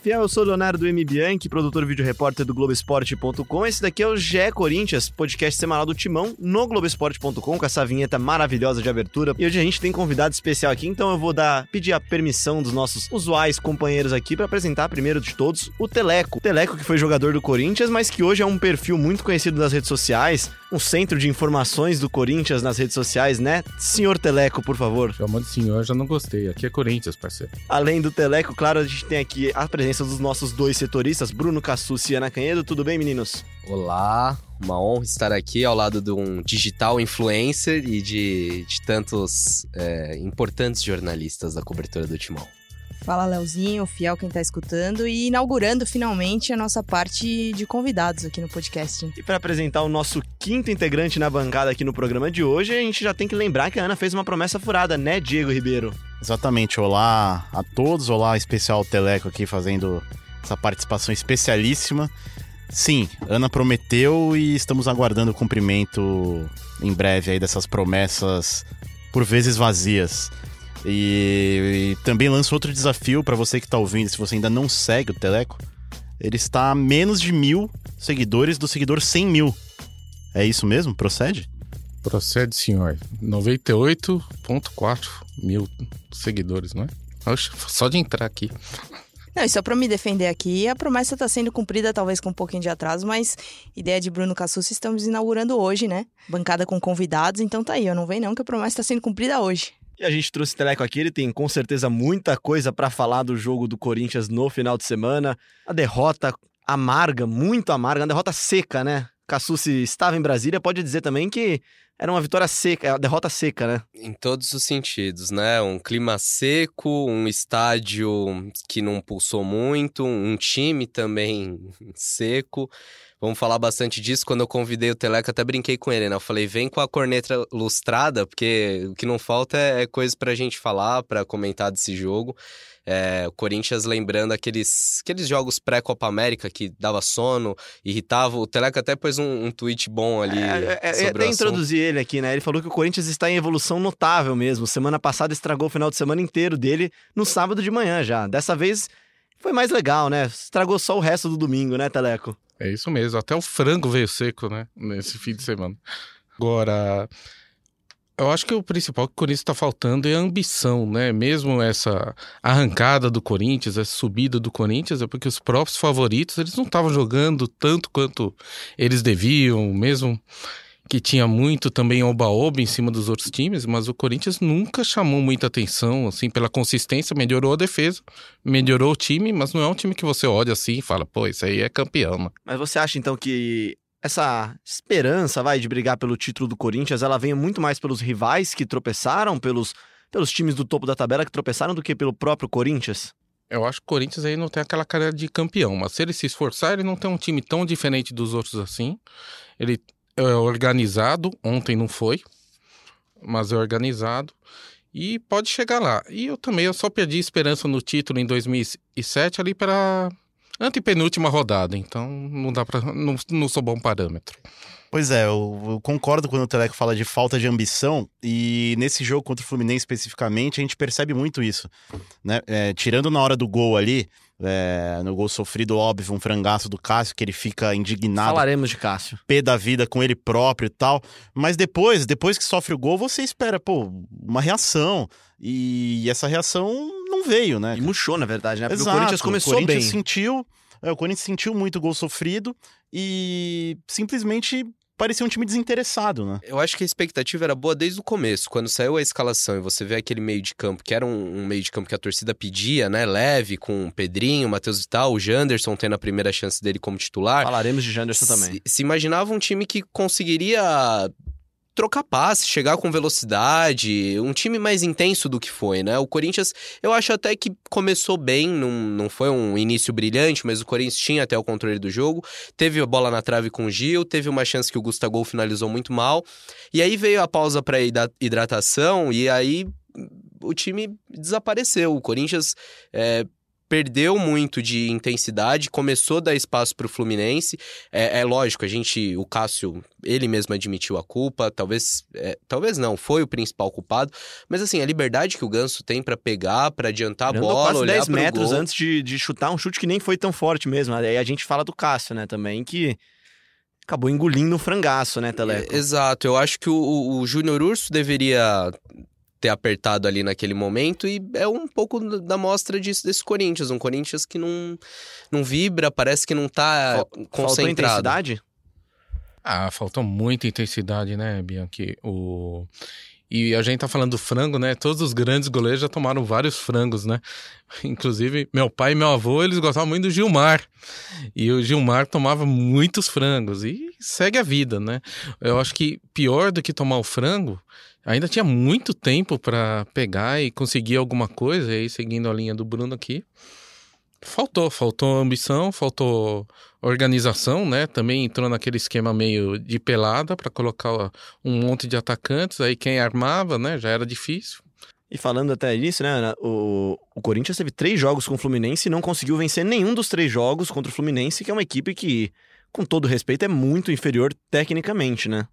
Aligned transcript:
fiel, 0.00 0.22
eu 0.22 0.28
sou 0.28 0.44
Leonardo 0.44 0.86
M. 0.86 1.04
Bianchi, 1.04 1.48
produtor 1.48 1.84
vídeo 1.84 2.02
repórter 2.04 2.46
do 2.46 2.54
Globoesporte.com. 2.54 3.66
Esse 3.66 3.82
daqui 3.82 4.02
é 4.02 4.06
o 4.06 4.16
GE 4.16 4.50
Corinthians, 4.54 5.10
podcast 5.10 5.60
semanal 5.60 5.84
do 5.84 5.94
Timão 5.94 6.34
no 6.38 6.66
Globoesporte.com, 6.66 7.58
com 7.58 7.66
essa 7.66 7.84
vinheta 7.84 8.18
maravilhosa 8.18 8.80
de 8.80 8.88
abertura. 8.88 9.34
E 9.38 9.44
hoje 9.44 9.58
a 9.58 9.62
gente 9.62 9.80
tem 9.80 9.92
convidado 9.92 10.32
especial 10.32 10.72
aqui, 10.72 10.86
então 10.88 11.10
eu 11.10 11.18
vou 11.18 11.34
dar 11.34 11.68
pedir 11.70 11.92
a 11.92 12.00
permissão 12.00 12.62
dos 12.62 12.72
nossos 12.72 13.08
usuais 13.12 13.58
companheiros 13.58 14.12
aqui 14.12 14.34
para 14.36 14.46
apresentar 14.46 14.88
primeiro 14.88 15.20
de 15.20 15.34
todos 15.34 15.70
o 15.78 15.86
Teleco. 15.86 16.38
O 16.38 16.40
Teleco 16.40 16.78
que 16.78 16.84
foi 16.84 16.96
jogador 16.96 17.34
do 17.34 17.42
Corinthians, 17.42 17.90
mas 17.90 18.08
que 18.08 18.22
hoje 18.22 18.42
é 18.42 18.46
um 18.46 18.58
perfil 18.58 18.96
muito 18.96 19.22
conhecido 19.22 19.60
nas 19.60 19.72
redes 19.72 19.88
sociais, 19.88 20.50
um 20.72 20.78
centro 20.78 21.18
de 21.18 21.28
informações 21.28 22.00
do 22.00 22.08
Corinthians 22.08 22.62
nas 22.62 22.78
redes 22.78 22.94
sociais, 22.94 23.38
né? 23.38 23.62
Senhor 23.78 24.18
Teleco, 24.18 24.62
por 24.62 24.76
favor. 24.76 25.12
Chamando 25.12 25.44
de 25.44 25.50
senhor, 25.50 25.84
já 25.84 25.94
não 25.94 26.06
gostei. 26.06 26.48
Aqui 26.48 26.64
é 26.64 26.70
Corinthians, 26.70 27.16
parceiro. 27.16 27.52
Além 27.68 28.00
do 28.00 28.10
Teleco, 28.10 28.54
claro, 28.54 28.78
a 28.78 28.84
gente 28.84 29.04
tem 29.04 29.18
aqui 29.18 29.50
a 29.54 29.68
presença 29.68 29.99
dos 30.04 30.18
nossos 30.18 30.52
dois 30.52 30.76
setoristas, 30.76 31.30
Bruno 31.30 31.60
Cassucci 31.60 32.12
e 32.12 32.16
Ana 32.16 32.30
Canhedo. 32.30 32.64
Tudo 32.64 32.84
bem, 32.84 32.98
meninos? 32.98 33.44
Olá, 33.66 34.38
uma 34.62 34.80
honra 34.80 35.04
estar 35.04 35.32
aqui 35.32 35.64
ao 35.64 35.74
lado 35.74 36.00
de 36.00 36.10
um 36.10 36.42
digital 36.42 37.00
influencer 37.00 37.84
e 37.88 38.00
de, 38.02 38.64
de 38.66 38.82
tantos 38.82 39.66
é, 39.74 40.16
importantes 40.18 40.82
jornalistas 40.82 41.54
da 41.54 41.62
cobertura 41.62 42.06
do 42.06 42.18
Timão. 42.18 42.46
Fala, 43.02 43.24
Leozinho, 43.24 43.86
fiel 43.86 44.16
quem 44.16 44.28
tá 44.28 44.40
escutando 44.40 45.08
e 45.08 45.28
inaugurando 45.28 45.86
finalmente 45.86 46.52
a 46.52 46.56
nossa 46.56 46.82
parte 46.82 47.52
de 47.52 47.66
convidados 47.66 48.26
aqui 48.26 48.40
no 48.40 48.48
podcast. 48.48 49.10
E 49.16 49.22
para 49.22 49.36
apresentar 49.36 49.82
o 49.82 49.88
nosso 49.88 50.22
quinto 50.38 50.70
integrante 50.70 51.18
na 51.18 51.30
bancada 51.30 51.70
aqui 51.70 51.82
no 51.82 51.94
programa 51.94 52.30
de 52.30 52.44
hoje, 52.44 52.72
a 52.72 52.80
gente 52.80 53.02
já 53.02 53.14
tem 53.14 53.26
que 53.26 53.34
lembrar 53.34 53.70
que 53.70 53.80
a 53.80 53.84
Ana 53.84 53.96
fez 53.96 54.12
uma 54.12 54.22
promessa 54.22 54.60
furada, 54.60 54.98
né, 54.98 55.18
Diego 55.18 55.50
Ribeiro? 55.50 55.94
Exatamente. 56.20 56.78
Olá 56.78 57.48
a 57.52 57.62
todos, 57.62 58.10
olá 58.10 58.36
especial 58.36 58.84
Teleco 58.84 59.28
aqui 59.28 59.46
fazendo 59.46 60.02
essa 60.42 60.56
participação 60.56 61.12
especialíssima. 61.12 62.10
Sim, 62.68 63.08
Ana 63.28 63.48
prometeu 63.48 64.36
e 64.36 64.54
estamos 64.54 64.86
aguardando 64.86 65.30
o 65.30 65.34
cumprimento 65.34 66.48
em 66.82 66.92
breve 66.92 67.32
aí 67.32 67.40
dessas 67.40 67.66
promessas 67.66 68.64
por 69.10 69.24
vezes 69.24 69.56
vazias. 69.56 70.30
E, 70.84 71.96
e 71.98 72.04
também 72.04 72.28
lanço 72.28 72.54
outro 72.54 72.72
desafio 72.72 73.22
para 73.22 73.36
você 73.36 73.60
que 73.60 73.66
está 73.66 73.78
ouvindo, 73.78 74.08
se 74.08 74.18
você 74.18 74.34
ainda 74.36 74.50
não 74.50 74.68
segue 74.68 75.10
o 75.12 75.14
Teleco. 75.14 75.58
Ele 76.20 76.36
está 76.36 76.70
a 76.70 76.74
menos 76.74 77.20
de 77.20 77.32
mil 77.32 77.70
seguidores 77.98 78.58
do 78.58 78.68
seguidor 78.68 79.00
100 79.00 79.26
mil. 79.26 79.54
É 80.34 80.44
isso 80.44 80.66
mesmo? 80.66 80.94
Procede? 80.94 81.48
Procede, 82.02 82.54
senhor. 82.56 82.98
98,4 83.22 85.08
mil 85.42 85.68
seguidores, 86.12 86.74
não 86.74 86.84
é? 86.84 86.88
Oxe, 87.26 87.50
só 87.68 87.88
de 87.88 87.98
entrar 87.98 88.26
aqui. 88.26 88.50
Não, 89.34 89.44
e 89.44 89.48
só 89.48 89.62
para 89.62 89.76
me 89.76 89.86
defender 89.86 90.26
aqui, 90.26 90.66
a 90.66 90.74
promessa 90.74 91.14
está 91.14 91.28
sendo 91.28 91.52
cumprida, 91.52 91.92
talvez 91.92 92.20
com 92.20 92.30
um 92.30 92.34
pouquinho 92.34 92.62
de 92.62 92.68
atraso, 92.68 93.06
mas 93.06 93.36
ideia 93.76 94.00
de 94.00 94.10
Bruno 94.10 94.34
Cassus 94.34 94.70
estamos 94.70 95.06
inaugurando 95.06 95.58
hoje, 95.58 95.86
né? 95.86 96.04
Bancada 96.28 96.66
com 96.66 96.80
convidados, 96.80 97.40
então 97.40 97.62
tá 97.62 97.74
aí, 97.74 97.86
eu 97.86 97.94
não 97.94 98.06
vem 98.06 98.20
não 98.20 98.34
que 98.34 98.42
a 98.42 98.44
promessa 98.44 98.80
está 98.80 98.82
sendo 98.82 99.00
cumprida 99.00 99.40
hoje. 99.40 99.72
E 100.00 100.04
a 100.06 100.10
gente 100.10 100.32
trouxe 100.32 100.54
o 100.54 100.56
Teleco 100.56 100.82
aqui, 100.82 100.98
ele 100.98 101.10
tem 101.10 101.30
com 101.30 101.46
certeza 101.46 101.90
muita 101.90 102.34
coisa 102.34 102.72
para 102.72 102.88
falar 102.88 103.22
do 103.22 103.36
jogo 103.36 103.68
do 103.68 103.76
Corinthians 103.76 104.30
no 104.30 104.48
final 104.48 104.78
de 104.78 104.84
semana. 104.84 105.36
A 105.66 105.74
derrota 105.74 106.32
amarga, 106.66 107.26
muito 107.26 107.70
amarga, 107.70 108.00
uma 108.00 108.06
derrota 108.06 108.32
seca, 108.32 108.82
né? 108.82 109.10
Cassucci 109.30 109.84
estava 109.84 110.16
em 110.16 110.20
Brasília, 110.20 110.60
pode 110.60 110.82
dizer 110.82 111.02
também 111.02 111.30
que 111.30 111.62
era 111.96 112.10
uma 112.10 112.20
vitória 112.20 112.48
seca, 112.48 112.94
uma 112.94 112.98
derrota 112.98 113.28
seca, 113.28 113.64
né? 113.64 113.82
Em 113.94 114.12
todos 114.12 114.52
os 114.52 114.64
sentidos, 114.64 115.30
né? 115.30 115.62
Um 115.62 115.78
clima 115.78 116.18
seco, 116.18 117.06
um 117.08 117.28
estádio 117.28 118.50
que 118.68 118.82
não 118.82 119.00
pulsou 119.00 119.44
muito, 119.44 120.04
um 120.04 120.36
time 120.36 120.84
também 120.84 121.60
seco. 121.94 122.68
Vamos 123.20 123.38
falar 123.38 123.58
bastante 123.58 124.00
disso. 124.00 124.26
Quando 124.26 124.40
eu 124.40 124.48
convidei 124.48 124.90
o 124.90 124.96
Teleco, 124.96 125.30
até 125.30 125.44
brinquei 125.44 125.76
com 125.76 125.92
ele, 125.92 126.08
né? 126.08 126.16
Eu 126.16 126.20
falei, 126.20 126.46
vem 126.46 126.68
com 126.68 126.80
a 126.80 126.88
corneta 126.88 127.46
lustrada, 127.52 128.26
porque 128.26 128.88
o 128.90 128.94
que 128.94 129.06
não 129.06 129.18
falta 129.18 129.58
é, 129.58 129.82
é 129.82 129.86
coisa 129.86 130.16
pra 130.18 130.34
gente 130.34 130.58
falar, 130.58 131.02
pra 131.04 131.24
comentar 131.24 131.70
desse 131.70 131.94
jogo. 131.94 132.34
É, 132.92 133.28
o 133.28 133.30
Corinthians 133.30 133.84
lembrando 133.84 134.32
aqueles, 134.32 135.00
aqueles 135.00 135.28
jogos 135.28 135.60
pré-Copa 135.60 136.08
América 136.08 136.50
que 136.50 136.72
dava 136.76 137.00
sono, 137.00 137.54
irritava. 137.84 138.36
O 138.36 138.48
Teleco 138.48 138.80
até 138.80 138.96
pôs 138.96 139.16
um, 139.16 139.44
um 139.44 139.50
tweet 139.52 139.88
bom 139.88 140.20
ali. 140.20 140.40
É, 140.40 140.80
é, 140.82 141.04
é 141.04 141.08
até 141.08 141.28
introduzi 141.28 141.78
ele 141.78 142.00
aqui, 142.00 142.20
né? 142.20 142.32
Ele 142.32 142.40
falou 142.40 142.60
que 142.60 142.66
o 142.66 142.70
Corinthians 142.70 143.06
está 143.06 143.30
em 143.30 143.36
evolução 143.36 143.78
notável 143.78 144.34
mesmo. 144.34 144.66
Semana 144.66 144.98
passada 144.98 145.32
estragou 145.32 145.68
o 145.68 145.70
final 145.70 145.88
de 145.88 145.94
semana 145.94 146.20
inteiro 146.20 146.58
dele 146.58 146.90
no 147.14 147.24
sábado 147.24 147.62
de 147.62 147.70
manhã 147.70 148.02
já. 148.02 148.26
Dessa 148.26 148.56
vez 148.56 148.88
foi 149.38 149.52
mais 149.52 149.70
legal, 149.70 150.08
né? 150.08 150.26
Estragou 150.26 150.76
só 150.76 150.96
o 150.96 151.00
resto 151.00 151.28
do 151.28 151.36
domingo, 151.36 151.76
né, 151.76 151.88
Teleco? 151.88 152.36
É 152.58 152.72
isso 152.72 152.90
mesmo. 152.90 153.20
Até 153.20 153.36
o 153.36 153.40
frango 153.40 153.88
veio 153.88 154.08
seco, 154.08 154.48
né? 154.48 154.66
Nesse 154.74 155.16
fim 155.16 155.32
de 155.36 155.44
semana. 155.44 155.76
Agora, 156.36 157.08
eu 158.20 158.30
acho 158.30 158.44
que 158.44 158.54
o 158.54 158.62
principal 158.62 159.08
que 159.08 159.12
o 159.12 159.16
Corinthians 159.16 159.40
está 159.40 159.54
faltando 159.54 160.06
é 160.06 160.14
a 160.14 160.18
ambição, 160.18 160.86
né? 160.86 161.12
Mesmo 161.12 161.62
essa 161.62 162.14
arrancada 162.42 163.10
do 163.10 163.22
Corinthians, 163.22 163.78
essa 163.78 163.90
subida 163.90 164.38
do 164.38 164.50
Corinthians, 164.50 165.00
é 165.00 165.06
porque 165.06 165.26
os 165.26 165.38
próprios 165.38 165.76
favoritos 165.78 166.36
eles 166.36 166.54
não 166.54 166.64
estavam 166.64 166.90
jogando 166.90 167.48
tanto 167.48 167.88
quanto 167.90 168.34
eles 168.76 169.00
deviam, 169.02 169.72
mesmo 169.72 170.20
que 170.88 171.00
tinha 171.00 171.26
muito 171.26 171.70
também 171.70 172.02
oba-oba 172.02 172.60
em 172.60 172.66
cima 172.66 172.90
dos 172.90 173.08
outros 173.08 173.30
times, 173.30 173.64
mas 173.64 173.88
o 173.88 173.94
Corinthians 173.94 174.40
nunca 174.40 174.82
chamou 174.82 175.22
muita 175.22 175.46
atenção, 175.46 176.08
assim, 176.08 176.28
pela 176.28 176.48
consistência, 176.48 177.14
melhorou 177.16 177.52
a 177.52 177.56
defesa, 177.56 178.02
melhorou 178.44 178.92
o 178.92 178.96
time, 178.96 179.32
mas 179.32 179.52
não 179.52 179.62
é 179.62 179.68
um 179.68 179.74
time 179.74 179.94
que 179.94 180.04
você 180.04 180.26
olha 180.26 180.52
assim 180.52 180.78
e 180.78 180.82
fala, 180.82 181.06
pô, 181.06 181.28
isso 181.28 181.46
aí 181.46 181.60
é 181.60 181.68
campeão, 181.68 182.18
né? 182.18 182.30
Mas 182.44 182.58
você 182.58 182.78
acha 182.78 182.98
então 182.98 183.16
que 183.16 183.78
essa 184.02 184.54
esperança, 184.64 185.42
vai, 185.42 185.58
de 185.60 185.68
brigar 185.68 185.96
pelo 185.96 186.16
título 186.16 186.48
do 186.48 186.56
Corinthians, 186.56 187.02
ela 187.02 187.18
vem 187.18 187.34
muito 187.34 187.60
mais 187.60 187.78
pelos 187.78 188.00
rivais 188.00 188.54
que 188.54 188.64
tropeçaram, 188.64 189.38
pelos, 189.38 189.74
pelos 190.10 190.30
times 190.30 190.54
do 190.54 190.64
topo 190.64 190.86
da 190.86 190.94
tabela 190.94 191.24
que 191.24 191.32
tropeçaram, 191.32 191.74
do 191.74 191.82
que 191.82 191.94
pelo 191.94 192.12
próprio 192.12 192.48
Corinthians? 192.48 193.14
Eu 193.48 193.64
acho 193.64 193.80
que 193.80 193.84
o 193.84 193.88
Corinthians 193.88 194.24
aí 194.24 194.36
não 194.36 194.48
tem 194.48 194.62
aquela 194.62 194.84
cara 194.84 195.12
de 195.12 195.28
campeão, 195.28 195.74
mas 195.76 195.92
se 195.92 196.02
ele 196.02 196.12
se 196.12 196.26
esforçar, 196.26 196.72
ele 196.74 196.84
não 196.84 196.96
tem 196.96 197.10
um 197.10 197.16
time 197.16 197.42
tão 197.42 197.66
diferente 197.66 198.14
dos 198.14 198.32
outros 198.32 198.54
assim. 198.54 198.98
Ele 199.58 199.78
é 200.16 200.22
organizado, 200.22 201.30
ontem 201.42 201.74
não 201.74 201.88
foi, 201.88 202.22
mas 203.20 203.52
é 203.52 203.56
organizado 203.56 204.32
e 204.92 205.18
pode 205.18 205.48
chegar 205.48 205.80
lá. 205.80 206.02
E 206.08 206.26
eu 206.26 206.36
também 206.36 206.64
eu 206.64 206.74
só 206.74 206.90
perdi 206.90 207.18
esperança 207.18 207.68
no 207.68 207.80
título 207.80 208.18
em 208.18 208.26
2007 208.26 209.40
ali 209.40 209.54
para 209.54 210.10
antepenúltima 210.60 211.28
rodada, 211.28 211.76
então 211.76 212.08
não 212.08 212.52
dá 212.52 212.64
para 212.64 212.80
não, 212.92 213.16
não 213.30 213.48
sou 213.48 213.62
bom 213.62 213.80
parâmetro. 213.80 214.38
Pois 214.90 215.12
é, 215.12 215.24
eu, 215.24 215.62
eu, 215.68 215.80
concordo 215.80 216.28
quando 216.28 216.42
o 216.42 216.48
Teleco 216.48 216.74
fala 216.74 216.96
de 216.96 217.04
falta 217.04 217.38
de 217.38 217.46
ambição, 217.46 218.08
e 218.22 218.74
nesse 218.76 219.04
jogo 219.04 219.22
contra 219.22 219.44
o 219.44 219.46
Fluminense 219.46 219.78
especificamente, 219.78 220.60
a 220.60 220.62
gente 220.62 220.76
percebe 220.76 221.14
muito 221.14 221.42
isso. 221.42 221.70
Né? 222.24 222.40
É, 222.44 222.74
tirando 222.74 223.08
na 223.08 223.20
hora 223.20 223.36
do 223.36 223.46
gol 223.46 223.76
ali, 223.76 224.08
é, 224.42 225.00
no 225.04 225.14
gol 225.14 225.28
sofrido, 225.28 225.78
óbvio, 225.78 226.12
um 226.12 226.18
frangaço 226.18 226.68
do 226.68 226.76
Cássio, 226.76 227.14
que 227.14 227.22
ele 227.22 227.32
fica 227.32 227.72
indignado. 227.72 228.30
Falaremos 228.30 228.70
de 228.70 228.76
Cássio. 228.76 229.16
Pé 229.28 229.40
da 229.40 229.56
vida 229.56 229.86
com 229.86 230.02
ele 230.02 230.16
próprio 230.16 230.66
e 230.66 230.70
tal. 230.70 231.00
Mas 231.32 231.56
depois, 231.56 232.04
depois 232.04 232.36
que 232.36 232.44
sofre 232.44 232.74
o 232.74 232.78
gol, 232.78 232.98
você 232.98 233.22
espera, 233.22 233.60
pô, 233.60 233.92
uma 234.10 234.40
reação. 234.40 235.08
E 235.38 236.08
essa 236.10 236.26
reação 236.26 236.90
não 237.10 237.24
veio, 237.24 237.60
né? 237.60 237.76
E 237.76 237.80
murchou, 237.80 238.16
na 238.16 238.26
verdade, 238.26 238.60
né? 238.60 238.68
Porque 238.68 238.82
Exato. 238.82 238.96
o 238.96 238.98
Corinthians 238.98 239.22
começou 239.22 239.52
o 239.52 239.56
Corinthians 239.56 239.84
bem. 239.84 239.90
sentiu. 239.90 240.46
É, 240.82 240.90
o 240.90 240.96
Corinthians 240.96 241.24
sentiu 241.24 241.54
muito 241.54 241.76
o 241.76 241.80
gol 241.80 241.94
sofrido 241.94 242.56
e 242.92 243.76
simplesmente 243.86 244.64
parecia 244.96 245.24
um 245.24 245.28
time 245.30 245.46
desinteressado, 245.46 246.26
né? 246.26 246.40
Eu 246.42 246.60
acho 246.60 246.76
que 246.76 246.84
a 246.84 246.86
expectativa 246.86 247.44
era 247.44 247.54
boa 247.54 247.74
desde 247.74 247.98
o 247.98 248.02
começo. 248.02 248.50
Quando 248.50 248.68
saiu 248.68 248.98
a 248.98 249.02
escalação 249.02 249.56
e 249.56 249.60
você 249.60 249.82
vê 249.82 249.96
aquele 249.96 250.20
meio 250.20 250.42
de 250.42 250.54
campo, 250.54 250.84
que 250.84 250.94
era 250.94 251.06
um, 251.06 251.38
um 251.38 251.46
meio 251.46 251.62
de 251.62 251.70
campo 251.70 251.88
que 251.88 251.94
a 251.94 251.98
torcida 251.98 252.34
pedia, 252.34 252.90
né? 252.90 253.06
Leve, 253.06 253.56
com 253.56 253.86
o 253.86 253.92
Pedrinho, 253.92 254.46
o 254.46 254.50
Matheus 254.50 254.80
Vital, 254.80 255.12
o 255.12 255.18
Janderson 255.18 255.74
tendo 255.74 255.94
a 255.94 255.98
primeira 255.98 256.30
chance 256.32 256.62
dele 256.62 256.78
como 256.78 256.98
titular. 256.98 257.44
Falaremos 257.44 257.82
de 257.82 257.92
Janderson 257.92 258.26
se, 258.26 258.34
também. 258.34 258.60
Se 258.66 258.82
imaginava 258.82 259.32
um 259.32 259.38
time 259.38 259.64
que 259.64 259.82
conseguiria 259.90 261.10
trocar 261.74 262.02
passe, 262.02 262.48
chegar 262.48 262.76
com 262.76 262.90
velocidade, 262.90 264.18
um 264.20 264.32
time 264.32 264.58
mais 264.58 264.82
intenso 264.82 265.28
do 265.28 265.40
que 265.40 265.50
foi, 265.50 265.82
né? 265.82 265.98
O 265.98 266.06
Corinthians, 266.06 266.52
eu 266.82 266.92
acho 266.92 267.12
até 267.12 267.34
que 267.36 267.52
começou 267.70 268.16
bem, 268.16 268.48
não, 268.48 268.70
não 268.70 269.08
foi 269.08 269.30
um 269.30 269.56
início 269.56 269.92
brilhante, 269.92 270.46
mas 270.46 270.60
o 270.60 270.66
Corinthians 270.66 270.96
tinha 270.96 271.22
até 271.22 271.38
o 271.38 271.44
controle 271.44 271.78
do 271.78 271.90
jogo, 271.90 272.24
teve 272.56 272.80
a 272.80 272.86
bola 272.86 273.10
na 273.10 273.22
trave 273.22 273.50
com 273.50 273.66
o 273.66 273.70
Gil, 273.70 274.04
teve 274.04 274.28
uma 274.28 274.44
chance 274.44 274.70
que 274.70 274.78
o 274.78 274.82
Gustavo 274.82 275.24
finalizou 275.24 275.68
muito 275.68 275.92
mal, 275.92 276.24
e 276.72 276.82
aí 276.82 276.96
veio 276.96 277.22
a 277.22 277.28
pausa 277.28 277.62
para 277.62 277.78
hidratação, 278.20 279.12
e 279.12 279.28
aí 279.28 279.66
o 280.42 280.54
time 280.54 280.88
desapareceu. 281.08 281.94
O 281.94 282.00
Corinthians 282.00 282.54
é, 282.92 283.24
perdeu 283.70 284.18
muito 284.18 284.60
de 284.60 284.90
intensidade, 284.90 285.70
começou 285.70 286.16
a 286.16 286.20
dar 286.20 286.34
espaço 286.34 286.74
para 286.74 286.86
o 286.86 286.88
Fluminense. 286.88 287.56
É, 287.92 288.18
é, 288.18 288.24
lógico, 288.24 288.64
a 288.64 288.68
gente, 288.68 289.16
o 289.16 289.24
Cássio, 289.24 289.80
ele 290.04 290.26
mesmo 290.26 290.52
admitiu 290.52 290.98
a 290.98 291.04
culpa, 291.04 291.52
talvez, 291.52 292.04
é, 292.12 292.36
talvez 292.48 292.78
não, 292.78 292.96
foi 292.96 293.22
o 293.22 293.28
principal 293.28 293.70
culpado, 293.70 294.12
mas 294.48 294.60
assim, 294.60 294.82
a 294.82 294.86
liberdade 294.86 295.38
que 295.38 295.44
o 295.44 295.48
Ganso 295.48 295.84
tem 295.84 296.02
para 296.02 296.16
pegar, 296.16 296.72
para 296.72 296.88
adiantar 296.88 297.28
a 297.28 297.40
bola, 297.40 297.66
quase 297.66 297.78
olhar 297.78 297.92
10 297.94 298.04
pro 298.06 298.14
metros 298.14 298.50
gol. 298.50 298.58
antes 298.58 298.74
de, 298.74 299.04
de 299.04 299.18
chutar 299.20 299.52
um 299.52 299.56
chute 299.56 299.78
que 299.78 299.86
nem 299.86 300.00
foi 300.00 300.16
tão 300.16 300.32
forte 300.32 300.68
mesmo. 300.68 300.92
Aí 300.92 301.16
a 301.16 301.22
gente 301.22 301.44
fala 301.44 301.62
do 301.62 301.72
Cássio, 301.72 302.12
né, 302.12 302.26
também, 302.26 302.64
que 302.64 302.98
acabou 303.86 304.10
engolindo 304.10 304.56
um 304.56 304.58
frangaço, 304.58 305.20
né, 305.20 305.30
Teleco? 305.30 305.72
É, 305.72 305.76
Exato, 305.76 306.26
eu 306.26 306.36
acho 306.36 306.58
que 306.58 306.68
o, 306.68 306.74
o, 306.74 307.20
o 307.20 307.26
Júnior 307.26 307.62
Urso 307.62 307.92
deveria 307.92 308.72
ter 309.40 309.48
apertado 309.48 310.06
ali 310.06 310.22
naquele 310.22 310.52
momento 310.52 311.08
e 311.08 311.20
é 311.34 311.48
um 311.48 311.66
pouco 311.66 311.98
da 312.20 312.36
mostra 312.36 312.78
disso 312.78 313.04
desse 313.06 313.24
Corinthians, 313.24 313.70
um 313.70 313.78
Corinthians 313.78 314.26
que 314.26 314.38
não, 314.38 314.78
não 315.32 315.42
vibra, 315.42 315.90
parece 315.90 316.26
que 316.26 316.34
não 316.34 316.48
tá 316.48 316.96
Faltou 316.96 317.26
concentrado. 317.26 317.70
intensidade? 317.70 318.42
Ah, 319.42 319.70
faltou 319.70 320.02
muita 320.02 320.46
intensidade, 320.46 321.16
né, 321.16 321.40
Bianchi? 321.42 321.96
O... 322.02 322.66
E 323.30 323.54
a 323.54 323.62
gente 323.62 323.78
tá 323.78 323.86
falando 323.86 324.12
do 324.12 324.18
frango, 324.18 324.58
né? 324.58 324.74
Todos 324.74 325.00
os 325.00 325.12
grandes 325.12 325.48
goleiros 325.48 325.80
já 325.80 325.88
tomaram 325.88 326.24
vários 326.24 326.58
frangos, 326.58 327.04
né? 327.04 327.20
Inclusive, 327.84 328.48
meu 328.52 328.68
pai 328.68 328.92
e 328.92 328.94
meu 328.94 329.08
avô, 329.08 329.44
eles 329.44 329.58
gostavam 329.58 329.88
muito 329.88 330.04
do 330.04 330.10
Gilmar. 330.10 330.62
E 331.36 331.52
o 331.52 331.62
Gilmar 331.62 332.06
tomava 332.06 332.44
muitos 332.44 333.06
frangos. 333.06 333.62
E 333.62 333.90
segue 334.00 334.38
a 334.38 334.42
vida, 334.42 334.80
né? 334.80 335.00
Eu 335.40 335.60
acho 335.60 335.74
que 335.74 336.00
pior 336.12 336.50
do 336.50 336.60
que 336.60 336.72
tomar 336.72 336.98
o 336.98 337.04
frango, 337.04 337.60
ainda 338.04 338.26
tinha 338.26 338.44
muito 338.44 338.92
tempo 338.92 339.38
para 339.38 339.86
pegar 339.94 340.42
e 340.42 340.50
conseguir 340.50 340.96
alguma 340.96 341.28
coisa. 341.28 341.72
E 341.72 341.82
aí, 341.82 341.88
seguindo 341.88 342.28
a 342.28 342.34
linha 342.34 342.54
do 342.54 342.64
Bruno 342.64 342.94
aqui, 342.94 343.22
faltou. 344.22 344.70
Faltou 344.70 345.18
ambição, 345.18 345.72
faltou 345.72 346.46
organização, 346.82 347.68
né? 347.68 347.86
Também 347.86 348.24
entrou 348.24 348.48
naquele 348.48 348.76
esquema 348.76 349.12
meio 349.12 349.58
de 349.58 349.78
pelada 349.78 350.36
para 350.36 350.50
colocar 350.50 351.10
um 351.44 351.60
monte 351.60 351.86
de 351.86 351.96
atacantes. 351.96 352.60
Aí 352.60 352.76
quem 352.76 352.98
armava, 352.98 353.58
né? 353.58 353.78
Já 353.78 353.90
era 353.90 354.06
difícil. 354.06 354.62
E 355.10 355.18
falando 355.18 355.52
até 355.52 355.76
nisso, 355.76 356.04
né, 356.04 356.32
o, 356.38 356.96
o 357.16 357.20
Corinthians 357.20 357.56
teve 357.56 357.72
três 357.72 357.98
jogos 357.98 358.28
com 358.28 358.36
o 358.36 358.38
Fluminense 358.38 358.88
e 358.88 358.90
não 358.90 359.00
conseguiu 359.00 359.36
vencer 359.36 359.64
nenhum 359.64 359.92
dos 359.92 360.08
três 360.08 360.30
jogos 360.30 360.70
contra 360.70 360.88
o 360.88 360.94
Fluminense, 360.94 361.42
que 361.42 361.50
é 361.50 361.52
uma 361.52 361.62
equipe 361.62 361.94
que, 361.96 362.32
com 362.70 362.84
todo 362.84 363.08
respeito, 363.08 363.44
é 363.44 363.48
muito 363.48 363.90
inferior 363.90 364.32
tecnicamente, 364.48 365.28
né? 365.28 365.48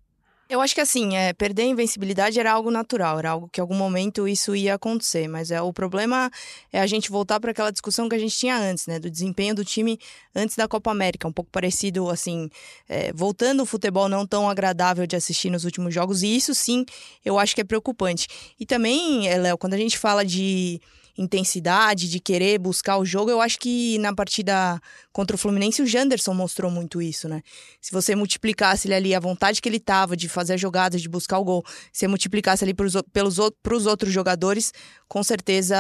Eu 0.49 0.61
acho 0.61 0.73
que 0.73 0.79
assim, 0.79 1.17
é, 1.17 1.33
perder 1.33 1.63
a 1.63 1.65
invencibilidade 1.65 2.39
era 2.39 2.53
algo 2.53 2.71
natural, 2.71 3.19
era 3.19 3.31
algo 3.31 3.49
que 3.51 3.59
em 3.59 3.63
algum 3.63 3.75
momento 3.75 4.25
isso 4.25 4.55
ia 4.55 4.75
acontecer, 4.75 5.27
mas 5.27 5.51
é 5.51 5.61
o 5.61 5.73
problema 5.73 6.31
é 6.71 6.79
a 6.79 6.88
gente 6.88 7.11
voltar 7.11 7.38
para 7.41 7.51
aquela 7.51 7.69
discussão 7.69 8.07
que 8.07 8.15
a 8.15 8.19
gente 8.19 8.38
tinha 8.38 8.57
antes, 8.57 8.88
né, 8.88 8.97
do 8.97 9.09
desempenho 9.09 9.53
do 9.53 9.65
time 9.65 9.99
antes 10.33 10.55
da 10.55 10.65
Copa 10.65 10.89
América, 10.89 11.27
um 11.27 11.33
pouco 11.33 11.51
parecido 11.51 12.09
assim, 12.09 12.49
é, 12.88 13.11
voltando 13.13 13.63
o 13.63 13.65
futebol 13.65 14.07
não 14.07 14.25
tão 14.25 14.49
agradável 14.49 15.05
de 15.05 15.17
assistir 15.17 15.49
nos 15.49 15.65
últimos 15.65 15.94
jogos, 15.94 16.23
e 16.23 16.33
isso 16.33 16.55
sim, 16.55 16.85
eu 17.25 17.38
acho 17.38 17.53
que 17.53 17.59
é 17.59 17.65
preocupante. 17.65 18.27
E 18.57 18.65
também, 18.65 19.27
é, 19.27 19.38
Léo, 19.38 19.57
quando 19.57 19.73
a 19.73 19.77
gente 19.77 19.97
fala 19.97 20.23
de 20.23 20.79
intensidade, 21.17 22.07
de 22.07 22.19
querer 22.19 22.59
buscar 22.59 22.97
o 22.97 23.05
jogo, 23.05 23.31
eu 23.31 23.41
acho 23.41 23.57
que 23.59 23.97
na 23.97 24.13
partida 24.13 24.79
contra 25.17 25.35
o 25.35 25.39
Fluminense 25.39 25.81
o 25.81 25.85
Janderson 25.87 26.31
mostrou 26.31 26.69
muito 26.69 27.01
isso, 27.01 27.27
né? 27.27 27.41
Se 27.81 27.91
você 27.91 28.15
multiplicasse 28.15 28.87
ele 28.87 28.93
ali 28.93 29.15
a 29.15 29.19
vontade 29.19 29.59
que 29.59 29.67
ele 29.67 29.79
tava 29.79 30.15
de 30.15 30.29
fazer 30.29 30.53
as 30.53 30.61
jogadas, 30.61 31.01
de 31.01 31.09
buscar 31.09 31.39
o 31.39 31.43
gol, 31.43 31.63
se 31.91 32.01
você 32.01 32.07
multiplicasse 32.07 32.63
ali 32.63 32.71
pros, 32.71 32.93
pelos 33.11 33.37
pros 33.63 33.87
outros 33.87 34.13
jogadores, 34.13 34.71
com 35.07 35.23
certeza 35.23 35.75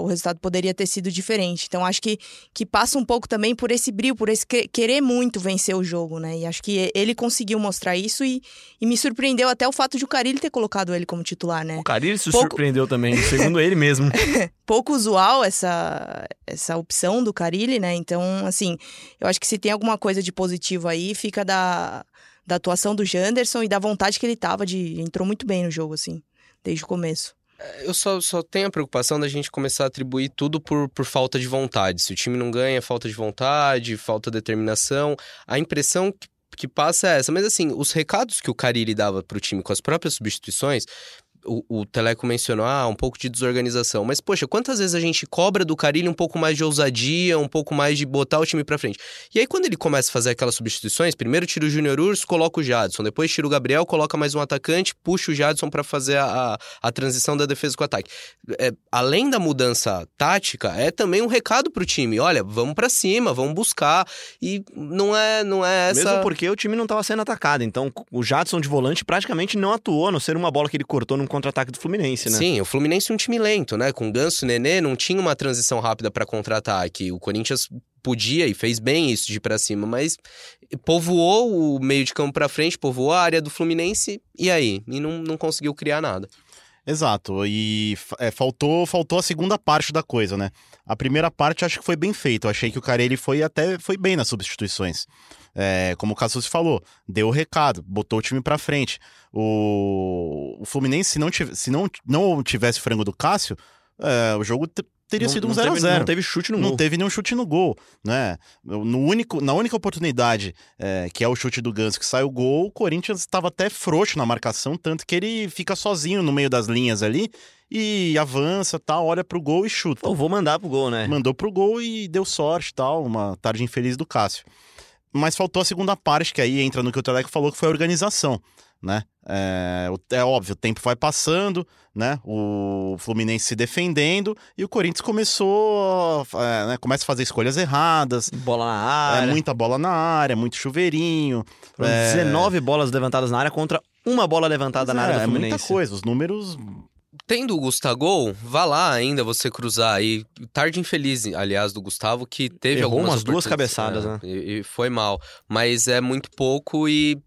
o 0.00 0.06
resultado 0.06 0.38
poderia 0.40 0.72
ter 0.72 0.86
sido 0.86 1.10
diferente. 1.10 1.66
Então 1.68 1.84
acho 1.84 2.00
que, 2.00 2.16
que 2.54 2.64
passa 2.64 2.98
um 2.98 3.04
pouco 3.04 3.28
também 3.28 3.54
por 3.54 3.70
esse 3.70 3.92
brilho, 3.92 4.16
por 4.16 4.30
esse 4.30 4.46
que- 4.46 4.66
querer 4.68 5.02
muito 5.02 5.38
vencer 5.40 5.76
o 5.76 5.84
jogo, 5.84 6.18
né? 6.18 6.38
E 6.38 6.46
acho 6.46 6.62
que 6.62 6.90
ele 6.94 7.14
conseguiu 7.14 7.58
mostrar 7.58 7.96
isso 7.98 8.24
e, 8.24 8.40
e 8.80 8.86
me 8.86 8.96
surpreendeu 8.96 9.50
até 9.50 9.68
o 9.68 9.72
fato 9.72 9.98
de 9.98 10.04
o 10.04 10.08
Carilli 10.08 10.38
ter 10.40 10.48
colocado 10.50 10.94
ele 10.94 11.04
como 11.04 11.22
titular, 11.22 11.66
né? 11.66 11.76
O 11.76 11.82
Carille 11.82 12.16
se 12.18 12.30
Pouco- 12.30 12.48
surpreendeu 12.48 12.86
também, 12.88 13.14
segundo 13.24 13.60
ele 13.60 13.74
mesmo. 13.74 14.10
pouco 14.64 14.94
usual 14.94 15.44
essa, 15.44 16.26
essa 16.46 16.76
opção 16.78 17.22
do 17.22 17.34
Carilli, 17.34 17.78
né? 17.78 17.94
Então, 17.94 18.22
assim, 18.46 18.69
eu 19.20 19.28
acho 19.28 19.40
que 19.40 19.46
se 19.46 19.58
tem 19.58 19.72
alguma 19.72 19.96
coisa 19.96 20.22
de 20.22 20.32
positivo 20.32 20.88
aí, 20.88 21.14
fica 21.14 21.44
da, 21.44 22.04
da 22.46 22.56
atuação 22.56 22.94
do 22.94 23.04
Janderson 23.04 23.62
e 23.62 23.68
da 23.68 23.78
vontade 23.78 24.18
que 24.18 24.26
ele 24.26 24.36
tava 24.36 24.66
de. 24.66 25.00
Entrou 25.00 25.26
muito 25.26 25.46
bem 25.46 25.64
no 25.64 25.70
jogo, 25.70 25.94
assim, 25.94 26.22
desde 26.62 26.84
o 26.84 26.86
começo. 26.86 27.34
Eu 27.82 27.92
só, 27.92 28.20
só 28.20 28.42
tenho 28.42 28.68
a 28.68 28.70
preocupação 28.70 29.20
da 29.20 29.28
gente 29.28 29.50
começar 29.50 29.84
a 29.84 29.86
atribuir 29.88 30.30
tudo 30.30 30.60
por, 30.60 30.88
por 30.88 31.04
falta 31.04 31.38
de 31.38 31.46
vontade. 31.46 32.02
Se 32.02 32.12
o 32.12 32.16
time 32.16 32.36
não 32.36 32.50
ganha, 32.50 32.80
falta 32.80 33.06
de 33.06 33.14
vontade, 33.14 33.96
falta 33.96 34.30
de 34.30 34.38
determinação. 34.38 35.14
A 35.46 35.58
impressão 35.58 36.10
que, 36.10 36.28
que 36.56 36.66
passa 36.66 37.08
é 37.08 37.18
essa. 37.18 37.30
Mas 37.30 37.44
assim, 37.44 37.70
os 37.74 37.92
recados 37.92 38.40
que 38.40 38.50
o 38.50 38.54
Carille 38.54 38.94
dava 38.94 39.22
pro 39.22 39.38
time 39.38 39.62
com 39.62 39.72
as 39.72 39.80
próprias 39.80 40.14
substituições. 40.14 40.84
O, 41.44 41.80
o 41.80 41.86
Teleco 41.86 42.26
mencionou, 42.26 42.66
ah, 42.66 42.86
um 42.86 42.94
pouco 42.94 43.18
de 43.18 43.28
desorganização. 43.28 44.04
Mas, 44.04 44.20
poxa, 44.20 44.46
quantas 44.46 44.78
vezes 44.78 44.94
a 44.94 45.00
gente 45.00 45.26
cobra 45.26 45.64
do 45.64 45.74
Carilli 45.76 46.08
um 46.08 46.14
pouco 46.14 46.38
mais 46.38 46.56
de 46.56 46.64
ousadia, 46.64 47.38
um 47.38 47.48
pouco 47.48 47.74
mais 47.74 47.96
de 47.98 48.04
botar 48.04 48.38
o 48.38 48.46
time 48.46 48.62
pra 48.62 48.78
frente? 48.78 48.98
E 49.34 49.40
aí, 49.40 49.46
quando 49.46 49.66
ele 49.66 49.76
começa 49.76 50.10
a 50.10 50.12
fazer 50.12 50.30
aquelas 50.30 50.54
substituições, 50.54 51.14
primeiro 51.14 51.46
tira 51.46 51.66
o 51.66 51.70
Júnior 51.70 51.98
Urso, 51.98 52.26
coloca 52.26 52.60
o 52.60 52.62
Jadson, 52.62 53.02
depois 53.02 53.30
tira 53.30 53.46
o 53.46 53.50
Gabriel, 53.50 53.86
coloca 53.86 54.16
mais 54.16 54.34
um 54.34 54.40
atacante, 54.40 54.94
puxa 55.02 55.32
o 55.32 55.34
Jadson 55.34 55.70
pra 55.70 55.82
fazer 55.82 56.16
a, 56.16 56.24
a, 56.24 56.58
a 56.82 56.92
transição 56.92 57.36
da 57.36 57.46
defesa 57.46 57.76
com 57.76 57.84
o 57.84 57.86
ataque. 57.86 58.10
É, 58.58 58.72
além 58.92 59.30
da 59.30 59.38
mudança 59.38 60.06
tática, 60.18 60.68
é 60.76 60.90
também 60.90 61.22
um 61.22 61.26
recado 61.26 61.70
pro 61.70 61.86
time: 61.86 62.20
olha, 62.20 62.42
vamos 62.44 62.74
pra 62.74 62.88
cima, 62.88 63.32
vamos 63.32 63.54
buscar. 63.54 64.06
E 64.40 64.62
não 64.74 65.16
é, 65.16 65.44
não 65.44 65.64
é 65.64 65.90
essa. 65.90 66.04
Mesmo 66.04 66.22
porque 66.22 66.48
o 66.48 66.56
time 66.56 66.76
não 66.76 66.84
estava 66.84 67.02
sendo 67.02 67.22
atacado. 67.22 67.62
Então, 67.62 67.92
o 68.10 68.22
Jadson 68.22 68.60
de 68.60 68.68
volante 68.68 69.04
praticamente 69.04 69.56
não 69.56 69.72
atuou, 69.72 70.08
a 70.08 70.12
não 70.12 70.20
ser 70.20 70.36
uma 70.36 70.50
bola 70.50 70.68
que 70.68 70.76
ele 70.76 70.84
cortou 70.84 71.16
num 71.16 71.26
contra-ataque 71.30 71.72
do 71.72 71.78
Fluminense, 71.78 72.28
né? 72.28 72.36
Sim, 72.36 72.60
o 72.60 72.64
Fluminense 72.64 73.10
é 73.10 73.14
um 73.14 73.16
time 73.16 73.38
lento, 73.38 73.76
né? 73.76 73.92
Com 73.92 74.10
Ganso 74.12 74.44
e 74.44 74.48
Nenê 74.48 74.80
não 74.80 74.94
tinha 74.94 75.20
uma 75.20 75.34
transição 75.34 75.80
rápida 75.80 76.10
para 76.10 76.26
contra-ataque. 76.26 77.10
O 77.10 77.18
Corinthians 77.18 77.68
podia 78.02 78.46
e 78.46 78.54
fez 78.54 78.78
bem 78.78 79.10
isso 79.10 79.26
de 79.26 79.36
ir 79.36 79.40
pra 79.40 79.58
cima, 79.58 79.86
mas 79.86 80.16
povoou 80.84 81.76
o 81.76 81.80
meio 81.80 82.04
de 82.04 82.12
campo 82.12 82.32
pra 82.32 82.48
frente, 82.48 82.78
povoou 82.78 83.12
a 83.12 83.20
área 83.20 83.40
do 83.40 83.50
Fluminense 83.50 84.20
e 84.38 84.50
aí? 84.50 84.82
E 84.86 85.00
não, 85.00 85.18
não 85.18 85.36
conseguiu 85.36 85.74
criar 85.74 86.00
nada. 86.00 86.28
Exato, 86.86 87.46
e 87.46 87.96
é, 88.18 88.30
faltou, 88.30 88.86
faltou 88.86 89.18
a 89.18 89.22
segunda 89.22 89.58
parte 89.58 89.92
da 89.92 90.02
coisa, 90.02 90.36
né? 90.36 90.50
A 90.86 90.96
primeira 90.96 91.30
parte 91.30 91.64
acho 91.64 91.78
que 91.78 91.84
foi 91.84 91.94
bem 91.94 92.12
feita. 92.12 92.46
Eu 92.46 92.50
achei 92.50 92.70
que 92.70 92.78
o 92.78 92.82
Carelli 92.82 93.16
foi 93.16 93.42
até 93.42 93.78
foi 93.78 93.96
bem 93.96 94.16
nas 94.16 94.28
substituições. 94.28 95.06
É, 95.54 95.94
como 95.98 96.12
o 96.12 96.16
Cassus 96.16 96.46
falou, 96.46 96.82
deu 97.08 97.28
o 97.28 97.30
recado, 97.30 97.82
botou 97.86 98.18
o 98.18 98.22
time 98.22 98.40
pra 98.40 98.56
frente. 98.58 98.98
O, 99.32 100.56
o 100.60 100.64
Fluminense, 100.64 101.10
se 101.10 101.18
não, 101.18 101.30
tiv- 101.30 101.54
se 101.54 101.70
não, 101.70 101.88
não 102.06 102.42
tivesse 102.42 102.80
frango 102.80 103.04
do 103.04 103.12
Cássio, 103.12 103.56
é, 104.00 104.36
o 104.36 104.44
jogo 104.44 104.66
te- 104.66 104.84
teria 105.08 105.26
Não- 105.26 105.32
sido 105.32 105.46
um 105.46 105.48
não 105.48 105.56
teve- 105.56 105.68
0x0. 105.80 105.98
Não 105.98 106.04
teve 106.04 106.22
chute 106.22 106.52
no 106.52 106.58
não 106.58 106.68
gol. 106.68 106.76
teve 106.76 106.96
nenhum 106.96 107.10
chute 107.10 107.34
no 107.34 107.44
gol, 107.44 107.76
né? 108.04 108.36
No 108.64 108.98
único, 109.00 109.40
na 109.40 109.52
única 109.52 109.74
oportunidade, 109.76 110.54
é, 110.78 111.08
que 111.12 111.24
é 111.24 111.28
o 111.28 111.34
chute 111.34 111.60
do 111.60 111.72
Ganso, 111.72 111.98
que 111.98 112.06
sai 112.06 112.22
o 112.22 112.30
gol, 112.30 112.66
o 112.66 112.70
Corinthians 112.70 113.18
estava 113.20 113.48
até 113.48 113.68
frouxo 113.68 114.16
na 114.16 114.24
marcação, 114.24 114.76
tanto 114.76 115.04
que 115.04 115.14
ele 115.16 115.48
fica 115.48 115.74
sozinho 115.74 116.22
no 116.22 116.32
meio 116.32 116.48
das 116.48 116.66
linhas 116.66 117.02
ali 117.02 117.28
e 117.68 118.16
avança, 118.18 118.78
tal, 118.78 119.06
olha 119.06 119.24
pro 119.24 119.40
gol 119.40 119.66
e 119.66 119.70
chuta. 119.70 120.00
Pô, 120.02 120.14
vou 120.14 120.28
mandar 120.28 120.58
pro 120.60 120.68
gol, 120.68 120.90
né? 120.90 121.06
Mandou 121.08 121.34
pro 121.34 121.50
gol 121.50 121.82
e 121.82 122.06
deu 122.08 122.24
sorte, 122.24 122.72
tal, 122.72 123.04
uma 123.04 123.36
tarde 123.42 123.64
infeliz 123.64 123.96
do 123.96 124.06
Cássio. 124.06 124.44
Mas 125.12 125.36
faltou 125.36 125.62
a 125.62 125.64
segunda 125.64 125.96
parte, 125.96 126.32
que 126.32 126.40
aí 126.40 126.60
entra 126.60 126.82
no 126.82 126.92
que 126.92 126.98
o 126.98 127.02
Teleco 127.02 127.30
falou, 127.30 127.50
que 127.50 127.58
foi 127.58 127.68
a 127.68 127.72
organização, 127.72 128.40
né? 128.82 129.02
É, 129.26 129.88
é 130.12 130.24
óbvio, 130.24 130.54
o 130.54 130.56
tempo 130.56 130.80
vai 130.82 130.96
passando, 130.96 131.66
né? 131.94 132.18
O 132.24 132.96
Fluminense 132.98 133.44
se 133.46 133.56
defendendo 133.56 134.36
e 134.56 134.64
o 134.64 134.68
Corinthians 134.68 135.00
começou, 135.00 136.26
é, 136.34 136.66
né? 136.68 136.76
começa 136.78 137.04
a 137.04 137.06
fazer 137.06 137.22
escolhas 137.22 137.56
erradas, 137.56 138.30
Bola 138.30 138.64
na 138.64 139.16
é, 139.16 139.18
área. 139.20 139.32
muita 139.32 139.52
bola 139.52 139.78
na 139.78 139.90
área, 139.90 140.34
muito 140.34 140.56
chuveirinho. 140.56 141.44
Foram 141.76 141.90
é, 141.90 142.14
19 142.14 142.60
bolas 142.60 142.90
levantadas 142.90 143.30
na 143.30 143.38
área 143.38 143.50
contra 143.50 143.80
uma 144.06 144.26
bola 144.26 144.46
levantada 144.46 144.94
na 144.94 145.02
área 145.02 145.12
é, 145.12 145.16
do 145.16 145.20
é 145.20 145.24
Fluminense. 145.24 145.50
muita 145.50 145.66
coisa, 145.66 145.94
os 145.94 146.02
números 146.02 146.56
Tendo 147.30 147.54
o 147.54 147.60
Gustavo, 147.60 148.32
vá 148.42 148.64
lá 148.64 148.92
ainda 148.92 149.22
você 149.22 149.48
cruzar 149.48 149.94
aí. 149.94 150.24
Tarde 150.52 150.80
infeliz, 150.80 151.26
aliás, 151.26 151.72
do 151.72 151.80
Gustavo, 151.80 152.26
que 152.26 152.50
teve 152.50 152.80
Errou 152.80 152.94
algumas 152.94 153.14
umas 153.14 153.22
duas 153.22 153.46
cabeçadas, 153.46 154.04
é, 154.04 154.26
E, 154.26 154.58
e 154.58 154.62
foi 154.64 154.90
mal. 154.90 155.22
Mas 155.48 155.86
é 155.86 156.00
muito 156.00 156.28
pouco 156.36 156.88
e 156.88 157.22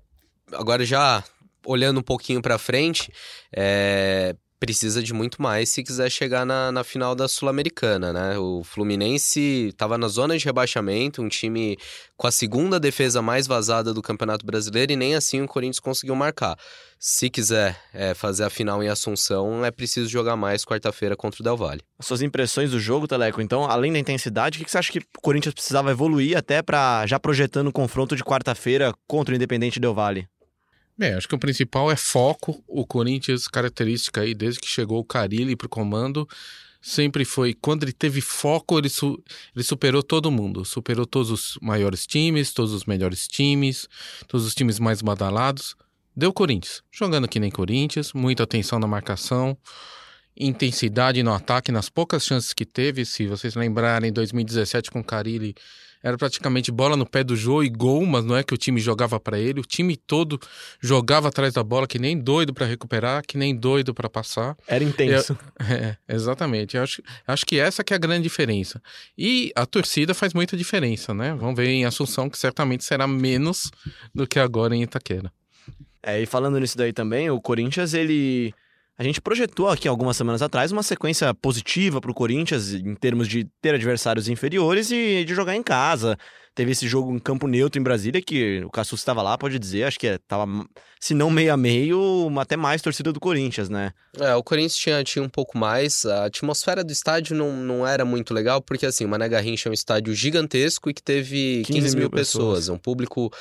agora 0.51 0.83
já 0.83 1.23
olhando 1.65 2.01
um 2.01 2.03
pouquinho 2.03 2.41
pra 2.41 2.57
frente, 2.57 3.13
é, 3.55 4.35
precisa 4.63 5.03
de 5.03 5.13
muito 5.13 5.41
mais 5.41 5.67
se 5.67 5.83
quiser 5.83 6.09
chegar 6.09 6.45
na, 6.45 6.71
na 6.71 6.85
final 6.85 7.13
da 7.13 7.27
Sul-Americana, 7.27 8.13
né? 8.13 8.37
O 8.37 8.63
Fluminense 8.63 9.67
estava 9.67 9.97
na 9.97 10.07
zona 10.07 10.37
de 10.37 10.45
rebaixamento, 10.45 11.21
um 11.21 11.27
time 11.27 11.77
com 12.15 12.27
a 12.27 12.31
segunda 12.31 12.79
defesa 12.79 13.21
mais 13.21 13.45
vazada 13.45 13.93
do 13.93 14.01
Campeonato 14.01 14.45
Brasileiro 14.45 14.93
e 14.93 14.95
nem 14.95 15.15
assim 15.15 15.41
o 15.41 15.47
Corinthians 15.49 15.81
conseguiu 15.81 16.15
marcar. 16.15 16.57
Se 16.97 17.29
quiser 17.29 17.77
é, 17.93 18.13
fazer 18.13 18.45
a 18.45 18.49
final 18.49 18.81
em 18.81 18.87
Assunção, 18.87 19.65
é 19.65 19.69
preciso 19.69 20.09
jogar 20.09 20.37
mais 20.37 20.63
quarta-feira 20.63 21.17
contra 21.17 21.41
o 21.41 21.43
Del 21.43 21.57
Valle. 21.57 21.81
Suas 21.99 22.21
impressões 22.21 22.71
do 22.71 22.79
jogo, 22.79 23.05
Teleco, 23.05 23.41
então, 23.41 23.65
além 23.65 23.91
da 23.91 23.99
intensidade, 23.99 24.61
o 24.61 24.63
que 24.63 24.71
você 24.71 24.77
acha 24.77 24.93
que 24.93 24.99
o 24.99 25.21
Corinthians 25.21 25.53
precisava 25.53 25.91
evoluir 25.91 26.37
até 26.37 26.61
para 26.61 27.05
já 27.05 27.19
projetando 27.19 27.67
o 27.67 27.73
confronto 27.73 28.15
de 28.15 28.23
quarta-feira 28.23 28.93
contra 29.05 29.33
o 29.33 29.35
Independente 29.35 29.77
Del 29.77 29.93
Valle? 29.93 30.25
Bem, 30.97 31.13
acho 31.13 31.27
que 31.27 31.35
o 31.35 31.39
principal 31.39 31.91
é 31.91 31.95
foco. 31.95 32.63
O 32.67 32.85
Corinthians, 32.85 33.47
característica 33.47 34.21
aí, 34.21 34.33
desde 34.35 34.59
que 34.59 34.67
chegou 34.67 34.99
o 34.99 35.03
Carilli 35.03 35.55
para 35.55 35.65
o 35.65 35.69
comando, 35.69 36.27
sempre 36.79 37.25
foi. 37.25 37.53
Quando 37.53 37.83
ele 37.83 37.93
teve 37.93 38.21
foco, 38.21 38.77
ele, 38.77 38.89
su 38.89 39.21
ele 39.55 39.63
superou 39.63 40.03
todo 40.03 40.31
mundo. 40.31 40.63
Superou 40.63 41.05
todos 41.05 41.31
os 41.31 41.57
maiores 41.61 42.05
times, 42.05 42.53
todos 42.53 42.73
os 42.73 42.85
melhores 42.85 43.27
times, 43.27 43.87
todos 44.27 44.45
os 44.45 44.53
times 44.53 44.79
mais 44.79 45.01
badalados. 45.01 45.75
Deu 46.15 46.31
Corinthians. 46.31 46.83
Jogando 46.91 47.27
que 47.27 47.39
nem 47.39 47.49
Corinthians, 47.49 48.13
muita 48.13 48.43
atenção 48.43 48.77
na 48.77 48.85
marcação, 48.85 49.57
intensidade 50.37 51.23
no 51.23 51.33
ataque, 51.33 51.71
nas 51.71 51.89
poucas 51.89 52.23
chances 52.23 52.53
que 52.53 52.65
teve. 52.65 53.03
Se 53.03 53.25
vocês 53.25 53.55
lembrarem, 53.55 54.11
em 54.11 54.13
2017 54.13 54.91
com 54.91 54.99
o 54.99 55.03
Carilli 55.03 55.55
era 56.03 56.17
praticamente 56.17 56.69
bola 56.71 56.97
no 56.97 57.05
pé 57.05 57.23
do 57.23 57.35
Jô 57.35 57.63
e 57.63 57.69
gol, 57.69 58.05
mas 58.05 58.25
não 58.25 58.35
é 58.35 58.43
que 58.43 58.53
o 58.53 58.57
time 58.57 58.79
jogava 58.79 59.19
para 59.19 59.39
ele, 59.39 59.61
o 59.61 59.63
time 59.63 59.95
todo 59.95 60.37
jogava 60.81 61.29
atrás 61.29 61.53
da 61.53 61.63
bola 61.63 61.87
que 61.87 61.97
nem 61.97 62.19
doido 62.19 62.53
para 62.53 62.65
recuperar, 62.65 63.23
que 63.25 63.37
nem 63.37 63.55
doido 63.55 63.93
para 63.93 64.09
passar. 64.09 64.57
Era 64.67 64.83
intenso. 64.83 65.37
É, 65.63 65.95
exatamente. 66.09 66.75
Eu 66.75 66.83
acho, 66.83 67.01
acho 67.25 67.45
que 67.45 67.57
essa 67.57 67.83
que 67.83 67.93
é 67.93 67.95
a 67.95 67.99
grande 67.99 68.23
diferença. 68.23 68.81
E 69.17 69.51
a 69.55 69.65
torcida 69.65 70.13
faz 70.13 70.33
muita 70.33 70.57
diferença, 70.57 71.13
né? 71.13 71.33
Vamos 71.39 71.55
ver 71.55 71.67
em 71.67 71.85
Assunção 71.85 72.29
que 72.29 72.37
certamente 72.37 72.83
será 72.83 73.07
menos 73.07 73.71
do 74.13 74.27
que 74.27 74.39
agora 74.39 74.75
em 74.75 74.83
Itaquera. 74.83 75.31
É, 76.01 76.21
e 76.21 76.25
falando 76.25 76.59
nisso 76.59 76.77
daí 76.77 76.91
também, 76.91 77.29
o 77.29 77.39
Corinthians, 77.39 77.93
ele 77.93 78.53
a 78.97 79.03
gente 79.03 79.19
projetou 79.19 79.69
aqui 79.69 79.87
algumas 79.87 80.15
semanas 80.15 80.41
atrás 80.41 80.71
uma 80.71 80.83
sequência 80.83 81.33
positiva 81.33 81.99
para 81.99 82.11
o 82.11 82.13
Corinthians 82.13 82.73
em 82.73 82.95
termos 82.95 83.27
de 83.27 83.47
ter 83.61 83.73
adversários 83.73 84.27
inferiores 84.27 84.91
e 84.91 85.25
de 85.25 85.33
jogar 85.33 85.55
em 85.55 85.63
casa. 85.63 86.17
Teve 86.55 86.71
esse 86.71 86.87
jogo 86.87 87.11
em 87.11 87.17
campo 87.17 87.47
neutro 87.47 87.81
em 87.81 87.83
Brasília 87.83 88.21
que 88.21 88.63
o 88.63 88.69
Cassus 88.69 88.99
estava 88.99 89.23
lá, 89.23 89.35
pode 89.35 89.57
dizer, 89.57 89.85
acho 89.85 89.99
que 89.99 90.05
estava, 90.05 90.45
se 90.99 91.15
não 91.15 91.31
meio 91.31 91.51
a 91.51 91.57
meio, 91.57 92.31
até 92.39 92.55
mais 92.55 92.79
torcida 92.79 93.11
do 93.11 93.19
Corinthians, 93.19 93.69
né? 93.69 93.91
É, 94.19 94.35
o 94.35 94.43
Corinthians 94.43 94.75
tinha, 94.75 95.03
tinha 95.03 95.23
um 95.23 95.29
pouco 95.29 95.57
mais. 95.57 96.05
A 96.05 96.25
atmosfera 96.25 96.83
do 96.83 96.91
estádio 96.91 97.35
não, 97.35 97.51
não 97.53 97.87
era 97.87 98.05
muito 98.05 98.35
legal, 98.35 98.61
porque 98.61 98.85
assim, 98.85 99.03
o 99.03 99.09
Mané 99.09 99.27
Garrincha 99.27 99.67
é 99.67 99.71
um 99.71 99.73
estádio 99.73 100.13
gigantesco 100.13 100.91
e 100.91 100.93
que 100.93 101.01
teve 101.01 101.63
15, 101.65 101.81
15 101.81 101.95
mil, 101.95 102.01
mil 102.01 102.11
pessoas. 102.11 102.45
pessoas. 102.45 102.69
É 102.69 102.71
um 102.71 102.77
público 102.77 103.33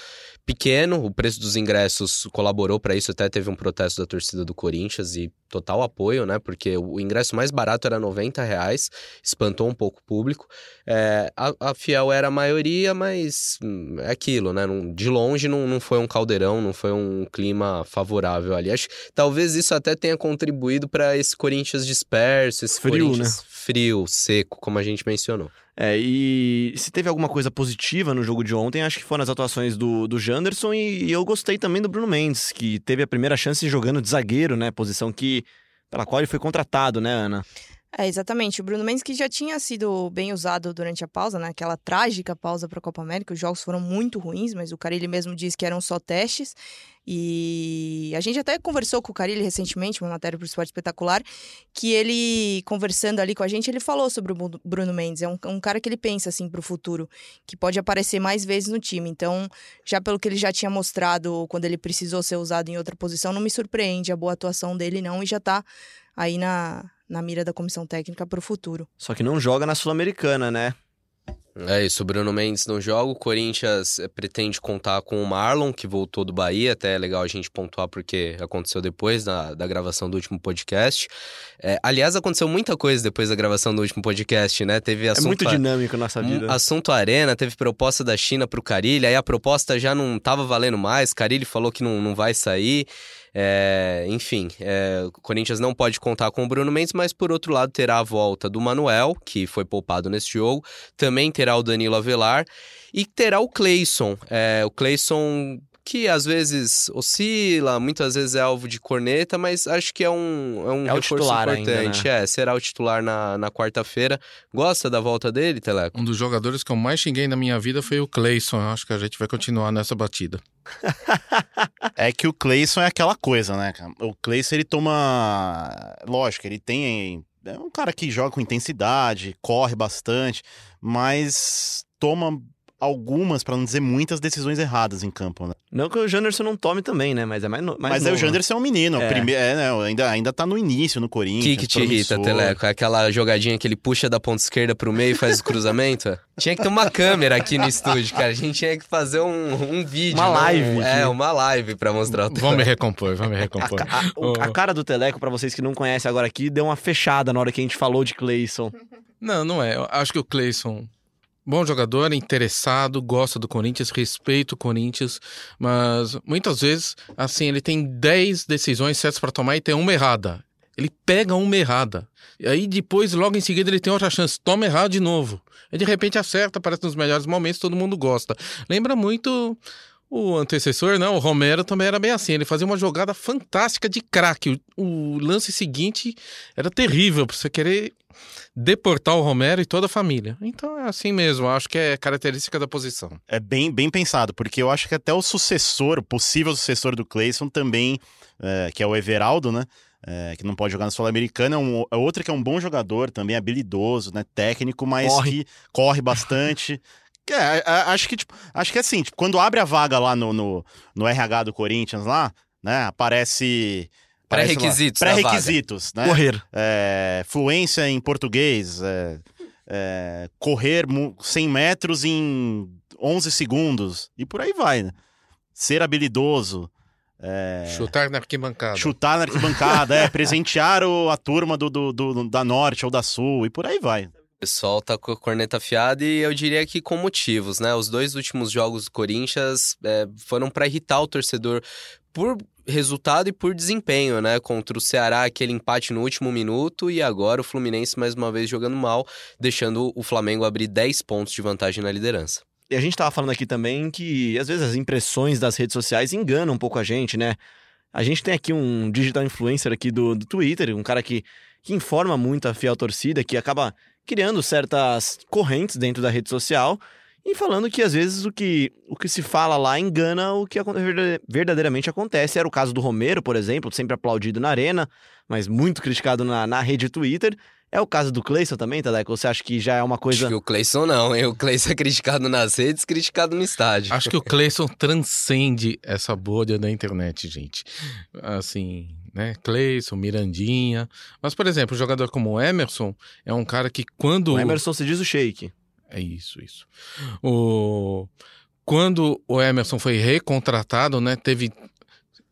pequeno, 0.46 1.04
o 1.04 1.12
preço 1.12 1.38
dos 1.38 1.54
ingressos 1.54 2.26
colaborou 2.32 2.80
para 2.80 2.96
isso, 2.96 3.10
até 3.10 3.28
teve 3.28 3.50
um 3.50 3.54
protesto 3.54 4.00
da 4.00 4.06
torcida 4.06 4.42
do 4.42 4.54
Corinthians 4.54 5.16
e 5.16 5.30
total 5.52 5.82
apoio, 5.82 6.24
né? 6.24 6.38
Porque 6.38 6.78
o 6.78 6.98
ingresso 6.98 7.36
mais 7.36 7.50
barato 7.50 7.86
era 7.86 8.00
90 8.00 8.42
reais, 8.42 8.88
espantou 9.22 9.68
um 9.68 9.74
pouco 9.74 10.00
o 10.00 10.04
público. 10.04 10.46
É, 10.86 11.30
a, 11.36 11.52
a, 11.60 11.74
Fiel 11.74 12.10
era 12.10 12.28
a 12.28 12.30
maioria, 12.30 12.94
mas 12.94 13.58
hum, 13.62 13.96
é 14.00 14.10
aquilo, 14.10 14.52
né? 14.52 14.62
de 14.94 15.08
longe 15.10 15.46
não, 15.46 15.68
não 15.68 15.78
foi 15.78 15.98
um 15.98 16.06
caldeirão, 16.06 16.62
não 16.62 16.72
foi 16.72 16.90
um 16.90 17.26
clima 17.30 17.84
favorável 17.84 18.54
ali. 18.54 18.70
Acho 18.70 18.88
que 18.88 18.94
talvez 19.14 19.54
isso 19.54 19.74
até 19.74 19.94
tenha 19.94 20.16
contribuído 20.16 20.88
para 20.88 21.16
esse 21.16 21.36
Corinthians 21.36 21.86
disperso, 21.86 22.64
esse 22.64 22.80
frio, 22.80 23.06
Corinthians 23.06 23.36
né? 23.36 23.44
frio, 23.46 24.04
seco, 24.08 24.58
como 24.60 24.78
a 24.78 24.82
gente 24.82 25.06
mencionou. 25.06 25.50
É, 25.76 25.96
e 25.96 26.74
se 26.76 26.90
teve 26.90 27.08
alguma 27.08 27.28
coisa 27.28 27.50
positiva 27.50 28.12
no 28.12 28.22
jogo 28.22 28.44
de 28.44 28.54
ontem, 28.54 28.82
acho 28.82 28.98
que 28.98 29.04
foram 29.04 29.22
as 29.22 29.30
atuações 29.30 29.76
do, 29.76 30.06
do 30.06 30.18
Janderson 30.18 30.74
e, 30.74 31.04
e 31.04 31.12
eu 31.12 31.24
gostei 31.24 31.56
também 31.56 31.80
do 31.80 31.88
Bruno 31.88 32.06
Mendes, 32.06 32.52
que 32.52 32.78
teve 32.80 33.02
a 33.02 33.06
primeira 33.06 33.36
chance 33.36 33.66
jogando 33.68 34.02
de 34.02 34.08
zagueiro, 34.08 34.54
né? 34.54 34.70
Posição 34.70 35.10
que 35.10 35.44
pela 35.90 36.04
qual 36.04 36.20
ele 36.20 36.26
foi 36.26 36.38
contratado, 36.38 37.00
né, 37.00 37.12
Ana? 37.12 37.44
É, 37.96 38.08
exatamente. 38.08 38.58
O 38.62 38.64
Bruno 38.64 38.82
Mendes 38.82 39.02
que 39.02 39.12
já 39.12 39.28
tinha 39.28 39.58
sido 39.60 40.08
bem 40.08 40.32
usado 40.32 40.72
durante 40.72 41.04
a 41.04 41.08
pausa, 41.08 41.38
né? 41.38 41.48
Aquela 41.48 41.76
trágica 41.76 42.34
pausa 42.34 42.66
para 42.66 42.78
a 42.78 42.82
Copa 42.82 43.02
América. 43.02 43.34
Os 43.34 43.38
jogos 43.38 43.62
foram 43.62 43.80
muito 43.80 44.18
ruins, 44.18 44.54
mas 44.54 44.72
o 44.72 44.78
Carilli 44.78 45.06
mesmo 45.06 45.36
disse 45.36 45.58
que 45.58 45.66
eram 45.66 45.78
só 45.78 45.98
testes. 45.98 46.56
E 47.06 48.14
a 48.16 48.20
gente 48.20 48.38
até 48.38 48.58
conversou 48.58 49.02
com 49.02 49.12
o 49.12 49.14
Carilli 49.14 49.42
recentemente, 49.42 50.02
uma 50.02 50.08
matéria 50.08 50.38
para 50.38 50.44
o 50.44 50.46
Esporte 50.46 50.68
Espetacular, 50.68 51.22
que 51.74 51.92
ele, 51.92 52.62
conversando 52.64 53.20
ali 53.20 53.34
com 53.34 53.42
a 53.42 53.48
gente, 53.48 53.70
ele 53.70 53.80
falou 53.80 54.08
sobre 54.08 54.32
o 54.32 54.36
Bruno 54.64 54.94
Mendes. 54.94 55.20
É 55.20 55.28
um, 55.28 55.36
um 55.46 55.60
cara 55.60 55.78
que 55.78 55.86
ele 55.86 55.98
pensa, 55.98 56.30
assim, 56.30 56.48
para 56.48 56.60
o 56.60 56.62
futuro, 56.62 57.06
que 57.46 57.58
pode 57.58 57.78
aparecer 57.78 58.18
mais 58.18 58.42
vezes 58.42 58.70
no 58.70 58.78
time. 58.78 59.10
Então, 59.10 59.46
já 59.84 60.00
pelo 60.00 60.18
que 60.18 60.28
ele 60.28 60.36
já 60.36 60.50
tinha 60.50 60.70
mostrado 60.70 61.46
quando 61.50 61.66
ele 61.66 61.76
precisou 61.76 62.22
ser 62.22 62.36
usado 62.36 62.70
em 62.70 62.78
outra 62.78 62.96
posição, 62.96 63.34
não 63.34 63.40
me 63.40 63.50
surpreende 63.50 64.10
a 64.10 64.16
boa 64.16 64.32
atuação 64.32 64.74
dele, 64.78 65.02
não. 65.02 65.22
E 65.22 65.26
já 65.26 65.36
está 65.36 65.62
aí 66.16 66.38
na, 66.38 66.90
na 67.12 67.20
mira 67.20 67.44
da 67.44 67.52
comissão 67.52 67.86
técnica 67.86 68.26
para 68.26 68.38
o 68.38 68.42
futuro. 68.42 68.88
Só 68.96 69.14
que 69.14 69.22
não 69.22 69.38
joga 69.38 69.66
na 69.66 69.74
Sul-Americana, 69.74 70.50
né? 70.50 70.74
É 71.54 71.84
isso, 71.84 72.02
o 72.02 72.06
Bruno 72.06 72.32
Mendes 72.32 72.66
não 72.66 72.80
joga. 72.80 73.10
O 73.10 73.14
Corinthians 73.14 73.98
eh, 73.98 74.08
pretende 74.08 74.58
contar 74.58 75.02
com 75.02 75.22
o 75.22 75.26
Marlon, 75.26 75.70
que 75.70 75.86
voltou 75.86 76.24
do 76.24 76.32
Bahia. 76.32 76.72
Até 76.72 76.94
é 76.94 76.98
legal 76.98 77.22
a 77.22 77.28
gente 77.28 77.50
pontuar 77.50 77.86
porque 77.88 78.38
aconteceu 78.40 78.80
depois 78.80 79.22
da, 79.22 79.52
da 79.52 79.66
gravação 79.66 80.08
do 80.08 80.14
último 80.14 80.40
podcast. 80.40 81.08
É, 81.62 81.78
aliás, 81.82 82.16
aconteceu 82.16 82.48
muita 82.48 82.74
coisa 82.74 83.02
depois 83.02 83.28
da 83.28 83.34
gravação 83.34 83.74
do 83.74 83.82
último 83.82 84.02
podcast, 84.02 84.64
né? 84.64 84.80
Teve 84.80 85.10
assunto. 85.10 85.26
É 85.26 85.28
muito 85.28 85.46
dinâmico 85.46 85.94
nossa 85.98 86.22
vida. 86.22 86.46
Um, 86.46 86.50
assunto 86.50 86.90
Arena, 86.90 87.36
teve 87.36 87.54
proposta 87.54 88.02
da 88.02 88.16
China 88.16 88.46
para 88.46 88.58
o 88.58 88.62
Carilli. 88.62 89.06
Aí 89.06 89.14
a 89.14 89.22
proposta 89.22 89.78
já 89.78 89.94
não 89.94 90.16
estava 90.16 90.46
valendo 90.46 90.78
mais. 90.78 91.12
Carilli 91.12 91.44
falou 91.44 91.70
que 91.70 91.84
não, 91.84 92.00
não 92.00 92.14
vai 92.14 92.32
sair. 92.32 92.86
É, 93.34 94.04
enfim, 94.08 94.48
é, 94.60 95.04
o 95.06 95.12
Corinthians 95.12 95.58
não 95.58 95.72
pode 95.74 95.98
contar 95.98 96.30
com 96.30 96.44
o 96.44 96.48
Bruno 96.48 96.70
Mendes, 96.70 96.92
mas 96.92 97.12
por 97.12 97.32
outro 97.32 97.52
lado 97.52 97.72
terá 97.72 97.98
a 97.98 98.02
volta 98.02 98.48
do 98.48 98.60
Manuel, 98.60 99.16
que 99.24 99.46
foi 99.46 99.64
poupado 99.64 100.10
nesse 100.10 100.30
jogo, 100.30 100.64
também 100.96 101.32
terá 101.32 101.56
o 101.56 101.62
Danilo 101.62 101.96
Avelar 101.96 102.44
e 102.92 103.06
terá 103.06 103.40
o 103.40 103.48
Cleison. 103.48 104.18
É, 104.28 104.62
o 104.66 104.70
Cleison 104.70 105.58
que 105.84 106.06
às 106.08 106.24
vezes 106.24 106.88
oscila, 106.94 107.80
muitas 107.80 108.14
vezes 108.14 108.34
é 108.34 108.40
alvo 108.40 108.68
de 108.68 108.78
corneta, 108.78 109.36
mas 109.36 109.66
acho 109.66 109.92
que 109.92 110.04
é 110.04 110.10
um, 110.10 110.64
é 110.66 110.72
um 110.72 110.86
é 110.86 110.92
reforço 110.92 111.24
importante. 111.24 111.70
Ainda, 111.70 111.82
né? 111.82 112.22
É, 112.22 112.26
será 112.26 112.54
o 112.54 112.60
titular 112.60 113.02
na, 113.02 113.36
na 113.36 113.50
quarta-feira. 113.50 114.20
Gosta 114.54 114.88
da 114.88 115.00
volta 115.00 115.32
dele, 115.32 115.60
Teleco? 115.60 116.00
Um 116.00 116.04
dos 116.04 116.16
jogadores 116.16 116.62
que 116.62 116.70
eu 116.70 116.76
mais 116.76 117.00
xinguei 117.00 117.26
na 117.26 117.36
minha 117.36 117.58
vida 117.58 117.82
foi 117.82 118.00
o 118.00 118.06
Cleison. 118.06 118.60
Acho 118.60 118.86
que 118.86 118.92
a 118.92 118.98
gente 118.98 119.18
vai 119.18 119.26
continuar 119.26 119.72
nessa 119.72 119.94
batida. 119.94 120.40
é 121.96 122.12
que 122.12 122.28
o 122.28 122.32
Cleison 122.32 122.80
é 122.80 122.86
aquela 122.86 123.16
coisa, 123.16 123.56
né, 123.56 123.72
cara? 123.72 123.92
O 124.00 124.14
Cleison, 124.14 124.54
ele 124.54 124.64
toma... 124.64 125.68
Lógico, 126.06 126.46
ele 126.46 126.58
tem... 126.58 127.24
É 127.44 127.58
um 127.58 127.70
cara 127.70 127.92
que 127.92 128.08
joga 128.08 128.30
com 128.30 128.40
intensidade, 128.40 129.34
corre 129.42 129.74
bastante, 129.74 130.42
mas 130.80 131.84
toma 131.98 132.40
algumas, 132.82 133.44
para 133.44 133.56
não 133.56 133.64
dizer 133.64 133.78
muitas, 133.78 134.18
decisões 134.18 134.58
erradas 134.58 135.04
em 135.04 135.10
campo, 135.10 135.46
né? 135.46 135.54
Não 135.70 135.88
que 135.88 135.96
o 135.96 136.08
Janderson 136.08 136.42
não 136.42 136.56
tome 136.56 136.82
também, 136.82 137.14
né? 137.14 137.24
Mas 137.24 137.44
é 137.44 137.48
mais, 137.48 137.62
no, 137.62 137.76
mais 137.78 137.94
Mas 137.94 138.02
novo, 138.02 138.14
é 138.14 138.16
o 138.16 138.18
Janderson 138.18 138.54
é 138.54 138.56
um 138.56 138.60
menino. 138.60 139.00
É. 139.00 139.08
Prime... 139.08 139.32
É, 139.32 139.54
né? 139.54 139.70
ainda, 139.86 140.10
ainda 140.10 140.32
tá 140.32 140.44
no 140.44 140.58
início, 140.58 141.00
no 141.00 141.08
Corinthians. 141.08 141.44
O 141.44 141.48
que, 141.48 141.56
que 141.58 141.66
te 141.68 141.80
irrita, 141.80 142.20
Teleco? 142.20 142.66
É 142.66 142.70
aquela 142.70 143.08
jogadinha 143.12 143.56
que 143.56 143.68
ele 143.68 143.76
puxa 143.76 144.10
da 144.10 144.18
ponta 144.18 144.42
esquerda 144.42 144.74
pro 144.74 144.92
meio 144.92 145.12
e 145.12 145.14
faz 145.14 145.38
o 145.38 145.44
cruzamento? 145.44 146.18
tinha 146.36 146.56
que 146.56 146.62
ter 146.62 146.68
uma 146.68 146.90
câmera 146.90 147.36
aqui 147.36 147.56
no 147.56 147.68
estúdio, 147.68 148.12
cara. 148.16 148.30
A 148.30 148.34
gente 148.34 148.58
tinha 148.58 148.76
que 148.76 148.84
fazer 148.84 149.20
um, 149.20 149.78
um 149.78 149.86
vídeo. 149.86 150.18
Uma 150.18 150.28
live. 150.28 150.70
Não... 150.72 150.82
É, 150.82 151.06
uma 151.06 151.30
live 151.30 151.76
pra 151.76 151.92
mostrar 151.92 152.26
o 152.26 152.30
Teleco. 152.30 152.40
Vamos 152.40 152.56
me 152.56 152.64
recompor, 152.64 153.14
vamos 153.14 153.32
me 153.32 153.38
recompor. 153.38 153.80
A, 153.80 153.84
a, 153.84 154.44
a, 154.44 154.44
a 154.46 154.50
cara 154.50 154.74
do 154.74 154.82
Teleco, 154.82 155.20
para 155.20 155.30
vocês 155.30 155.54
que 155.54 155.62
não 155.62 155.72
conhecem 155.72 156.08
agora 156.08 156.26
aqui, 156.26 156.50
deu 156.50 156.64
uma 156.64 156.76
fechada 156.76 157.32
na 157.32 157.38
hora 157.38 157.52
que 157.52 157.60
a 157.60 157.64
gente 157.64 157.76
falou 157.76 158.02
de 158.02 158.12
Cleison. 158.12 158.72
Não, 159.20 159.44
não 159.44 159.62
é. 159.62 159.76
Eu 159.76 159.86
acho 159.88 160.12
que 160.12 160.18
o 160.18 160.24
Cleison 160.24 160.84
Bom 161.44 161.66
jogador, 161.66 162.12
interessado, 162.12 163.02
gosta 163.02 163.36
do 163.36 163.48
Corinthians, 163.48 163.90
respeita 163.90 164.54
o 164.54 164.56
Corinthians, 164.56 165.20
mas 165.58 166.16
muitas 166.24 166.60
vezes, 166.60 166.94
assim, 167.16 167.46
ele 167.46 167.60
tem 167.60 167.82
10 167.82 168.46
decisões 168.46 168.96
certas 168.96 169.18
para 169.18 169.32
tomar 169.32 169.56
e 169.56 169.60
tem 169.60 169.74
uma 169.74 169.92
errada. 169.92 170.44
Ele 170.76 170.88
pega 171.04 171.34
uma 171.34 171.56
errada. 171.56 172.08
E 172.38 172.46
aí 172.46 172.68
depois, 172.68 173.12
logo 173.12 173.36
em 173.36 173.40
seguida, 173.40 173.68
ele 173.68 173.80
tem 173.80 173.92
outra 173.92 174.08
chance, 174.08 174.38
toma 174.40 174.66
errado 174.66 174.92
de 174.92 175.00
novo. 175.00 175.42
E 175.72 175.76
de 175.76 175.84
repente 175.84 176.16
acerta, 176.16 176.60
parece 176.60 176.84
nos 176.84 176.94
melhores 176.94 177.26
momentos, 177.26 177.58
todo 177.58 177.74
mundo 177.74 177.96
gosta. 177.96 178.36
Lembra 178.68 178.94
muito 178.94 179.58
o 180.14 180.36
antecessor, 180.36 180.98
não, 180.98 181.16
o 181.16 181.18
Romero 181.18 181.64
também 181.64 181.86
era 181.86 181.98
bem 181.98 182.10
assim, 182.10 182.34
ele 182.34 182.44
fazia 182.44 182.66
uma 182.66 182.76
jogada 182.76 183.14
fantástica 183.14 183.88
de 183.88 184.02
craque. 184.02 184.60
O, 184.76 184.82
o, 184.82 185.18
lance 185.18 185.50
seguinte 185.50 186.14
era 186.54 186.70
terrível 186.70 187.26
para 187.26 187.34
você 187.34 187.48
querer 187.48 187.94
deportar 188.54 189.16
o 189.16 189.22
Romero 189.22 189.62
e 189.62 189.64
toda 189.64 189.86
a 189.86 189.88
família. 189.88 190.36
Então 190.42 190.78
é 190.78 190.86
assim 190.86 191.12
mesmo, 191.12 191.48
acho 191.48 191.66
que 191.66 191.78
é 191.78 191.96
característica 191.96 192.58
da 192.58 192.68
posição. 192.68 193.10
É 193.26 193.40
bem, 193.40 193.72
bem 193.72 193.88
pensado, 193.88 194.34
porque 194.34 194.60
eu 194.60 194.70
acho 194.70 194.86
que 194.86 194.94
até 194.94 195.14
o 195.14 195.22
sucessor, 195.22 195.98
o 195.98 196.02
possível 196.02 196.54
sucessor 196.54 196.94
do 196.94 197.06
Clayson 197.06 197.48
também, 197.48 197.98
é, 198.38 198.70
que 198.74 198.82
é 198.82 198.86
o 198.86 198.94
Everaldo, 198.94 199.50
né? 199.50 199.64
é, 200.06 200.34
que 200.36 200.44
não 200.44 200.54
pode 200.54 200.72
jogar 200.72 200.86
na 200.86 200.90
Sul-Americana. 200.90 201.56
É, 201.56 201.58
um, 201.58 201.84
é 201.90 201.96
outro 201.96 202.24
que 202.24 202.30
é 202.30 202.34
um 202.34 202.42
bom 202.42 202.60
jogador, 202.60 203.10
também 203.10 203.36
habilidoso, 203.36 204.12
né? 204.12 204.24
Técnico, 204.34 204.86
mas 204.86 205.12
Corre. 205.12 205.30
que 205.30 205.46
corre 205.72 206.02
bastante. 206.02 206.80
É, 207.30 207.62
acho 207.86 208.08
que, 208.08 208.16
tipo, 208.16 208.34
acho 208.52 208.72
que 208.72 208.78
é 208.78 208.80
assim, 208.80 209.02
tipo, 209.02 209.16
quando 209.16 209.38
abre 209.38 209.60
a 209.60 209.64
vaga 209.64 209.98
lá 209.98 210.14
no, 210.16 210.32
no, 210.32 210.64
no 210.94 211.06
RH 211.06 211.44
do 211.44 211.52
Corinthians 211.52 212.04
lá, 212.04 212.32
né? 212.62 212.84
Aparece. 212.84 213.88
Pré-requisitos 214.28 214.98
da 215.00 215.06
Pré-requisitos, 215.12 215.92
né? 215.94 216.06
Correr. 216.06 216.42
É, 216.52 217.22
fluência 217.28 217.88
em 217.88 218.00
português, 218.00 218.80
é, 218.82 219.20
é, 219.66 220.30
correr 220.38 220.86
mu- 220.86 221.14
100 221.20 221.48
metros 221.48 222.02
em 222.04 222.66
11 223.00 223.30
segundos, 223.30 224.10
e 224.16 224.24
por 224.24 224.40
aí 224.40 224.52
vai, 224.54 224.82
né? 224.82 224.90
Ser 225.52 225.82
habilidoso, 225.82 226.70
é, 227.20 227.66
Chutar 227.76 228.08
na 228.10 228.18
arquibancada. 228.18 228.76
chutar 228.76 229.16
na 229.18 229.24
arquibancada, 229.24 229.94
é, 229.94 230.08
presentear 230.10 230.82
o- 230.82 231.10
a 231.10 231.16
turma 231.16 231.56
do, 231.58 231.68
do- 231.68 231.92
do- 231.92 232.28
da 232.28 232.42
Norte 232.42 232.84
ou 232.86 232.90
da 232.90 233.02
Sul, 233.02 233.44
e 233.46 233.50
por 233.50 233.66
aí 233.66 233.78
vai. 233.78 234.08
Pessoal 234.42 234.82
tá 234.82 234.98
com 234.98 235.12
a 235.12 235.16
corneta 235.16 235.58
afiada 235.58 236.04
e 236.04 236.18
eu 236.18 236.34
diria 236.34 236.66
que 236.66 236.82
com 236.82 236.96
motivos, 236.96 237.60
né? 237.60 237.76
Os 237.76 237.88
dois 237.88 238.16
últimos 238.16 238.50
jogos 238.50 238.86
do 238.86 238.90
Corinthians 238.90 239.76
é, 239.84 240.08
foram 240.16 240.50
para 240.50 240.66
irritar 240.66 241.00
o 241.00 241.06
torcedor 241.06 241.62
por 242.12 242.36
resultado 242.66 243.28
e 243.28 243.32
por 243.32 243.54
desempenho, 243.54 244.20
né? 244.20 244.40
Contra 244.40 244.76
o 244.76 244.80
Ceará, 244.80 245.22
aquele 245.22 245.52
empate 245.52 245.92
no 245.92 246.00
último 246.00 246.32
minuto 246.32 246.90
e 246.90 247.00
agora 247.00 247.40
o 247.40 247.44
Fluminense 247.44 247.96
mais 247.96 248.14
uma 248.14 248.32
vez 248.32 248.50
jogando 248.50 248.74
mal, 248.74 249.06
deixando 249.38 249.92
o 249.94 250.02
Flamengo 250.02 250.44
abrir 250.44 250.66
10 250.66 251.02
pontos 251.02 251.32
de 251.32 251.40
vantagem 251.40 251.80
na 251.80 251.92
liderança. 251.92 252.40
E 252.68 252.74
a 252.74 252.80
gente 252.80 252.96
tava 252.96 253.12
falando 253.12 253.30
aqui 253.30 253.46
também 253.46 253.92
que 253.92 254.36
às 254.40 254.48
vezes 254.48 254.70
as 254.70 254.74
impressões 254.74 255.38
das 255.38 255.54
redes 255.54 255.72
sociais 255.72 256.12
enganam 256.12 256.54
um 256.54 256.58
pouco 256.58 256.80
a 256.80 256.82
gente, 256.82 257.16
né? 257.16 257.36
A 257.92 258.02
gente 258.02 258.24
tem 258.24 258.34
aqui 258.34 258.52
um 258.52 258.90
digital 258.90 259.22
influencer 259.22 259.70
aqui 259.72 259.92
do, 259.92 260.16
do 260.16 260.26
Twitter, 260.26 260.74
um 260.76 260.82
cara 260.82 261.00
que, 261.00 261.22
que 261.62 261.72
informa 261.72 262.16
muito 262.16 262.48
a 262.48 262.54
fiel 262.54 262.74
torcida, 262.74 263.22
que 263.22 263.36
acaba 263.36 263.72
criando 264.06 264.42
certas 264.42 265.18
correntes 265.30 265.76
dentro 265.76 266.02
da 266.02 266.10
rede 266.10 266.28
social 266.28 266.78
e 267.24 267.34
falando 267.34 267.70
que 267.70 267.82
às 267.82 267.92
vezes 267.92 268.24
o 268.24 268.32
que, 268.32 268.72
o 268.88 268.96
que 268.96 269.08
se 269.08 269.22
fala 269.22 269.56
lá 269.56 269.78
engana 269.78 270.32
o 270.32 270.46
que 270.46 270.58
verdadeiramente 271.28 271.88
acontece. 271.88 272.38
Era 272.38 272.48
o 272.48 272.50
caso 272.50 272.72
do 272.72 272.80
Romero, 272.80 273.22
por 273.22 273.36
exemplo, 273.36 273.72
sempre 273.72 273.94
aplaudido 273.94 274.40
na 274.40 274.48
arena, 274.48 274.88
mas 275.28 275.46
muito 275.46 275.80
criticado 275.80 276.24
na, 276.24 276.46
na 276.46 276.60
rede 276.60 276.88
Twitter. 276.88 277.36
É 277.70 277.80
o 277.80 277.86
caso 277.86 278.12
do 278.12 278.22
Cleison 278.22 278.56
também, 278.56 278.82
Tadeco? 278.82 279.16
Você 279.16 279.26
acha 279.26 279.42
que 279.42 279.58
já 279.58 279.76
é 279.76 279.82
uma 279.82 279.96
coisa... 279.96 280.26
Acho 280.26 280.28
que 280.28 280.34
o 280.34 280.42
Cleison 280.42 280.84
não, 280.84 281.16
hein? 281.16 281.24
O 281.24 281.34
Cleison 281.34 281.70
é 281.70 281.74
criticado 281.74 282.28
nas 282.28 282.56
redes, 282.56 282.84
criticado 282.84 283.34
no 283.34 283.42
estádio. 283.42 283.94
Acho 283.94 284.10
que 284.10 284.16
o 284.16 284.20
Cleison 284.20 284.66
transcende 284.66 285.78
essa 285.82 286.14
bolha 286.14 286.58
da 286.58 286.70
internet, 286.70 287.28
gente. 287.28 287.64
Assim, 288.20 288.88
né? 289.12 289.34
Cleison, 289.42 289.96
Mirandinha. 289.96 290.88
Mas, 291.20 291.34
por 291.34 291.46
exemplo, 291.46 291.74
um 291.74 291.78
jogador 291.78 292.10
como 292.10 292.30
o 292.30 292.40
Emerson 292.40 292.94
é 293.24 293.32
um 293.32 293.44
cara 293.44 293.68
que 293.68 293.84
quando. 293.96 294.34
O 294.34 294.38
Emerson 294.38 294.72
se 294.72 294.84
diz 294.84 294.98
o 295.00 295.04
shake. 295.04 295.52
É 295.90 296.00
isso, 296.00 296.42
isso. 296.42 296.66
O... 297.22 298.08
Quando 298.64 299.20
o 299.28 299.42
Emerson 299.42 299.78
foi 299.78 299.96
recontratado, 299.96 301.00
né? 301.00 301.16
Teve. 301.16 301.52